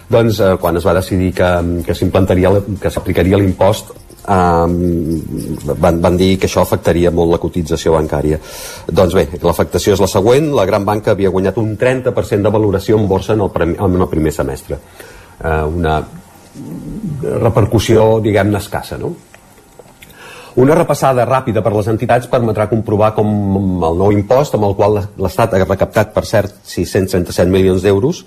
[0.09, 1.51] Doncs eh, quan es va decidir que,
[1.85, 3.93] que s'implantaria que s'aplicaria l'impost
[4.27, 8.39] eh, van, van dir que això afectaria molt la cotització bancària.
[8.87, 10.51] Doncs bé, l'afectació és la següent.
[10.57, 14.01] La gran banca havia guanyat un 30% de valoració en borsa en el, premi, en
[14.01, 14.79] el primer semestre.
[15.43, 16.01] Eh, una
[17.21, 19.13] repercussió, diguem-ne, escassa, no?
[20.57, 23.27] Una repassada ràpida per les entitats permetrà comprovar com
[23.85, 28.23] el nou impost, amb el qual l'Estat ha recaptat, per cert, 637 milions d'euros,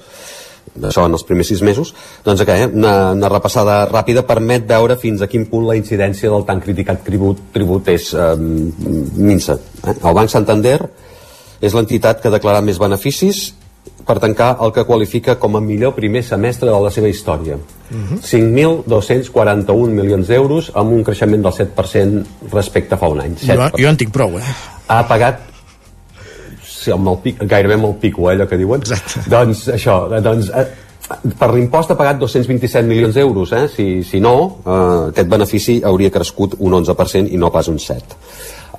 [0.87, 1.93] això en els primers sis mesos,
[2.25, 6.47] doncs okay, una, una repassada ràpida permet veure fins a quin punt la incidència del
[6.49, 9.59] tan criticat tribut, tribut és eh, minsa.
[9.85, 9.97] Eh?
[9.97, 10.79] El Banc Santander
[11.61, 13.51] és l'entitat que ha declarat més beneficis
[14.07, 17.57] per tancar el que qualifica com a millor primer semestre de la seva història.
[17.91, 18.19] Uh -huh.
[18.23, 23.37] 5.241 milions d'euros amb un creixement del 7% respecte a fa un any.
[23.43, 24.43] Jo, jo en tinc prou, eh?
[24.89, 25.50] Ha pagat
[26.89, 28.81] amb el pic, gairebé amb el pico, eh, allò que diuen.
[28.81, 29.25] Exacte.
[29.31, 30.67] Doncs això, doncs, eh,
[31.39, 33.67] per l'impost ha pagat 227 milions d'euros, eh?
[33.69, 34.35] si, si no,
[34.65, 38.17] eh, aquest benefici hauria crescut un 11% i no pas un 7%.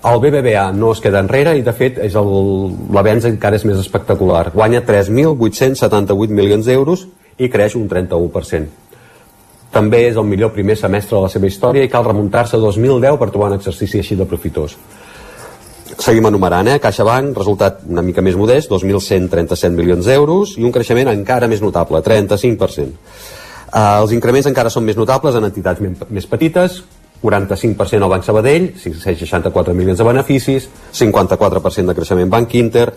[0.02, 4.48] El BBVA no es queda enrere i de fet és l'avenç encara és més espectacular.
[4.56, 7.04] Guanya 3.878 milions d'euros
[7.38, 8.66] i creix un 31%.
[9.72, 13.20] També és el millor primer semestre de la seva història i cal remuntar-se a 2010
[13.22, 14.74] per trobar un exercici així de profitós
[16.00, 16.80] seguim enumerant, eh?
[16.84, 22.02] CaixaBank, resultat una mica més modest, 2.137 milions d'euros i un creixement encara més notable,
[22.06, 22.88] 35%.
[23.72, 26.82] Uh, els increments encara són més notables en entitats més petites,
[27.22, 32.88] 45% al Banc Sabadell, 664 milions de beneficis, 54% de creixement Banc Inter,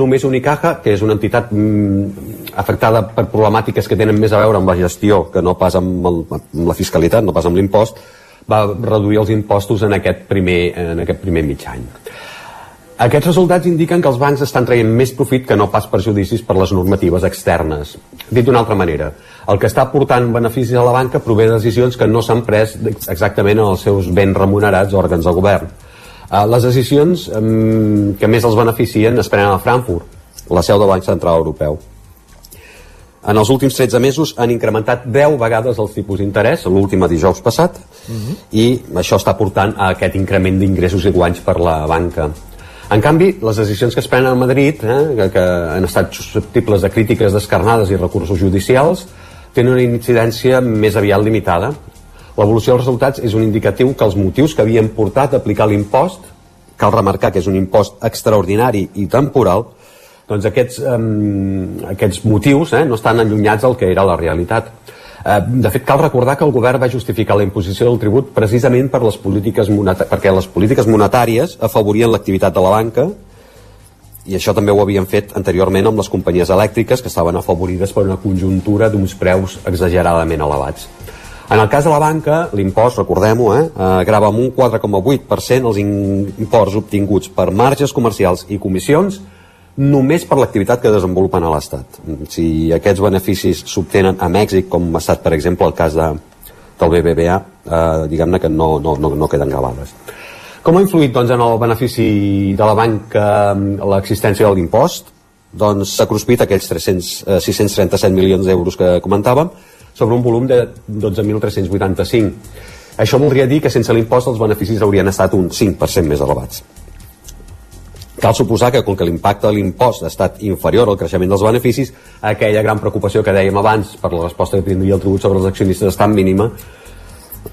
[0.00, 4.60] només Unicaja, que és una entitat mm, afectada per problemàtiques que tenen més a veure
[4.60, 7.98] amb la gestió que no pas amb, el, amb la fiscalitat, no pas amb l'impost,
[8.50, 11.86] va reduir els impostos en aquest primer, en aquest primer mig any.
[13.00, 16.58] Aquests resultats indiquen que els bancs estan traient més profit que no pas perjudicis per
[16.58, 17.94] les normatives externes.
[18.28, 19.06] Dit d'una altra manera,
[19.48, 22.74] el que està portant beneficis a la banca prové de decisions que no s'han pres
[23.08, 25.70] exactament en els seus ben remunerats òrgans de govern.
[26.28, 27.24] Eh, les decisions
[28.20, 30.20] que més els beneficien es prenen a Frankfurt,
[30.52, 31.80] la seu del Banc Central Europeu.
[33.32, 37.80] En els últims 13 mesos han incrementat 10 vegades els tipus d'interès, l'última dijous passat,
[37.80, 38.36] uh -huh.
[38.52, 42.30] i això està portant a aquest increment d'ingressos i guanys per la banca.
[42.90, 45.42] En canvi, les decisions que es prenen a Madrid, eh, que, que
[45.76, 49.04] han estat susceptibles de crítiques descarnades i recursos judicials,
[49.54, 51.70] tenen una incidència més aviat limitada.
[52.34, 56.26] L'evolució dels resultats és un indicatiu que els motius que havien portat a aplicar l'impost,
[56.80, 59.68] cal remarcar que és un impost extraordinari i temporal,
[60.26, 64.70] doncs aquests, um, aquests motius eh, no estan allunyats del que era la realitat.
[65.24, 68.88] Eh, de fet, cal recordar que el govern va justificar la imposició del tribut precisament
[68.88, 73.08] per les polítiques perquè les polítiques monetàries afavorien l'activitat de la banca
[74.26, 78.04] i això també ho havien fet anteriorment amb les companyies elèctriques que estaven afavorides per
[78.04, 80.88] una conjuntura d'uns preus exageradament elevats.
[81.50, 85.80] En el cas de la banca, l'impost, recordem-ho, eh, eh, grava amb un 4,8% els
[85.82, 89.20] imports obtinguts per marges comercials i comissions
[89.80, 92.00] només per l'activitat que desenvolupen a l'Estat.
[92.28, 92.44] Si
[92.76, 96.08] aquests beneficis s'obtenen a Mèxic, com ha estat, per exemple, el cas de,
[96.80, 99.94] del BBVA, eh, diguem-ne que no, no, no, no queden gravades.
[100.60, 102.08] Com ha influït doncs, en el benefici
[102.56, 103.24] de la banca
[103.94, 105.08] l'existència de l'impost?
[105.50, 109.48] Doncs s'ha cruspit aquells 300, eh, 637 milions d'euros que comentàvem
[109.94, 112.34] sobre un volum de 12.385.
[113.00, 116.60] Això voldria dir que sense l'impost els beneficis haurien estat un 5% més elevats.
[118.20, 121.92] Cal suposar que, com que l'impacte de l'impost ha estat inferior al creixement dels beneficis,
[122.20, 125.48] aquella gran preocupació que dèiem abans per la resposta que tindria el tribut sobre els
[125.48, 126.50] accionistes és tan mínima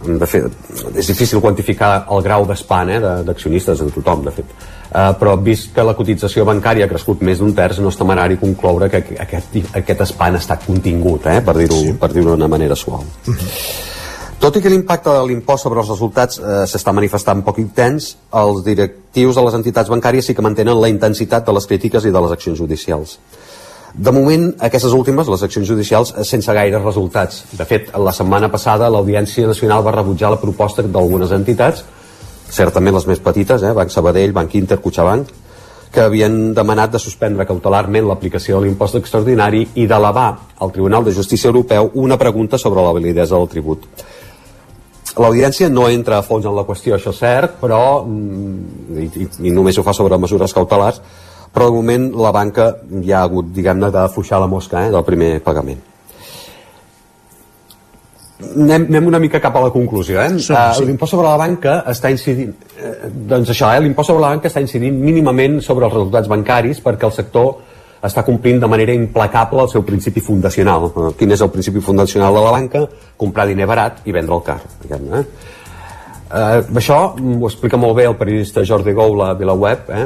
[0.03, 0.52] de fet,
[0.99, 4.52] és difícil quantificar el grau d'espan eh, d'accionistes de tothom, de fet.
[4.88, 8.38] Uh, però vist que la cotització bancària ha crescut més d'un terç, no és temerari
[8.39, 11.94] concloure que aquest, aquest espan estat contingut, eh, per dir-ho sí.
[11.99, 13.03] per dir d'una manera suau.
[13.03, 13.97] Uh -huh.
[14.38, 18.61] Tot i que l'impacte de l'impost sobre els resultats eh, s'està manifestant poc intens, els
[18.65, 22.22] directius de les entitats bancàries sí que mantenen la intensitat de les crítiques i de
[22.22, 23.15] les accions judicials.
[23.97, 27.45] De moment, aquestes últimes, les accions judicials, eh, sense gaires resultats.
[27.57, 31.81] De fet, la setmana passada l'Audiència Nacional va rebutjar la proposta d'algunes entitats,
[32.47, 35.31] certament les més petites, eh, Banc Sabadell, Banc Inter, Cuchabank,
[35.91, 40.27] que havien demanat de suspendre cautelarment l'aplicació de l'impost extraordinari i d'elevar
[40.59, 43.88] al Tribunal de Justícia Europeu una pregunta sobre la validesa del tribut.
[45.18, 49.27] L'audiència no entra a fons en la qüestió, això és cert, però, mm, i, i,
[49.49, 51.02] i només ho fa sobre mesures cautelars,
[51.53, 52.72] però de moment la banca
[53.02, 55.80] ja ha hagut, diguem-ne, d'afluixar la mosca eh, del primer pagament.
[58.38, 60.19] Anem, anem una mica cap a la conclusió.
[60.22, 60.38] Eh?
[60.38, 60.85] Sí, uh, sí.
[60.85, 62.53] L'impost sobre la banca està incidint...
[62.77, 63.81] Eh, doncs això, eh?
[63.81, 67.56] l'impost sobre la banca està incidint mínimament sobre els resultats bancaris perquè el sector
[68.07, 70.89] està complint de manera implacable el seu principi fundacional.
[70.89, 72.88] Eh, quin és el principi fundacional de la banca?
[73.17, 74.59] Comprar diner barat i vendre el car.
[74.84, 75.23] Diguem, eh?
[76.27, 80.01] Eh, això ho explica molt bé el periodista Jordi Gou a VilaWeb eh?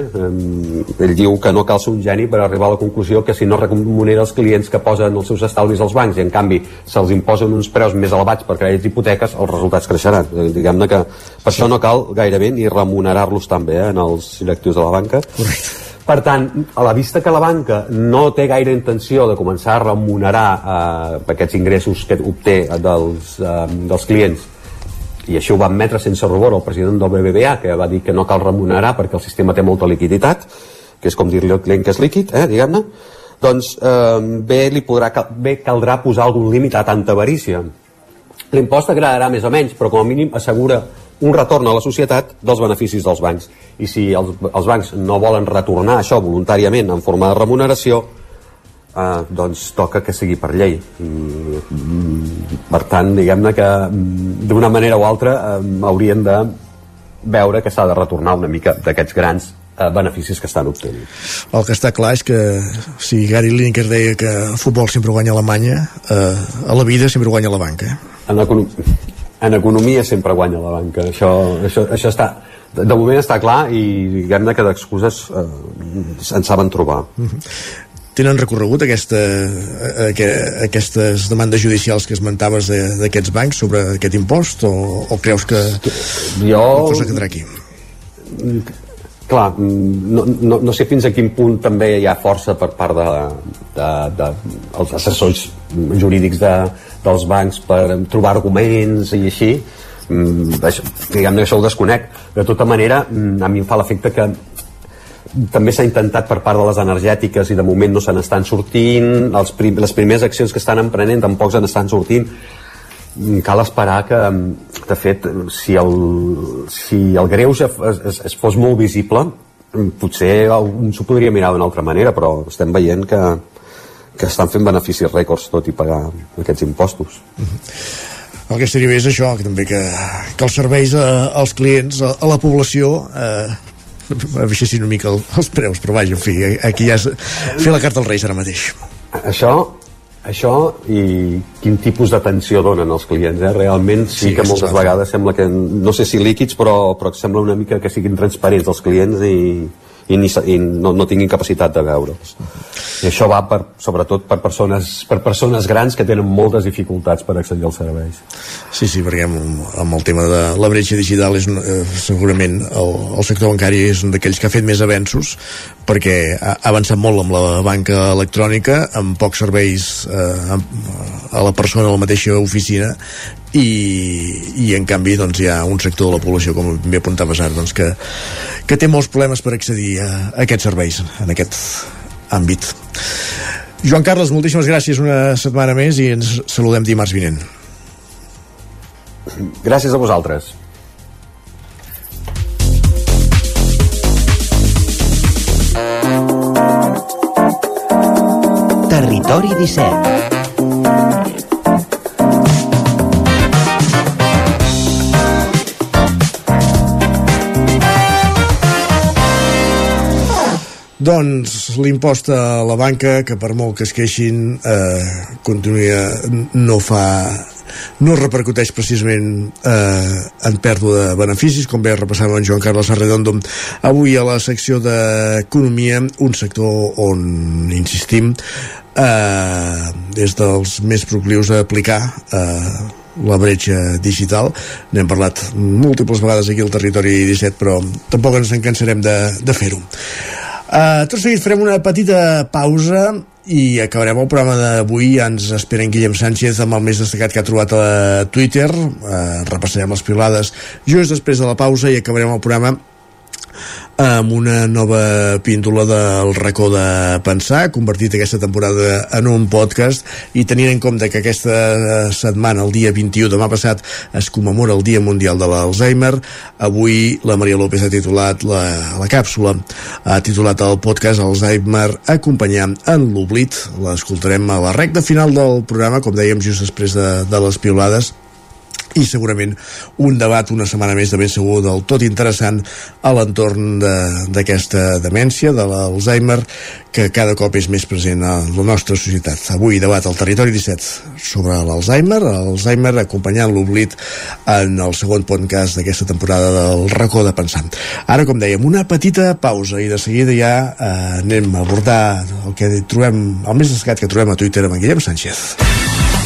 [1.01, 3.47] ell diu que no cal ser un geni per arribar a la conclusió que si
[3.49, 7.09] no remunera els clients que posen els seus estalvis als bancs i en canvi se'ls
[7.17, 11.55] imposen uns preus més elevats per crèdits hipoteques els resultats creixeran eh, diguem-ne que per
[11.55, 15.90] això no cal gairebé ni remunerar-los també eh, en els directius de la banca Correcte
[16.05, 19.83] per tant, a la vista que la banca no té gaire intenció de començar a
[19.83, 24.47] remunerar eh, aquests ingressos que obté dels, eh, dels clients
[25.29, 28.13] i això ho va admetre sense rubor el president del BBVA que va dir que
[28.13, 30.47] no cal remunerar perquè el sistema té molta liquiditat
[31.01, 32.83] que és com dir-li al client que és líquid eh, diguem-ne
[33.41, 37.63] doncs eh, bé, li podrà, bé caldrà posar algun límit a tanta avarícia.
[38.51, 40.81] L'impost agradarà més o menys però com a mínim assegura
[41.21, 43.49] un retorn a la societat dels beneficis dels bancs.
[43.79, 48.01] I si els, els bancs no volen retornar això voluntàriament en forma de remuneració,
[48.95, 50.75] eh, doncs toca que sigui per llei.
[50.75, 56.37] I, mm, per tant, diguem-ne que mm, d'una manera o altra eh, haurien de
[57.23, 61.05] veure que s'ha de retornar una mica d'aquests grans eh, beneficis que estan obtenint.
[61.53, 62.39] El que està clar és que
[62.97, 66.35] si Gary Lineker deia que el futbol sempre guanya Alemanya, eh,
[66.67, 67.97] a la vida sempre guanya la banca.
[68.27, 68.41] En,
[69.41, 71.29] en economia sempre guanya la banca això,
[71.65, 72.31] això, això està
[72.71, 73.83] de moment està clar i
[74.21, 77.41] diguem-ne que d'excuses eh, en saben trobar mm -hmm.
[78.11, 82.67] Tenen recorregut aquesta, eh, aquestes demandes judicials que esmentaves
[82.99, 84.71] d'aquests bancs sobre aquest impost o,
[85.09, 85.61] o creus que
[86.43, 86.59] jo...
[86.91, 87.45] cosa quedarà aquí?
[89.31, 92.97] Clar, no, no, no sé fins a quin punt també hi ha força per part
[92.97, 93.07] de,
[93.77, 93.89] de,
[94.19, 94.27] de
[94.99, 96.53] assessors jurídics de,
[97.05, 99.51] dels bancs per trobar arguments i així.
[100.11, 100.83] Mm, això,
[101.13, 102.09] diguem que això ho desconec.
[102.35, 104.27] De tota manera mm, a mi em fa l'efecte que
[105.51, 109.29] també s'ha intentat per part de les energètiques i de moment no se n'estan sortint.
[109.31, 112.27] Els prim, les primeres accions que estan emprenent tampoc se n'estan sortint
[113.43, 114.19] cal esperar que
[114.87, 115.95] de fet si el,
[116.71, 119.25] si el greuge es, es, es fos molt visible
[119.99, 123.21] potser s'ho podria mirar d'una altra manera però estem veient que,
[124.17, 126.05] que estan fent beneficis rècords tot i pagar
[126.39, 127.19] aquests impostos.
[128.51, 129.79] El que estaria bé és això, que també que,
[130.35, 131.05] que els serveis a,
[131.39, 133.47] als clients, a, a la població, eh,
[134.35, 136.35] baixessin una mica el, els preus, però vaja, en fi,
[136.67, 137.07] aquí ja és
[137.63, 138.65] fer la carta als Reis ara mateix.
[139.23, 139.53] Això
[140.27, 140.53] això
[140.91, 143.53] i quin tipus d'atenció donen els clients eh?
[143.55, 147.41] realment sí, sí que moltes vegades sembla que no sé si líquids però, però sembla
[147.41, 149.39] una mica que siguin transparents els clients i,
[150.11, 152.35] i, ni, i no, no tinguin capacitat de veure'ls.
[153.01, 157.37] I això va per, sobretot per persones, per persones grans que tenen moltes dificultats per
[157.39, 158.19] accedir als serveis.
[158.69, 162.95] Sí, sí, perquè amb, amb el tema de la bretxa digital és eh, segurament el,
[163.17, 165.35] el sector bancari és un d'aquells que ha fet més avenços
[165.87, 170.59] perquè ha avançat molt amb la banca electrònica amb pocs serveis eh,
[171.31, 172.93] a la persona a la mateixa oficina
[173.53, 173.67] i,
[174.63, 177.55] i en canvi doncs, hi ha un sector de la població com bé apuntaves ara
[177.55, 177.91] doncs, que,
[178.67, 181.57] que té molts problemes per accedir a, a aquests serveis en aquest
[182.31, 182.71] àmbit.
[183.83, 187.41] Joan Carles, moltíssimes gràcies una setmana més i ens saludem dimarts vinent.
[189.65, 190.53] Gràcies a vosaltres.
[198.91, 200.40] Territori 17
[211.01, 215.07] Doncs l'impost a la banca, que per molt que es queixin, eh,
[215.41, 216.03] continua,
[216.53, 217.05] no fa
[218.05, 220.19] no repercuteix precisament eh,
[220.49, 223.33] en pèrdua de beneficis, com bé repassava en Joan Carles Arredondo
[223.87, 227.23] avui a la secció d'Economia, un sector on,
[227.73, 228.33] insistim,
[228.99, 229.91] eh,
[230.21, 232.01] és dels més proclius a aplicar
[232.35, 232.73] eh,
[233.27, 234.51] la bretxa digital.
[234.93, 237.79] N'hem parlat múltiples vegades aquí al territori 17, però
[238.11, 239.81] tampoc ens en cansarem de, de fer-ho.
[240.71, 243.09] Uh, tot seguit farem una petita pausa
[243.51, 245.17] i acabarem el programa d'avui.
[245.19, 247.83] Ens espera en Guillem Sánchez amb el més destacat que ha trobat a
[248.31, 248.69] Twitter.
[248.71, 250.53] Uh, repassarem les pilades
[250.87, 252.77] just després de la pausa i acabarem el programa
[254.01, 260.45] amb una nova píndola del racó de pensar, convertit aquesta temporada en un podcast i
[260.49, 263.83] tenint en compte que aquesta setmana, el dia 21, demà passat,
[264.17, 266.15] es commemora el Dia Mundial de l'Alzheimer,
[266.59, 268.63] avui la Maria López ha titulat la,
[269.01, 269.53] la càpsula,
[270.05, 276.01] ha titulat el podcast Alzheimer acompanyant en l'oblit, l'escoltarem a la recta final del programa,
[276.01, 278.13] com dèiem just després de, de les piolades,
[278.95, 279.55] i segurament
[280.03, 282.59] un debat una setmana més de ben segur del tot interessant
[283.01, 286.39] a l'entorn d'aquesta de, demència, de l'Alzheimer,
[286.91, 289.39] que cada cop és més present a la nostra societat.
[289.55, 293.95] Avui debat al Territori 17 sobre l'Alzheimer, l'Alzheimer acompanyant l'oblit
[294.51, 297.63] en el segon podcast d'aquesta temporada del racó de pensar.
[298.07, 302.01] Ara, com dèiem, una petita pausa i de seguida ja eh, anem a abordar
[302.45, 305.80] el que trobem, el més destacat que trobem a Twitter amb en Guillem Sánchez.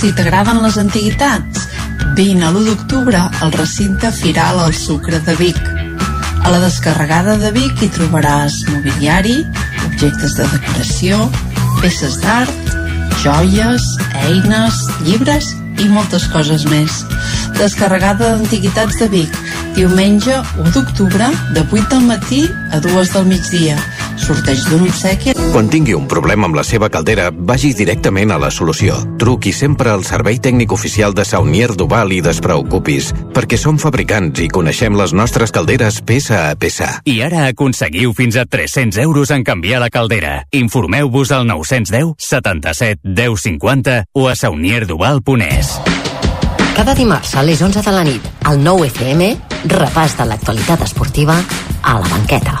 [0.00, 1.66] Si t'agraden les antiguitats,
[2.16, 5.58] vine a l'1 d'octubre al recinte Firal al Sucre de Vic.
[6.40, 9.34] A la descarregada de Vic hi trobaràs mobiliari,
[9.90, 11.18] objectes de decoració,
[11.82, 12.72] peces d'art,
[13.20, 13.84] joies,
[14.24, 15.52] eines, llibres
[15.84, 17.02] i moltes coses més.
[17.60, 19.36] Descarregada d'Antiguitats de Vic,
[19.76, 23.76] diumenge 1 d'octubre, de 8 del matí a 2 del migdia.
[24.20, 25.32] Sorteig d'un obsequi.
[25.50, 28.98] Quan tingui un problema amb la seva caldera, vagi directament a la solució.
[29.18, 34.50] Truqui sempre al servei tècnic oficial de Saunier Duval i despreocupis, perquè som fabricants i
[34.52, 36.90] coneixem les nostres calderes peça a peça.
[37.08, 40.44] I ara aconseguiu fins a 300 euros en canviar la caldera.
[40.52, 45.74] Informeu-vos al 910 77 10 50 o a saunierduval.es.
[46.76, 49.32] Cada dimarts a les 11 de la nit, al 9 FM,
[49.68, 51.36] repàs de l'actualitat esportiva
[51.82, 52.60] a la banqueta.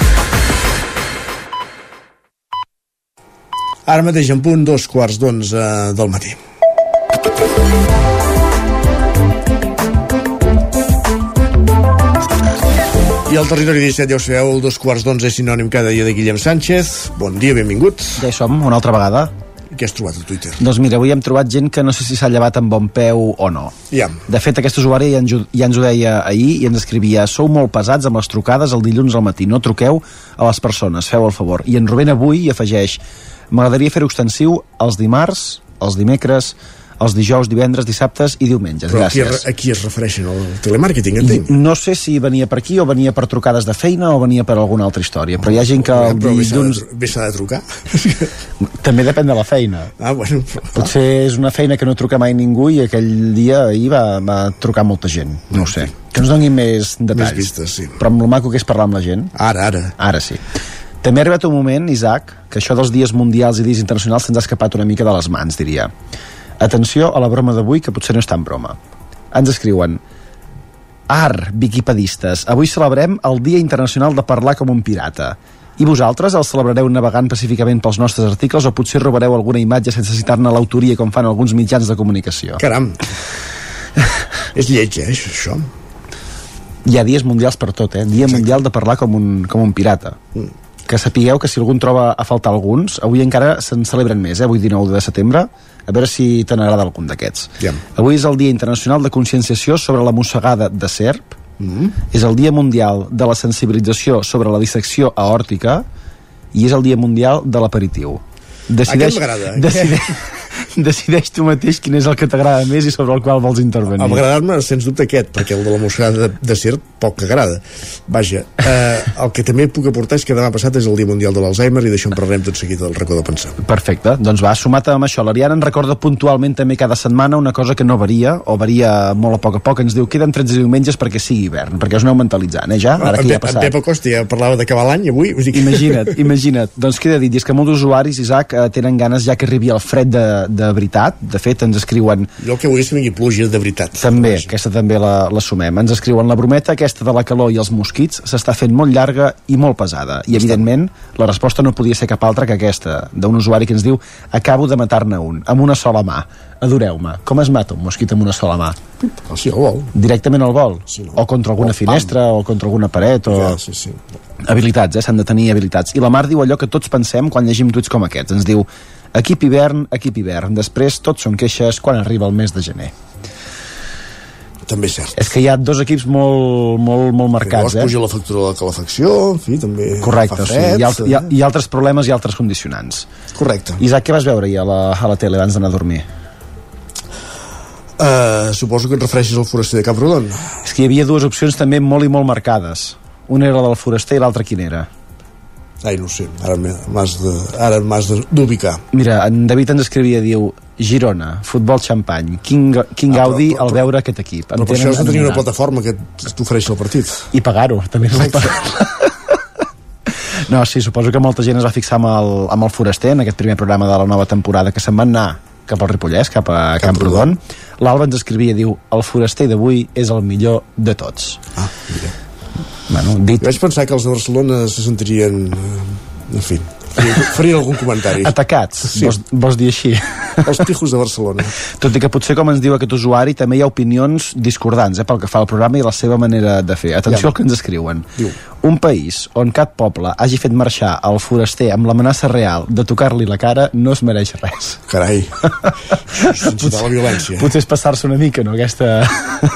[3.91, 5.61] Ara mateix en punt, dos quarts d'onze
[5.97, 6.29] del matí.
[13.31, 16.05] I al territori 17, ja ho sabeu, el dos quarts d'onze és sinònim cada dia
[16.07, 17.11] de Guillem Sánchez.
[17.19, 17.99] Bon dia, benvingut.
[18.23, 19.25] Ja hi som, una altra vegada.
[19.75, 20.53] Què has trobat a Twitter?
[20.59, 23.33] Doncs mira, avui hem trobat gent que no sé si s'ha llevat amb bon peu
[23.35, 23.65] o no.
[23.91, 24.07] Ja.
[24.31, 27.51] De fet, aquest usuari ja ens, ja ens ho deia ahir i ens escrivia Sou
[27.51, 29.99] molt pesats amb les trucades el dilluns al matí, no truqueu
[30.37, 31.63] a les persones, feu el favor.
[31.67, 32.99] I en Rubén avui hi afegeix
[33.51, 36.53] M'agradaria fer-ho extensiu els dimarts, els dimecres,
[37.01, 38.91] els dijous, divendres, dissabtes i diumenges.
[38.91, 39.45] Però Gràcies.
[39.49, 41.49] aquí es refereixen al telemàrqueting, entenc.
[41.49, 44.57] No sé si venia per aquí o venia per trucades de feina o venia per
[44.57, 46.83] alguna altra història, però hi ha gent que el Però bé s'ha de, dilluns...
[46.93, 47.61] bé s'ha de trucar.
[48.85, 49.85] També depèn de la feina.
[49.99, 50.43] Ah, bueno.
[50.75, 54.43] Potser és una feina que no truca mai ningú i aquell dia ahir va, va
[54.61, 55.33] trucar molta gent.
[55.51, 55.87] No ho sé.
[56.11, 57.31] Que ens donin més detalls.
[57.31, 57.87] Més vistes, sí.
[57.97, 59.25] Però amb el maco que és parlar amb la gent.
[59.39, 59.83] Ara, ara.
[59.97, 60.37] Ara sí.
[61.01, 64.37] També ha arribat un moment, Isaac, que això dels dies mundials i dies internacionals se'ns
[64.37, 65.87] ha escapat una mica de les mans, diria.
[66.61, 68.75] Atenció a la broma d'avui, que potser no és tan broma.
[69.33, 69.97] Ens escriuen
[71.11, 75.33] Ar, viquipedistes, avui celebrem el Dia Internacional de Parlar com un pirata.
[75.81, 80.13] I vosaltres el celebrareu navegant pacíficament pels nostres articles o potser robareu alguna imatge sense
[80.13, 82.61] citar-ne l'autoria com fan alguns mitjans de comunicació?
[82.61, 82.91] Caram.
[84.61, 85.57] és lleig, eh, això.
[86.85, 88.05] Hi ha dies mundials per tot, eh?
[88.05, 90.13] Dia mundial de parlar com un, com un pirata.
[90.35, 90.60] Mm.
[90.91, 94.47] Que sapigueu que si algun troba a faltar alguns, avui encara se'n celebren més, eh?
[94.49, 95.45] Avui 19 de setembre,
[95.87, 97.47] a veure si te n'agrada algun d'aquests.
[97.63, 97.71] Ja.
[97.95, 101.91] Avui és el Dia Internacional de Conscienciació sobre la mossegada de serp, Mm.
[102.11, 105.83] és el Dia Mundial de la Sensibilització sobre la dissecció aòrtica
[106.53, 108.19] i és el Dia Mundial de l'aperitiu.
[108.71, 109.53] Aquest m'agrada.
[109.61, 110.01] Decideix,
[110.89, 114.05] decideix tu mateix quin és el que t'agrada més i sobre el qual vols intervenir.
[114.05, 117.57] A m'agradar-me, sens dubte, aquest, perquè el de la mossegada de, de serp poc agrada.
[118.13, 121.33] Vaja, eh, el que també puc aportar és que demà passat és el Dia Mundial
[121.33, 123.53] de l'Alzheimer i d'això en parlarem tot seguit del racó de pensar.
[123.67, 127.73] Perfecte, doncs va, sumat amb això, l'Ariana ens recorda puntualment també cada setmana una cosa
[127.77, 130.99] que no varia, o varia molt a poc a poc, ens diu queden 13 diumenges
[131.01, 132.99] perquè sigui hivern, perquè us aneu mentalitzant, eh, ja?
[133.01, 133.65] Ara que ja ha en passat.
[133.65, 135.33] Pep Acosta ja parlava d'acabar l'any avui.
[135.41, 135.63] Dir que...
[135.65, 136.77] Imagina't, imagina't.
[136.77, 139.73] Doncs queda dit, i és que molts usuaris, Isaac, eh, tenen ganes ja que arribi
[139.73, 141.17] el fred de, de veritat.
[141.21, 142.27] De fet, ens escriuen...
[142.45, 143.95] Jo el que vull és que vingui pluja de veritat.
[144.01, 145.81] També, aquesta també la, la sumem.
[145.81, 149.31] Ens escriuen la brometa aquesta de la calor i els mosquits s'està fent molt llarga
[149.51, 150.21] i molt pesada.
[150.27, 153.85] I, evidentment, la resposta no podia ser cap altra que aquesta, d'un usuari que ens
[153.85, 153.99] diu
[154.31, 156.21] acabo de matar-ne un, amb una sola mà.
[156.61, 157.15] Adoreu-me.
[157.25, 158.69] Com es mata un mosquit amb una sola mà?
[159.33, 159.79] Sigui, al vol.
[159.97, 160.77] Directament al vol?
[160.85, 161.15] Sí, no.
[161.17, 163.37] O contra alguna O finestra, o contra alguna paret, o...
[163.39, 163.93] Ja, sí, sí.
[164.45, 165.01] Habilitats, eh?
[165.01, 165.95] S'han de tenir habilitats.
[165.97, 168.37] I la Mar diu allò que tots pensem quan llegim tuits com aquests.
[168.37, 168.61] Ens diu,
[169.17, 170.55] equip hivern, equip hivern.
[170.57, 172.91] Després tots són queixes quan arriba el mes de gener.
[174.71, 175.17] També és cert.
[175.19, 177.83] És que hi ha dos equips molt, molt, molt marcats, Llavors eh?
[177.89, 180.53] puja la factura de la calefacció, en fi, també Correcte, fa sí.
[180.53, 180.79] fred.
[180.79, 183.03] Hi ha, hi, ha, hi ha altres problemes i altres condicionants.
[183.35, 183.75] Correcte.
[183.83, 185.99] Isaac, què vas veure ahir a la, a la tele abans d'anar a dormir?
[188.01, 190.31] Uh, suposo que et refereixes al foraster de Camprodon.
[190.63, 192.93] És que hi havia dues opcions també molt i molt marcades.
[193.29, 194.85] Una era la del foraster i l'altra quina era?
[195.83, 198.75] Ai, no ho sé, ara m'has d'ubicar.
[198.93, 203.61] Mira, en David ens escrivia, diu Girona, futbol xampany, quin, quin Ah, però- gaudi però-
[203.65, 204.45] al veure aquest equip.
[204.51, 205.95] Però per això has de tenir una plataforma que
[206.35, 207.05] t'ofereixi el partit.
[207.33, 208.51] I pagar-ho, també no pagar
[210.49, 213.21] No, sí, suposo que molta gent es va fixar amb el, amb el Foraster en
[213.23, 215.39] aquest primer programa de la nova temporada que se'n van anar
[215.69, 217.37] cap al Ripollès, cap a Camprodon.
[217.79, 221.37] L'Alba ens escrivia, diu, el Foraster d'avui és el millor de tots.
[221.55, 222.11] Ah, mira.
[222.91, 223.41] Bueno, dit...
[223.43, 225.45] Vaig pensar que els de Barcelona se sentirien...
[225.53, 226.55] eh, En fi,
[227.35, 228.23] farien algun comentari.
[228.27, 229.01] Atacats, Sí.
[229.03, 229.89] vols, vols dir així?
[230.45, 231.43] Els pijos de Barcelona.
[231.83, 235.03] Tot i que potser, com ens diu aquest usuari, també hi ha opinions discordants eh,
[235.07, 236.93] pel que fa al programa i la seva manera de fer.
[236.95, 237.33] Atenció Ja.
[237.33, 238.05] al que ens escriuen.
[238.15, 238.29] Diu.
[238.63, 243.25] Un país on cap poble hagi fet marxar el foraster amb l'amenaça real de tocar-li
[243.25, 244.75] la cara no es mereix res.
[244.91, 245.23] Carai.
[246.51, 247.39] Incitar la violència.
[247.41, 249.01] Potser és passar-se una mica, no?, aquesta,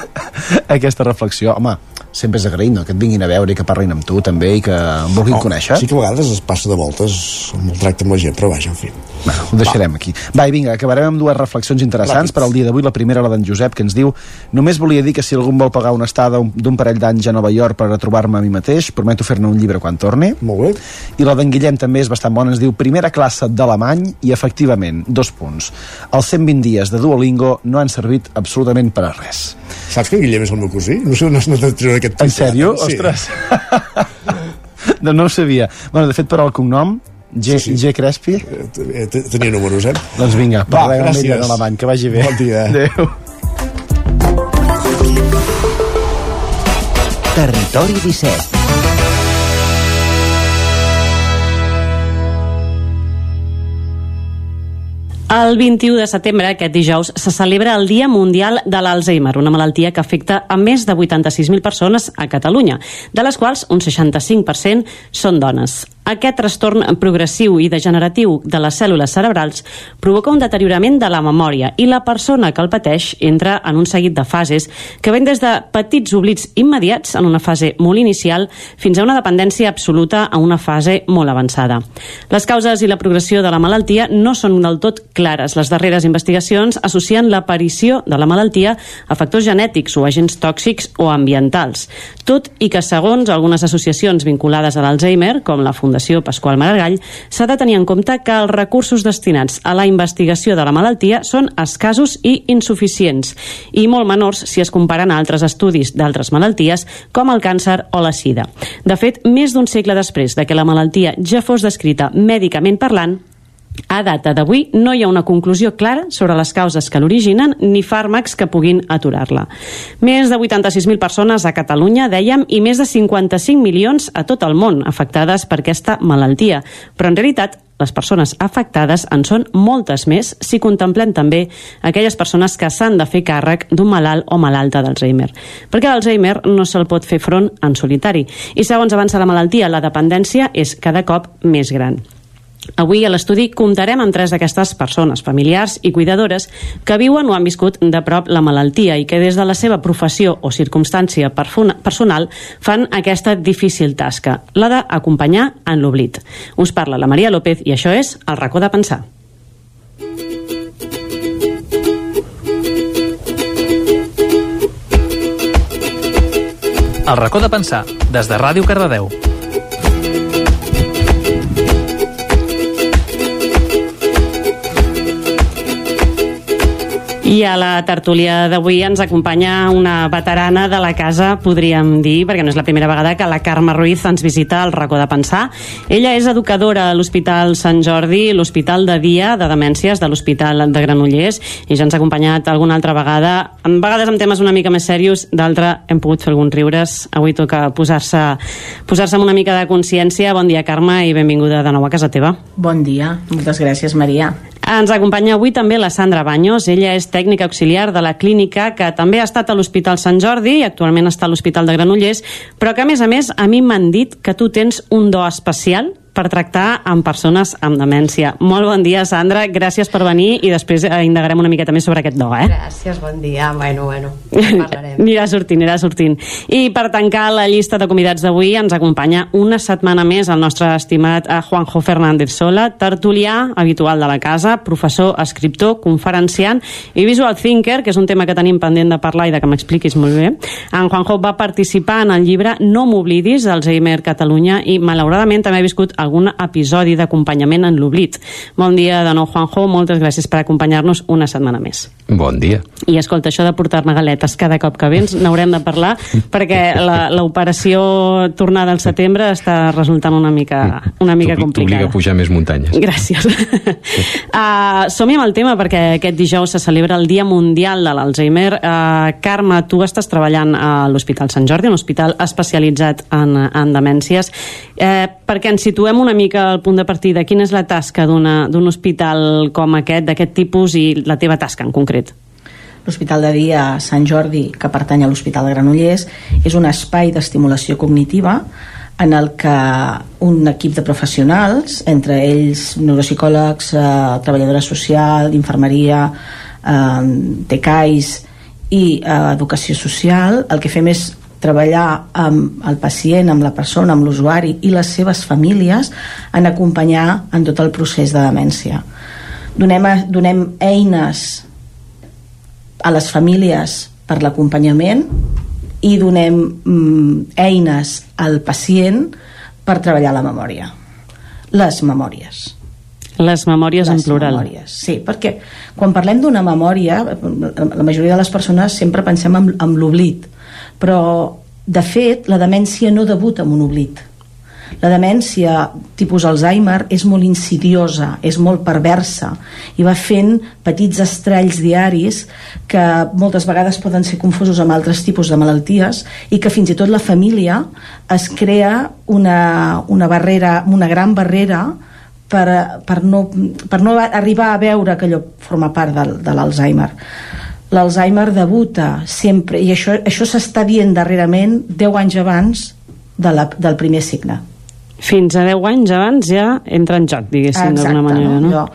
[0.77, 1.53] aquesta reflexió.
[1.55, 1.75] Home,
[2.15, 4.55] sempre és agraït, no?, que et vinguin a veure i que parlin amb tu, també,
[4.57, 5.77] i que em vulguin Oh, conèixer.
[5.77, 8.49] Sí que a vegades es passa de voltes amb el tracte amb la gent, però
[8.53, 8.89] vaja, en fi.
[9.25, 10.13] Bueno, ho deixarem aquí.
[10.37, 12.35] Va, i vinga, acabarem amb dues reflexions interessants Ràpid.
[12.39, 12.83] per al dia d'avui.
[12.85, 14.13] La primera, la d'en Josep, que ens diu
[14.55, 17.33] Només volia dir que si algú vol pagar una estada un- d'un parell d'anys a
[17.35, 20.31] Nova York per retrobar-me a mi mateix, prometo fer-ne un llibre quan torni.
[20.41, 20.71] Molt bé.
[21.21, 25.03] I la d'en Guillem també és bastant bona, ens diu Primera classe d'alemany i, efectivament,
[25.07, 25.71] dos punts.
[26.11, 29.55] Els 120 dies de Duolingo no han servit absolutament per a res.
[29.91, 30.97] Saps que en Guillem és el meu cosí?
[31.03, 32.37] No sé on has anat a treure aquest En títol.
[32.47, 32.75] sèrio?
[32.77, 32.95] Sí.
[32.95, 33.27] Ostres!
[35.01, 35.69] no, no ho sabia.
[35.91, 36.97] Bueno, de fet, per al cognom,
[37.35, 37.75] G, Sí, sí.
[37.87, 39.93] G Crespi, Eh, te- Tenia números, eh?
[40.17, 41.35] doncs vinga, Va, parlem amb ell gràcies.
[41.35, 42.23] en alemany, que vagi bé.
[42.23, 42.63] Bon dia.
[42.69, 43.09] Adéu.
[47.35, 48.64] Territori 17.
[55.27, 59.89] El 21 de setembre, aquest dijous, se celebra el Dia Mundial de l'Alzheimer, una malaltia
[59.91, 62.77] que afecta a més de 86.000 persones a Catalunya,
[63.11, 65.81] de les quals un 65% són dones.
[66.05, 69.63] Aquest trastorn progressiu i degeneratiu de les cèl·lules cerebrals
[70.03, 73.87] provoca un deteriorament de la memòria i la persona que el pateix entra en un
[73.89, 74.67] seguit de fases
[75.01, 79.15] que ven des de petits oblits immediats en una fase molt inicial fins a una
[79.17, 81.79] dependència absoluta a una fase molt avançada.
[82.29, 85.57] Les causes i la progressió de la malaltia no són del tot clares.
[85.57, 88.75] Les darreres investigacions associen l'aparició de la malaltia
[89.07, 91.89] a factors genètics o agents tòxics o ambientals.
[92.29, 95.94] Tot i que, segons algunes associacions vinculades a l'Alzheimer, com la Fundació
[96.25, 96.97] Pasqual Maragall,
[97.29, 101.21] s'ha de tenir en compte que els recursos destinats a la investigació de la malaltia
[101.23, 103.35] són escassos i insuficients,
[103.71, 108.01] i molt menors si es comparen a altres estudis d'altres malalties, com el càncer o
[108.01, 108.49] la sida.
[108.85, 113.19] De fet, més d'un segle després de que la malaltia ja fos descrita mèdicament parlant,
[113.87, 117.83] a data d'avui no hi ha una conclusió clara sobre les causes que l'originen ni
[117.83, 119.47] fàrmacs que puguin aturar-la.
[120.01, 124.55] Més de 86.000 persones a Catalunya, dèiem, i més de 55 milions a tot el
[124.55, 126.63] món afectades per aquesta malaltia.
[126.97, 131.41] Però en realitat les persones afectades en són moltes més si contemplem també
[131.83, 135.31] aquelles persones que s'han de fer càrrec d'un malalt o malalta d'Alzheimer.
[135.71, 138.25] Perquè l'Alzheimer no se'l pot fer front en solitari
[138.55, 141.99] i segons avança la malaltia, la dependència és cada cop més gran.
[142.75, 146.49] Avui a l'estudi comptarem amb tres d'aquestes persones, familiars i cuidadores,
[146.85, 149.81] que viuen o han viscut de prop la malaltia i que des de la seva
[149.81, 152.29] professió o circumstància personal
[152.59, 156.21] fan aquesta difícil tasca, la d'acompanyar en l'oblit.
[156.57, 159.03] Us parla la Maria López i això és El racó de pensar.
[167.05, 169.11] El racó de pensar, des de Ràdio Cardedeu.
[177.35, 182.45] I a la tertúlia d'avui ens acompanya una veterana de la casa, podríem dir, perquè
[182.45, 185.49] no és la primera vegada que la Carme Ruiz ens visita al racó de pensar.
[185.91, 190.85] Ella és educadora a l'Hospital Sant Jordi, l'Hospital de Dia de Demències de l'Hospital de
[190.87, 193.35] Granollers, i ja ens ha acompanyat alguna altra vegada,
[193.67, 196.97] en vegades amb temes una mica més serios, d'altra hem pogut fer alguns riures.
[197.11, 198.23] Avui toca posar-se
[198.87, 200.31] posar amb una mica de consciència.
[200.31, 202.37] Bon dia, Carme, i benvinguda de nou a casa teva.
[202.55, 204.31] Bon dia, moltes gràcies, Maria.
[204.65, 206.65] Ens acompanya avui també la Sandra Baños.
[206.67, 210.59] Ella és tècnica auxiliar de la clínica que també ha estat a l'Hospital Sant Jordi
[210.59, 212.23] i actualment està a l'Hospital de Granollers,
[212.57, 215.21] però que a més a més a mi m'han dit que tu tens un do
[215.27, 218.35] especial per tractar amb persones amb demència.
[218.39, 219.45] Molt bon dia, Sandra.
[219.51, 222.47] Gràcies per venir i després eh, indagarem una miqueta més sobre aquest do, eh?
[222.49, 223.51] Gràcies, bon dia.
[223.53, 224.95] Bueno, bueno, en parlarem.
[225.05, 226.15] Anirà sortint, anirà sortint.
[226.55, 230.71] I per tancar la llista de convidats d'avui ens acompanya una setmana més el nostre
[230.75, 236.63] estimat eh, Juanjo Fernández Sola, tertulià habitual de la casa, professor, escriptor, conferenciant
[236.95, 239.51] i visual thinker, que és un tema que tenim pendent de parlar i de que
[239.51, 240.31] m'expliquis molt bé.
[240.71, 245.65] En Juanjo va participar en el llibre No m'oblidis d'Alzheimer Catalunya i malauradament també ha
[245.65, 248.21] viscut algun episodi d'acompanyament en l'oblit.
[248.57, 249.67] Bon dia de nou, Juanjo.
[249.67, 251.87] Moltes gràcies per acompanyar-nos una setmana més.
[252.07, 252.59] Bon dia.
[252.85, 255.95] I escolta, això de portar-me galetes cada cop que vens n'haurem de parlar
[256.33, 257.79] perquè la- l'operació
[258.37, 261.87] tornada al setembre està resultant una mica, una mica T'obliga complicada.
[261.89, 262.75] a pujar més muntanyes.
[262.77, 263.25] Gràcies.
[263.25, 268.59] uh, Som-hi amb el tema perquè aquest dijous se celebra el Dia Mundial de l'Alzheimer.
[268.61, 274.29] Uh, Carme, tu estàs treballant a l'Hospital Sant Jordi, un hospital especialitzat en, en demències.
[274.77, 278.67] Uh, perquè ens situem una mica al punt de partida, quina és la tasca d'un
[278.69, 281.94] hospital com aquest, d'aquest tipus, i la teva tasca en concret?
[282.85, 286.05] L'Hospital de Dia Sant Jordi, que pertany a l'Hospital de Granollers,
[286.43, 288.41] és un espai d'estimulació cognitiva
[288.99, 289.55] en el que
[290.19, 293.81] un equip de professionals, entre ells neuropsicòlegs, eh,
[294.23, 296.05] treballadora social, infermeria,
[296.63, 297.01] eh,
[297.47, 298.23] TECAIS
[298.69, 301.09] i eh, educació social, el que fem és
[301.39, 305.91] treballar amb el pacient, amb la persona, amb l'usuari i les seves famílies
[306.33, 308.81] en acompanyar en tot el procés de demència.
[309.55, 311.44] Donem, donem eines
[312.85, 315.01] a les famílies per l'acompanyament
[315.85, 319.07] i donem mm, eines al pacient
[319.65, 320.69] per treballar la memòria.
[321.55, 322.45] Les memòries.
[323.17, 324.35] Les memòries en Les plural.
[324.35, 325.37] memòries, sí, perquè
[325.75, 330.25] quan parlem d'una memòria, la majoria de les persones sempre pensem en, en l'oblit,
[330.79, 330.99] però
[331.65, 334.01] de fet la demència no debuta amb un oblit.
[334.81, 339.31] La demència tipus Alzheimer és molt insidiosa, és molt perversa
[339.79, 340.35] i va fent
[340.65, 342.23] petits estralls diaris
[342.69, 342.83] que
[343.17, 346.91] moltes vegades poden ser confosos amb altres tipus de malalties i que fins i tot
[346.91, 347.61] la família
[348.11, 351.65] es crea una, una barrera, una gran barrera
[352.29, 352.47] per,
[352.85, 353.27] per, no,
[353.69, 356.89] per no arribar a veure que allò forma part del, de l'Alzheimer.
[357.75, 362.67] l'Alzheimer debuta sempre i això, això s'està dient darrerament 10 anys abans
[363.17, 364.41] de la, del primer signe
[364.99, 368.51] Fins a 10 anys abans ja entra en joc, diguéssim, d'alguna manera, no?
[368.53, 368.65] Jo,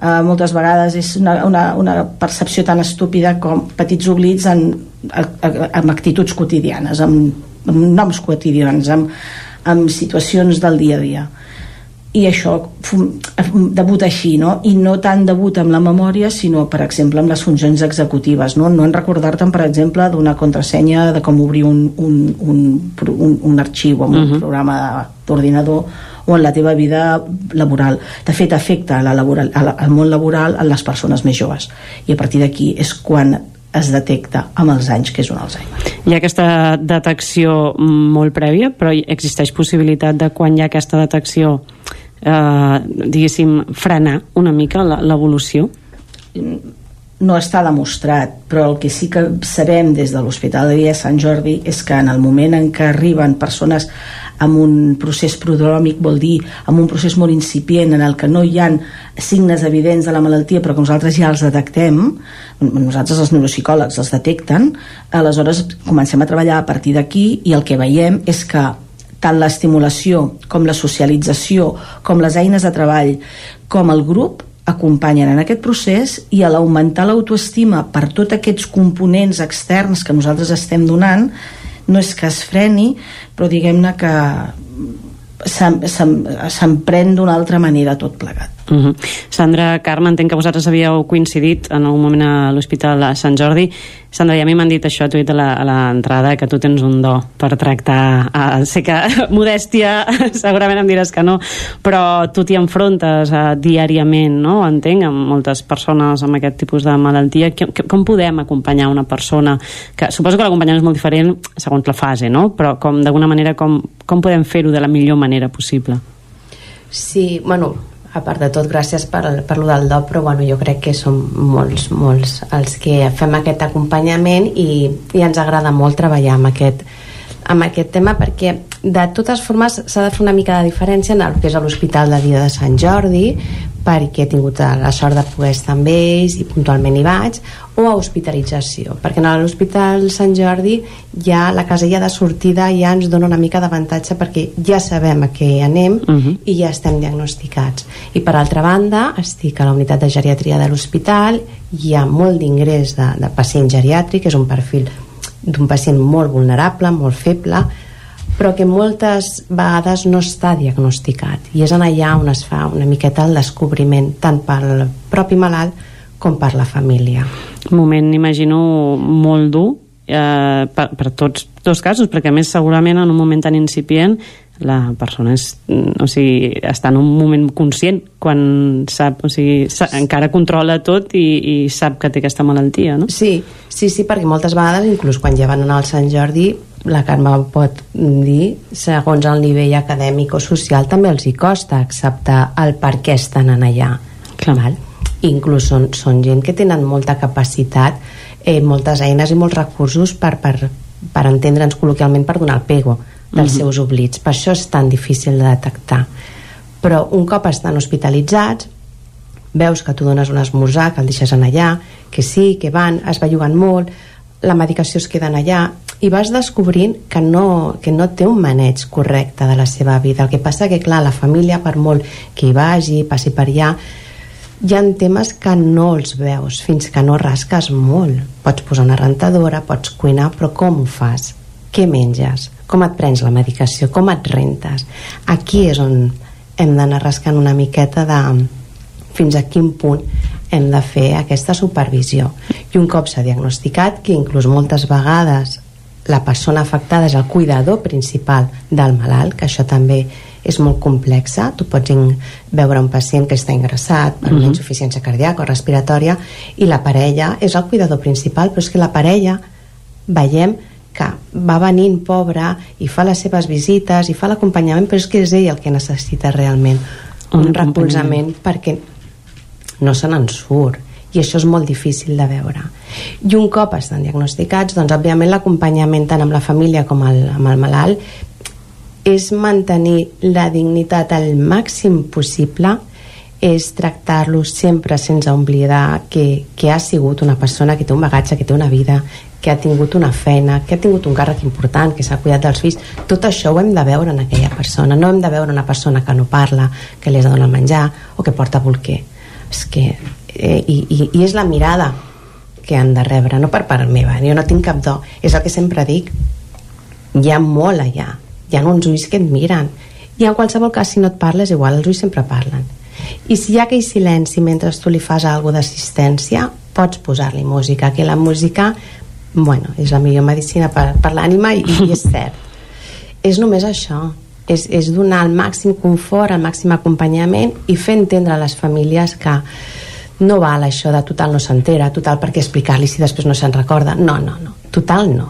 [0.00, 4.70] eh, moltes vegades és una, una, una percepció tan estúpida com petits oblits en,
[5.12, 9.12] amb actituds quotidianes, amb, amb noms quotidians, amb,
[9.66, 11.26] amb situacions del dia a dia.
[12.16, 12.56] I això
[13.74, 14.60] debuta així, no?
[14.64, 18.68] I no tant debuta amb la memòria, sinó, per exemple, amb les funcions executives, no?
[18.68, 22.60] No en recordar-te'n, per exemple, d'una contrasenya de com obrir un, un, un,
[23.08, 24.38] un, un arxiu amb un Mhm.
[24.40, 25.84] programa d'ordinador
[26.26, 27.22] o en la teva vida
[27.52, 27.98] laboral.
[28.26, 31.68] De fet, afecta la laboral, al, al món laboral en les persones més joves.
[32.06, 33.36] I a partir d'aquí és quan
[33.76, 35.92] es detecta amb els anys que és un Alzheimer.
[36.06, 41.60] Hi ha aquesta detecció molt prèvia, però existeix possibilitat de quan hi ha aquesta detecció
[42.20, 45.70] eh, diguéssim, frenar una mica l'evolució?
[47.16, 51.16] no està demostrat, però el que sí que sabem des de l'Hospital de Dia Sant
[51.16, 53.88] Jordi és que en el moment en què arriben persones
[54.44, 56.34] amb un procés prodròmic, vol dir
[56.68, 58.82] amb un procés molt incipient en el que no hi han
[59.16, 62.02] signes evidents de la malaltia però que nosaltres ja els detectem,
[62.60, 64.74] nosaltres els neuropsicòlegs els detecten,
[65.10, 68.74] aleshores comencem a treballar a partir d'aquí i el que veiem és que
[69.26, 71.72] tant l'estimulació com la socialització,
[72.06, 73.16] com les eines de treball,
[73.68, 79.38] com el grup acompanyen en aquest procés i a l'augmentar l'autoestima per tots aquests components
[79.44, 81.28] externs que nosaltres estem donant
[81.86, 82.88] no és que es freni
[83.38, 84.10] però diguem-ne que
[85.46, 86.18] s'em- s'em-
[86.50, 88.94] s'emprèn d'una altra manera tot plegat Uh -huh.
[89.28, 93.70] Sandra, Carme, entenc que vosaltres havíeu coincidit en algun moment a l'Hospital de Sant Jordi.
[94.10, 96.82] Sandra, ja a mi m'han dit això, he dit a a l'entrada, que tu tens
[96.82, 98.30] un do per tractar...
[98.34, 98.94] Uh, sé que
[99.30, 101.38] modèstia segurament em diràs que no,
[101.82, 104.66] però tu t'hi enfrontes uh, diàriament, no?
[104.66, 107.52] Entenc, amb moltes persones amb aquest tipus de malaltia.
[107.52, 109.58] Com, com podem acompanyar una persona?
[109.94, 112.56] que Suposo que l'acompanyament és molt diferent segons la fase, no?
[112.56, 115.98] Però com d'alguna manera, com, com podem fer-ho de la millor manera possible?
[116.90, 117.74] Sí, bueno,
[118.16, 120.94] a part de tot, gràcies per, per lo del do, però bueno, jo crec que
[120.96, 124.68] som molts, molts els que fem aquest acompanyament i,
[125.14, 126.82] i ens agrada molt treballar amb aquest,
[127.48, 131.24] amb aquest tema perquè de totes formes s'ha de fer una mica de diferència en
[131.26, 133.26] el que és a l'Hospital de Dia de Sant Jordi
[133.86, 137.38] perquè he tingut la sort de poder estar amb ells i puntualment hi vaig
[137.76, 140.80] o a hospitalització, perquè a l'Hospital Sant Jordi
[141.22, 145.30] ja la casella de sortida ja ens dona una mica d'avantatge perquè ja sabem a
[145.30, 146.38] què anem Uh -huh.
[146.44, 147.86] i ja estem diagnosticats.
[148.14, 151.40] I per altra banda, estic a la unitat de geriatria de l'hospital,
[151.72, 154.88] hi ha molt d'ingrés de, de pacient geriàtric, és un perfil
[155.46, 157.62] d'un pacient molt vulnerable, molt feble,
[158.36, 161.52] però que moltes vegades no està diagnosticat.
[161.56, 165.72] I és en allà on es fa una miqueta el descobriment tant pel propi malalt
[166.18, 167.24] com per la família.
[167.70, 168.58] Moment, imagino,
[168.96, 169.68] molt dur
[170.06, 174.18] eh, per, per tots dos casos, perquè a més segurament en un moment tan incipient
[174.60, 179.68] la persona és, mm, o sigui, està en un moment conscient quan sap, o sigui,
[179.70, 183.08] sa, encara controla tot i, i sap que té aquesta malaltia, no?
[183.12, 186.54] Sí, sí, sí, perquè moltes vegades, inclús quan ja van anar al Sant Jordi,
[186.86, 192.52] la Carme pot dir, segons el nivell acadèmic o social, també els hi costa acceptar
[192.62, 193.98] el per què estan en allà.
[194.36, 194.56] Clar.
[194.56, 194.76] Val?
[195.26, 197.98] Inclús són, són gent que tenen molta capacitat,
[198.44, 200.70] eh, moltes eines i molts recursos per, per,
[201.12, 202.98] per entendre'ns col·loquialment per donar el pego
[203.32, 203.58] dels Mhm.
[203.58, 204.18] seus oblits.
[204.18, 206.06] Per això és tan difícil de detectar.
[206.82, 208.68] Però un cop estan hospitalitzats,
[209.52, 211.80] veus que tu dones un esmorzar, que el deixes en allà,
[212.10, 213.90] que sí, que van, es belluguen molt,
[214.42, 215.70] la medicació es queda en allà,
[216.00, 220.24] i vas descobrint que no, que no té un maneig correcte de la seva vida.
[220.24, 222.04] El que passa que, clar, la família, per molt
[222.34, 223.70] que hi vagi, passi per allà,
[224.60, 228.20] hi ha temes que no els veus fins que no rasques molt.
[228.42, 231.34] Pots posar una rentadora, pots cuinar, però com ho fas?
[231.72, 232.50] Què menges?
[232.66, 233.90] Com et prens la medicació?
[233.92, 234.86] Com et rentes?
[235.26, 236.12] Aquí és on
[236.56, 238.20] hem d'anar rascant una miqueta de
[239.16, 240.02] fins a quin punt
[240.50, 242.32] hem de fer aquesta supervisió.
[242.72, 245.60] I un cop s'ha diagnosticat, que inclús moltes vegades
[246.06, 250.06] la persona afectada és el cuidador principal del malalt, que això també
[250.46, 251.48] és molt complexa.
[251.56, 251.90] Tu pots
[252.52, 254.54] veure un pacient que està ingressat per una Mhm.
[254.54, 256.16] insuficiència cardíaca o respiratòria
[256.56, 259.40] i la parella és el cuidador principal, però és que la parella
[260.06, 260.56] veiem
[260.96, 261.08] que
[261.46, 265.34] va venint pobra i fa les seves visites i fa l'acompanyament, però és que és
[265.36, 266.80] ell el que necessita realment
[267.34, 268.76] un, Un recolzament perquè
[269.80, 270.80] no se n'en surt.
[271.12, 272.62] I això és molt difícil de veure.
[273.24, 277.52] I un cop estan diagnosticats doncs òbviament l'acompanyament tant amb la família com el, amb
[277.52, 278.02] el malalt
[279.06, 282.74] és mantenir la dignitat al màxim possible
[283.40, 288.36] és tractar-lo sempre sense oblidar que, que ha sigut una persona que té un bagatge,
[288.36, 289.02] que té una vida
[289.40, 292.60] que ha tingut una feina, que ha tingut un càrrec important, que s'ha cuidat dels
[292.62, 294.96] fills tot això ho hem de veure en aquella persona.
[294.96, 297.90] No hem de veure una persona que no parla que li has de donar menjar
[298.16, 299.02] o que porta bolquer.
[299.50, 299.86] És que,
[300.34, 301.92] eh, i, i, i és la mirada
[302.66, 305.44] que han de rebre, no per part meva jo no tinc cap do, és el
[305.44, 306.10] que sempre dic.
[307.14, 308.16] Hi ha molt allà.
[308.50, 309.70] Hi ha uns ulls que et miren.
[310.18, 312.66] I en qualsevol cas si no et parles igual els ulls sempre parlen.
[313.28, 317.92] I si hi ha aquell silenci mentre tu li fas alguna d'assistència pots posar-li música
[317.96, 318.74] que la música
[319.36, 322.44] bueno, és la millor medicina per, per l'ànima i, i és cert.
[323.26, 324.08] És només això.
[324.46, 329.16] És, és donar el màxim confort, el màxim acompanyament i fer entendre a les famílies
[329.18, 329.32] que
[330.22, 333.96] no val això de total no s'entera, total perquè explicar-li si després no se'n recorda,
[333.98, 334.54] no, no, no.
[334.70, 335.26] Total no.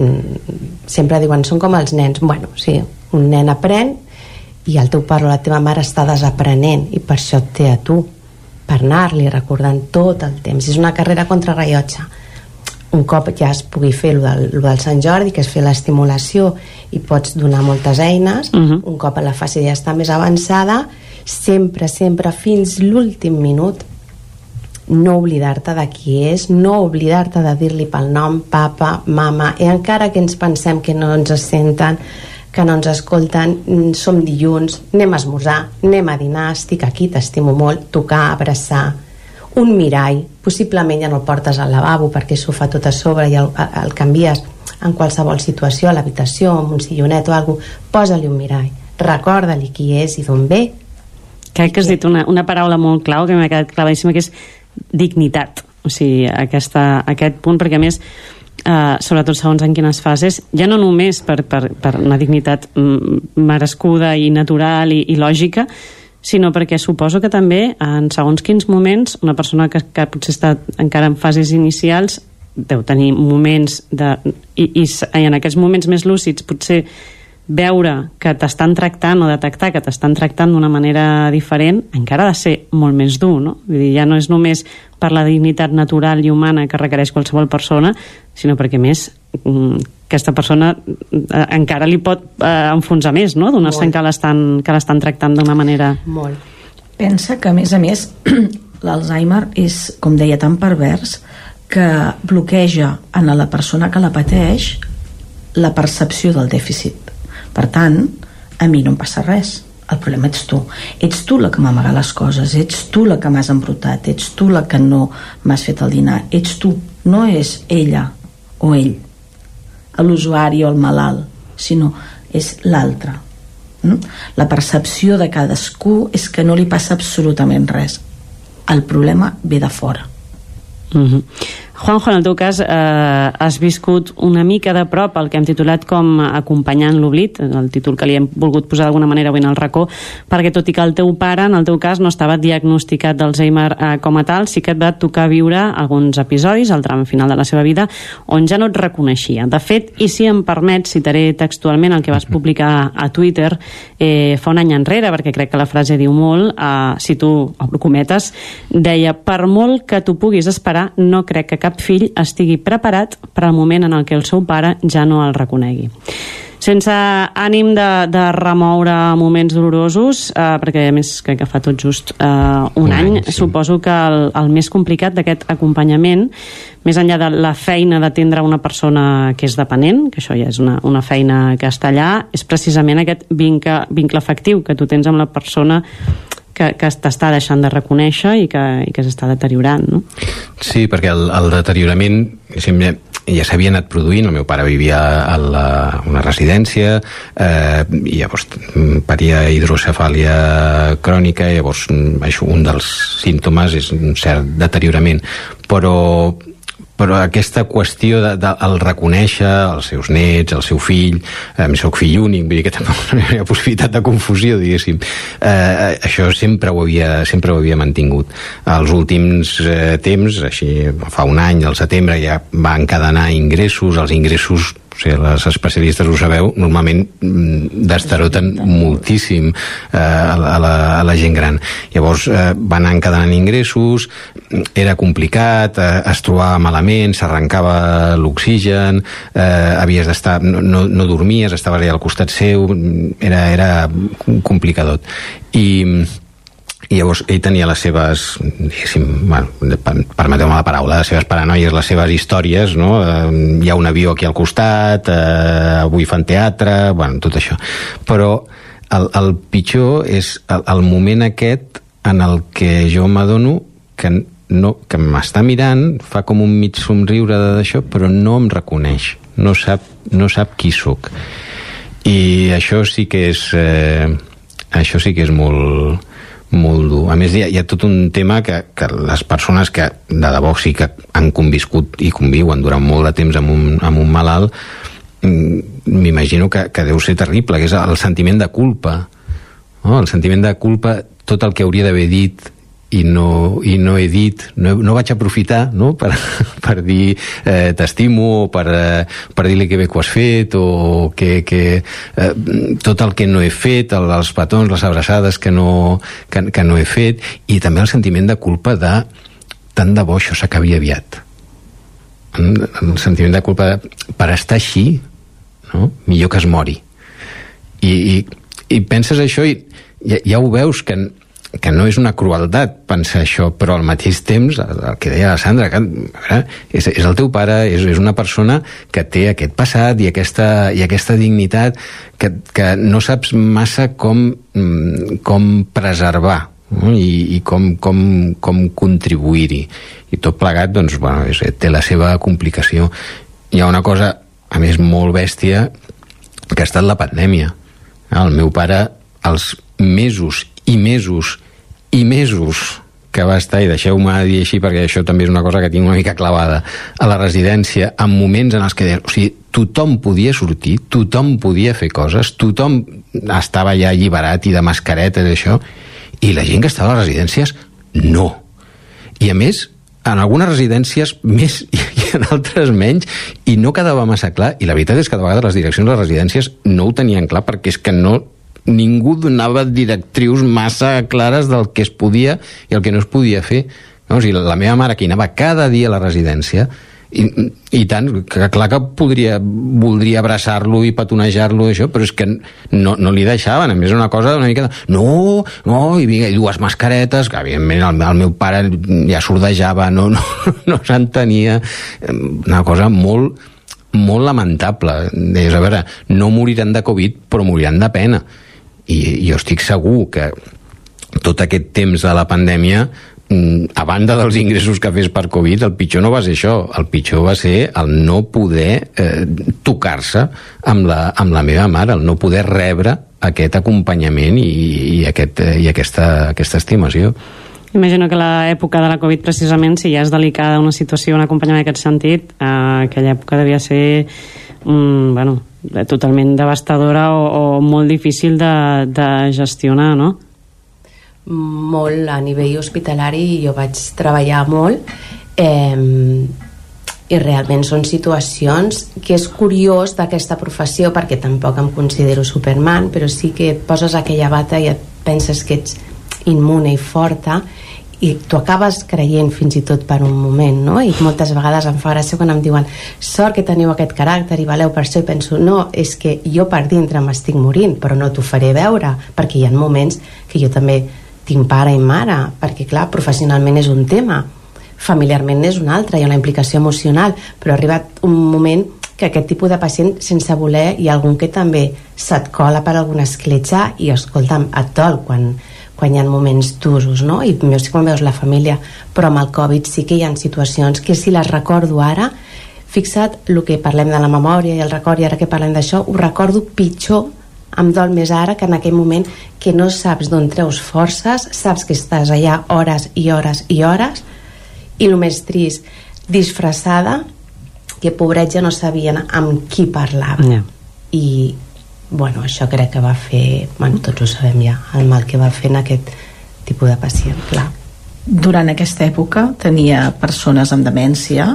[0.00, 0.56] Mm,
[0.90, 2.78] sempre diuen són com els nens, bueno, sí
[3.14, 3.92] un nen aprèn
[4.66, 7.70] i el teu pare o la teva mare està desaprenent i per això et té
[7.70, 8.00] a tu
[8.64, 10.66] per anar-li recordant tot el temps.
[10.66, 12.06] És una carrera contra rellotge
[12.94, 15.64] un cop ja es pugui fer lo del, lo del Sant Jordi, que és fer
[15.64, 16.52] l'estimulació
[16.94, 18.80] i pots donar moltes eines, uh -huh.
[18.84, 20.88] un cop la fase ja està més avançada,
[21.24, 23.84] sempre, sempre, fins l'últim minut,
[24.88, 30.10] no oblidar-te de qui és, no oblidar-te de dir-li pel nom, papa, mama, i encara
[30.12, 31.98] que ens pensem que no ens senten,
[32.52, 37.08] que no ens escolten, mm, som dilluns, anem a esmorzar, anem a dinar, estic aquí,
[37.08, 38.94] t'estimo molt, tocar, abraçar,
[39.60, 43.28] un mirall, possiblement ja no el portes al lavabo perquè s'ho fa tot a sobre
[43.30, 43.50] i el,
[43.82, 44.42] el canvies
[44.84, 49.92] en qualsevol situació, a l'habitació, amb un sillonet o alguna posa-li un mirall, recorda-li qui
[49.96, 50.62] és i d'on ve.
[51.54, 54.30] Crec que has dit una, una paraula molt clau que m'ha quedat clavadíssima, que és
[54.92, 55.62] dignitat.
[55.84, 58.00] O sigui, aquesta, aquest punt, perquè a més,
[58.64, 63.36] eh, sobretot segons en quines fases, ja no només per, per, per una dignitat mm,
[63.36, 65.68] merescuda i natural i, i lògica,
[66.24, 70.54] sinó perquè suposo que també en segons quins moments una persona que, que potser està
[70.80, 72.22] encara en fases inicials
[72.54, 74.14] deu tenir moments de,
[74.56, 76.84] i, i, i en aquests moments més lúcids potser
[77.46, 82.38] veure que t'estan tractant o detectar que t'estan tractant d'una manera diferent encara ha de
[82.40, 83.58] ser molt més dur no?
[83.66, 84.64] Vull dir, ja no és només
[85.00, 87.92] per la dignitat natural i humana que requereix qualsevol persona
[88.34, 89.10] sinó perquè més
[89.42, 93.52] mm, aquesta persona eh, encara li pot eh, enfonsar més no?
[93.52, 93.92] donar-se Molt.
[93.92, 96.52] que l'estan que l'estan tractant d'una manera Molt.
[96.96, 98.06] Pensa que, a més a més,
[98.86, 101.18] l'Alzheimer és, com deia, tan pervers
[101.70, 101.86] que
[102.22, 104.76] bloqueja en la persona que la pateix
[105.58, 107.03] la percepció del dèficit.
[107.54, 108.02] Per tant,
[108.58, 109.60] a mi no em passa res.
[109.92, 110.62] El problema ets tu.
[111.04, 114.48] Ets tu la que m'amaga les coses, ets tu la que m'has embrutat, ets tu
[114.48, 115.10] la que no
[115.44, 116.72] m'has fet el dinar, ets tu.
[117.04, 118.06] No és ella
[118.64, 118.94] o ell,
[120.00, 121.92] l'usuari o el malalt, sinó
[122.32, 123.12] és l'altre.
[123.84, 124.00] Mm?
[124.40, 128.00] La percepció de cadascú és que no li passa absolutament res.
[128.72, 130.08] El problema ve de fora.
[130.94, 131.22] Mm -hmm.
[131.84, 132.66] Juanjo, en el teu cas, eh,
[133.38, 137.92] has viscut una mica de prop el que hem titulat com Acompanyant l'oblit, el títol
[138.00, 139.82] que li hem volgut posar d'alguna manera avui en el racó,
[140.30, 143.66] perquè tot i que el teu pare, en el teu cas, no estava diagnosticat d'Alzheimer
[143.76, 147.28] eh, com a tal, sí que et va tocar viure alguns episodis al tram final
[147.28, 147.84] de la seva vida
[148.32, 149.44] on ja no et reconeixia.
[149.44, 153.58] De fet, i si em permet, citaré textualment el que vas publicar a Twitter
[153.98, 157.34] eh, fa un any enrere, perquè crec que la frase diu molt, eh, si tu,
[157.58, 158.32] obro cometes,
[158.70, 163.48] deia, per molt que tu puguis esperar, no crec que cap fill estigui preparat per
[163.48, 165.90] al moment en el que el seu pare ja no el reconegui
[166.64, 166.92] sense
[167.36, 172.14] ànim de, de remoure moments dolorosos, eh, perquè a més crec que fa tot just
[172.16, 173.36] eh, un, un any, any sí.
[173.40, 176.26] suposo que el, el més complicat d'aquest acompanyament,
[176.84, 180.60] més enllà de la feina d'atendre una persona que és dependent, que això ja és
[180.62, 185.08] una, una feina que està allà, és precisament aquest vincle, vincle afectiu que tu tens
[185.10, 185.82] amb la persona
[186.54, 190.04] que, que t'està deixant de reconèixer i que, i que s'està deteriorant, no?
[190.62, 192.22] Sí, perquè el, el deteriorament
[192.56, 192.94] sempre
[193.24, 195.66] ja s'havia anat produint, el meu pare vivia a la,
[196.08, 198.46] una residència eh, i llavors
[199.08, 200.34] patia hidrocefàlia
[201.04, 202.90] crònica i llavors això, un dels
[203.22, 205.22] símptomes és un cert deteriorament
[205.68, 205.94] però
[207.04, 211.98] però aquesta qüestió de, de, el reconèixer els seus nets, el seu fill eh, sóc
[212.00, 215.00] fill únic, vull dir que tampoc no hi ha possibilitat de confusió, diguéssim.
[215.44, 218.32] Eh, això sempre ho, havia, sempre ho havia mantingut.
[218.72, 220.70] Els últims eh, temps, així
[221.12, 226.06] fa un any al setembre ja va encadenar ingressos, els ingressos o sigui, les especialistes
[226.06, 231.58] ho sabeu, normalment mm, destaroten moltíssim eh, a, la, a la gent gran.
[231.94, 234.08] Llavors eh, van encadenant ingressos,
[234.74, 237.76] era complicat, eh, es trobava malament, s'arrencava
[238.20, 239.02] l'oxigen,
[239.34, 242.68] eh, havies d'estar, no, no, no dormies, estaves allà al costat seu,
[243.20, 243.70] era, era
[244.46, 245.02] complicadot.
[245.54, 245.66] I
[246.94, 249.50] i llavors ell tenia les seves diguéssim, bueno,
[250.14, 253.00] permeteu-me la paraula les seves paranoies, les seves històries no?
[253.02, 257.58] Eh, hi ha un avió aquí al costat eh, avui fan teatre bueno, tot això,
[258.06, 258.44] però
[258.94, 263.58] el, el pitjor és el, el moment aquest en el que jo m'adono
[263.98, 264.12] que,
[264.54, 269.56] no, que m'està mirant fa com un mig somriure d'això però no em reconeix no
[269.58, 269.82] sap,
[270.14, 271.10] no sap qui sóc
[272.06, 274.12] i això sí que és eh,
[274.78, 276.12] això sí que és molt
[276.56, 277.04] molt dur.
[277.12, 280.32] A més, hi ha, hi ha tot un tema que, que les persones que de
[280.36, 284.10] debò sí que han conviscut i conviuen durant molt de temps amb un, amb un
[284.12, 284.54] malalt
[285.22, 288.96] mm, m'imagino que, que deu ser terrible, que és el sentiment de culpa.
[289.84, 289.98] No?
[290.00, 292.50] El sentiment de culpa, tot el que hauria d'haver dit
[292.94, 295.92] i no, i no he dit, no, no vaig aprofitar no?
[295.98, 296.12] per,
[296.64, 299.02] per dir eh, t'estimo per, eh,
[299.34, 302.30] per dir-li que bé que ho has fet o que, que eh,
[302.84, 305.98] tot el que no he fet, el, els petons, les abraçades que no,
[306.30, 308.94] que, que no he fet i també el sentiment de culpa de
[309.74, 311.20] tant de bo això s'acabi aviat
[312.38, 315.00] el sentiment de culpa de, per estar així
[315.72, 315.90] no?
[316.06, 316.78] millor que es mori
[317.82, 318.16] i, i,
[318.70, 319.58] i penses això i
[320.04, 320.96] ja, ja ho veus que
[321.60, 325.40] que no és una crueltat pensar això, però al mateix temps, el, que deia la
[325.40, 326.40] Sandra, que, veure,
[326.70, 328.60] és, és el teu pare, és, és una persona
[328.94, 331.78] que té aquest passat i aquesta, i aquesta dignitat
[332.18, 336.40] que, que no saps massa com, mm, com preservar
[336.74, 336.92] no?
[336.92, 337.98] I, i com, com,
[338.42, 339.62] com contribuir-hi.
[340.14, 342.90] I tot plegat, doncs, bueno, és, té la seva complicació.
[343.54, 344.14] Hi ha una cosa,
[344.50, 345.68] a més, molt bèstia,
[346.50, 347.52] que ha estat la pandèmia.
[348.14, 348.86] El meu pare,
[349.26, 351.38] els mesos i mesos
[351.94, 352.80] i mesos
[353.14, 355.86] que va estar, i deixeu-me dir així perquè això també és una cosa que tinc
[355.86, 356.64] una mica clavada,
[356.98, 361.76] a la residència, en moments en els que o sigui, tothom podia sortir, tothom podia
[361.78, 362.80] fer coses, tothom
[363.36, 365.60] estava ja alliberat i de mascaretes i això,
[366.26, 367.54] i la gent que estava a les residències,
[368.02, 368.26] no.
[369.22, 369.68] I a més,
[370.04, 373.06] en algunes residències més i en altres menys,
[373.46, 375.94] i no quedava massa clar, i la veritat és que de vegades les direccions de
[375.94, 378.18] les residències no ho tenien clar perquè és que no
[378.66, 382.38] ningú donava directrius massa clares del que es podia
[382.70, 383.66] i el que no es podia fer.
[384.08, 384.18] No?
[384.18, 386.68] O sigui, la meva mare, que anava cada dia a la residència,
[387.14, 387.24] i,
[387.78, 392.94] i tant, que clar que podria, voldria abraçar-lo i petonejar-lo això, però és que no,
[392.98, 396.38] no li deixaven, a més una cosa una mica de, no, no, i, vinga, i
[396.38, 398.64] dues mascaretes que evidentment el, el meu pare
[399.10, 400.24] ja sordejava no, no,
[400.70, 401.60] no s'entenia
[402.10, 403.50] una cosa molt
[403.94, 408.24] molt lamentable Deies, a veure, no moriran de Covid però moriran de pena
[408.90, 410.28] i jo estic segur que
[411.24, 412.84] tot aquest temps de la pandèmia
[413.28, 416.56] mm, a banda dels ingressos que fes per Covid, el pitjor no va ser això,
[416.78, 419.24] el pitjor va ser el no poder eh,
[419.62, 420.26] tocar-se
[420.70, 424.50] amb, la, amb la meva mare, el no poder rebre aquest acompanyament i,
[424.98, 427.14] i, aquest, eh, i aquesta, aquesta estimació.
[427.74, 431.64] Imagino que l'època de la Covid, precisament, si ja és delicada una situació, un acompanyament
[431.64, 434.06] en aquest sentit, eh, aquella època devia ser
[434.64, 435.40] mm, bueno,
[435.88, 438.54] totalment devastadora o, o molt difícil de,
[438.90, 440.14] de gestionar, no?
[441.26, 444.90] molt a nivell hospitalari jo vaig treballar molt
[445.40, 445.72] eh,
[447.04, 453.08] i realment són situacions que és curiós d'aquesta professió perquè tampoc em considero Superman però
[453.08, 455.78] sí que poses aquella bata i et penses que ets
[456.28, 457.40] immune i forta
[458.04, 460.80] i tu acabes creient fins i tot per un moment no?
[460.82, 462.66] i moltes vegades em fa gràcia quan em diuen
[463.00, 466.48] sort que teniu aquest caràcter i valeu per això i penso no, és que jo
[466.50, 470.52] per dintre m'estic morint però no t'ho faré veure perquè hi ha moments que jo
[470.52, 470.82] també
[471.24, 474.20] tinc pare i mare, perquè clar, professionalment és un tema,
[474.84, 478.64] familiarment és un altre, hi ha una implicació emocional, però ha arribat un moment
[478.94, 481.64] que aquest tipus de pacient, sense voler, hi ha algun que també
[481.96, 485.32] se't cola per alguna escletxa i, escolta'm, et dol quan,
[485.76, 487.22] quan hi ha moments durs, no?
[487.22, 488.58] I més quan veus la família,
[488.94, 492.10] però amb el Covid sí que hi ha situacions que si les recordo ara,
[492.74, 495.84] fixa't el que parlem de la memòria i el record i ara que parlem d'això,
[495.86, 497.10] ho recordo pitjor
[497.58, 499.06] em dol més ara que en aquell moment
[499.38, 504.02] que no saps d'on treus forces, saps que estàs allà hores i hores i hores
[504.78, 505.66] i el més trist,
[506.10, 507.02] disfressada
[507.80, 510.42] que pobretja no sabien amb qui parlava yeah.
[510.90, 511.06] i
[511.94, 515.30] bueno, això crec que va fer bueno, tots ho sabem ja, el mal que va
[515.30, 515.92] fer en aquest
[516.44, 517.46] tipus de pacient, clar.
[518.04, 521.30] Durant aquesta època tenia persones amb demència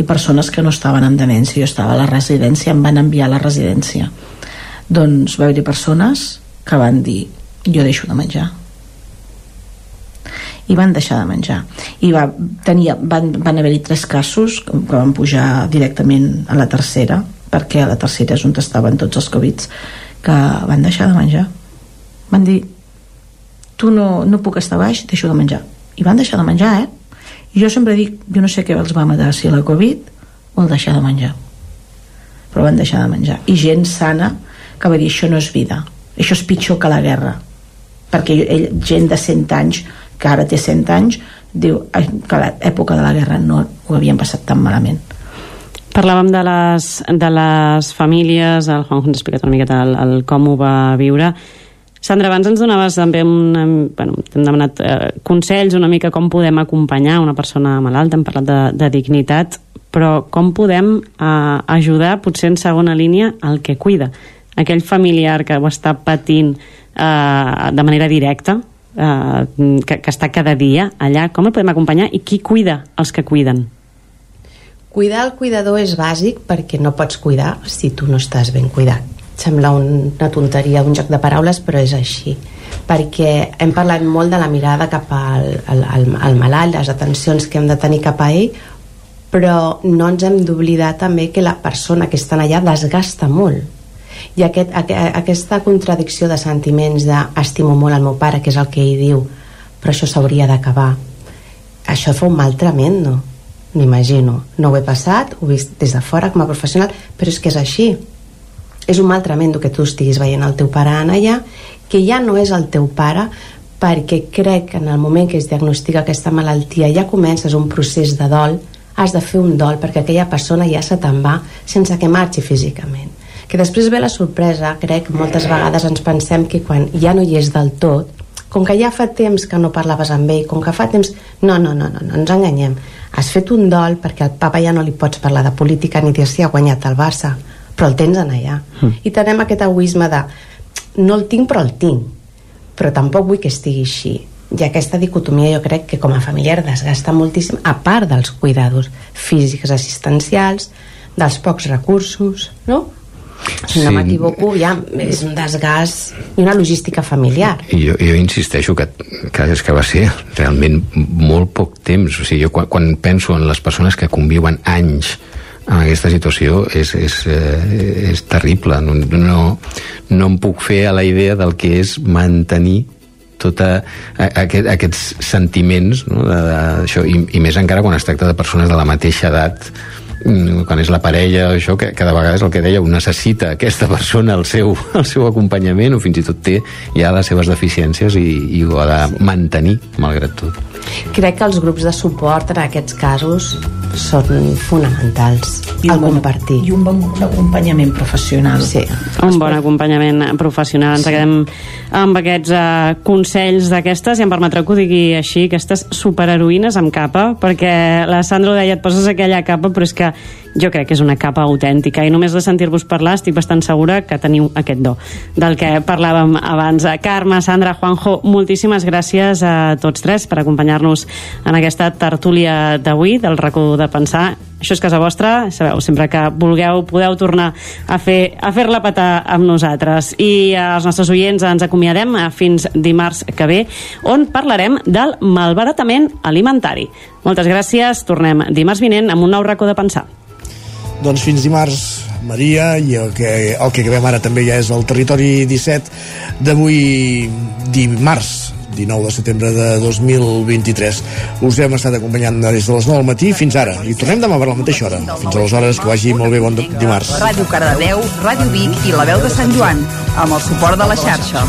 [0.00, 1.60] i persones que no estaven amb demència.
[1.60, 4.08] Jo estava a la residència, em van enviar a la residència.
[4.88, 6.24] Doncs va haver-hi persones
[6.64, 7.26] que van dir
[7.66, 8.46] jo deixo de menjar.
[10.72, 11.60] I van deixar de menjar.
[12.00, 12.24] I va,
[12.64, 17.20] tenia, van, van haver-hi tres casos que van pujar directament a la tercera
[17.50, 19.66] perquè a la tercera és on estaven tots els Covid
[20.26, 20.36] que
[20.68, 21.46] van deixar de menjar.
[22.30, 22.60] Van dir
[23.76, 25.62] tu no, no puc estar baix, deixo de menjar.
[25.96, 26.88] I van deixar de menjar, eh?
[27.56, 30.10] i jo sempre dic, jo no sé què els va matar si la Covid
[30.56, 31.32] o el deixar de menjar.
[32.52, 33.38] Però van deixar de menjar.
[33.48, 34.32] I gent sana
[34.80, 35.82] que va dir això no és vida.
[36.16, 37.32] Això és pitjor que la guerra.
[38.12, 39.82] Perquè ell, gent de 100 anys
[40.20, 41.18] que ara té 100 anys
[41.52, 45.00] diu que a l'època de la guerra no ho havien passat tan malament
[45.96, 50.18] Parlàvem de les, de les famílies, el Juanjo ens ha explicat una miqueta el, el
[50.28, 51.30] com ho va viure.
[52.04, 53.62] Sandra, abans ens donaves també una,
[53.96, 58.44] bueno, hem demanat eh, consells una mica com podem acompanyar una persona malalta, hem parlat
[58.44, 59.56] de, de dignitat,
[59.90, 61.30] però com podem eh,
[61.78, 64.10] ajudar, potser en segona línia, al que cuida
[64.56, 68.58] aquell familiar que ho està patint eh, de manera directa,
[68.92, 69.40] eh,
[69.80, 73.24] que, que està cada dia allà, com el podem acompanyar i qui cuida els que
[73.24, 73.64] cuiden?
[74.96, 79.04] Cuidar el cuidador és bàsic perquè no pots cuidar si tu no estàs ben cuidat.
[79.36, 82.32] Sembla una tonteria, un joc de paraules, però és així.
[82.88, 87.44] Perquè hem parlat molt de la mirada cap al, al, al, al malalt, les atencions
[87.44, 88.56] que hem de tenir cap a ell,
[89.36, 94.44] però no ens hem d'oblidar també que la persona que està allà desgasta molt i
[94.46, 99.00] aquest, aquesta contradicció de sentiments d'estimo molt el meu pare, que és el que ell
[99.00, 99.24] diu
[99.80, 100.94] però això s'hauria d'acabar
[101.92, 103.18] això fa un mal tremendo
[103.76, 107.32] m'imagino, no ho he passat ho he vist des de fora com a professional però
[107.32, 107.90] és que és així.
[108.86, 111.40] És un mal tremendo que tu estiguis veient el teu pare en allà
[111.88, 113.28] que ja no és el teu pare
[113.80, 118.16] perquè crec que en el moment que es diagnostica aquesta malaltia ja comences un procés
[118.18, 118.58] de dol.
[118.96, 121.36] Has de fer un dol perquè aquella persona ja se te'n va
[121.66, 123.10] sense que marxi físicament.
[123.46, 127.36] Que després ve la sorpresa, crec, moltes vegades ens pensem que quan ja no hi
[127.38, 128.08] és del tot,
[128.48, 131.12] com que ja fa temps que no parlaves amb ell, com que fa temps...
[131.42, 132.76] No, no, no, no, no ens enganyem.
[133.16, 136.12] Has fet un dol perquè al papa ja no li pots parlar de política ni
[136.16, 137.34] de si ha guanyat el Barça,
[137.76, 138.60] però el tens en allà.
[138.80, 139.02] Mm.
[139.04, 140.22] I tenem aquest egoisme de
[141.02, 142.06] no el tinc però el tinc,
[142.76, 144.16] però tampoc vull que estigui així.
[144.56, 148.92] I aquesta dicotomia jo crec que com a familiar desgasta moltíssim, a part dels cuidados
[149.12, 150.70] físics assistencials,
[151.16, 152.84] dels pocs recursos, no?
[153.66, 157.56] Si no m'equivoco, ja és un desgast i una logística familiar.
[157.70, 158.88] Jo, jo insisteixo que,
[159.32, 160.06] que és que va ser
[160.36, 162.20] realment molt poc temps.
[162.20, 165.16] O sigui, jo quan, quan penso en les persones que conviuen anys
[165.66, 168.78] en aquesta situació és, és, eh, és terrible.
[168.84, 169.40] No, no,
[170.10, 172.84] no em puc fer a la idea del que és mantenir
[173.42, 173.82] tota
[174.16, 178.38] aquest, aquests sentiments no, de, de, això, i, i més encara quan es tracta de
[178.38, 179.68] persones de la mateixa edat
[180.66, 184.34] quan és la parella això que cada vegada és el que deia necessita aquesta persona
[184.34, 186.60] el seu, el seu acompanyament o fins i tot té
[186.96, 188.26] ja les seves deficiències i,
[188.58, 190.62] i ho ha de mantenir malgrat tot
[191.16, 193.56] Crec que els grups de suport en aquests casos
[193.96, 196.58] són fonamentals I al un bon- compartir.
[196.68, 198.62] I un bon acompanyament professional.
[198.62, 198.82] Sí.
[199.24, 200.98] Un bon acompanyament professional.
[200.98, 201.34] Ens quedem
[201.96, 206.92] amb aquests uh, consells d'aquestes i em permetreu que ho digui així, aquestes superheroïnes amb
[206.94, 210.05] capa, perquè la Sandra ho deia, et poses aquella capa, però és que
[210.56, 214.00] jo crec que és una capa autèntica i només de sentir-vos parlar estic bastant segura
[214.06, 214.96] que teniu aquest do
[215.36, 216.86] del que parlàvem abans.
[217.02, 221.06] Carme, Sandra, Juanjo, moltíssimes gràcies a tots tres per acompanyar-nos
[221.44, 224.26] en aquesta tertúlia d'avui del racó de pensar
[224.60, 227.50] això és casa vostra, sabeu, sempre que vulgueu podeu tornar
[227.86, 230.14] a fer a fer-la petar amb nosaltres.
[230.22, 233.60] I als nostres oients ens acomiadem fins dimarts que ve
[234.04, 236.88] on parlarem del malbaratament alimentari.
[237.26, 240.06] Moltes gràcies, tornem dimarts vinent amb un nou racó de pensar.
[241.04, 241.80] Doncs fins dimarts,
[242.24, 247.28] Maria, i el que, el que acabem ara també ja és el territori 17 d'avui
[247.74, 251.02] dimarts 19 de setembre de 2023.
[251.48, 253.78] Us hem estat acompanyant des de les 9 del matí fins ara.
[253.84, 255.00] I tornem demà per la mateixa hora.
[255.22, 257.16] Fins aleshores, que vagi molt bé bon dimarts.
[257.22, 259.82] Ràdio Cardedeu, Ràdio Vic i La Veu de Sant Joan,
[260.16, 261.46] amb el suport de la xarxa.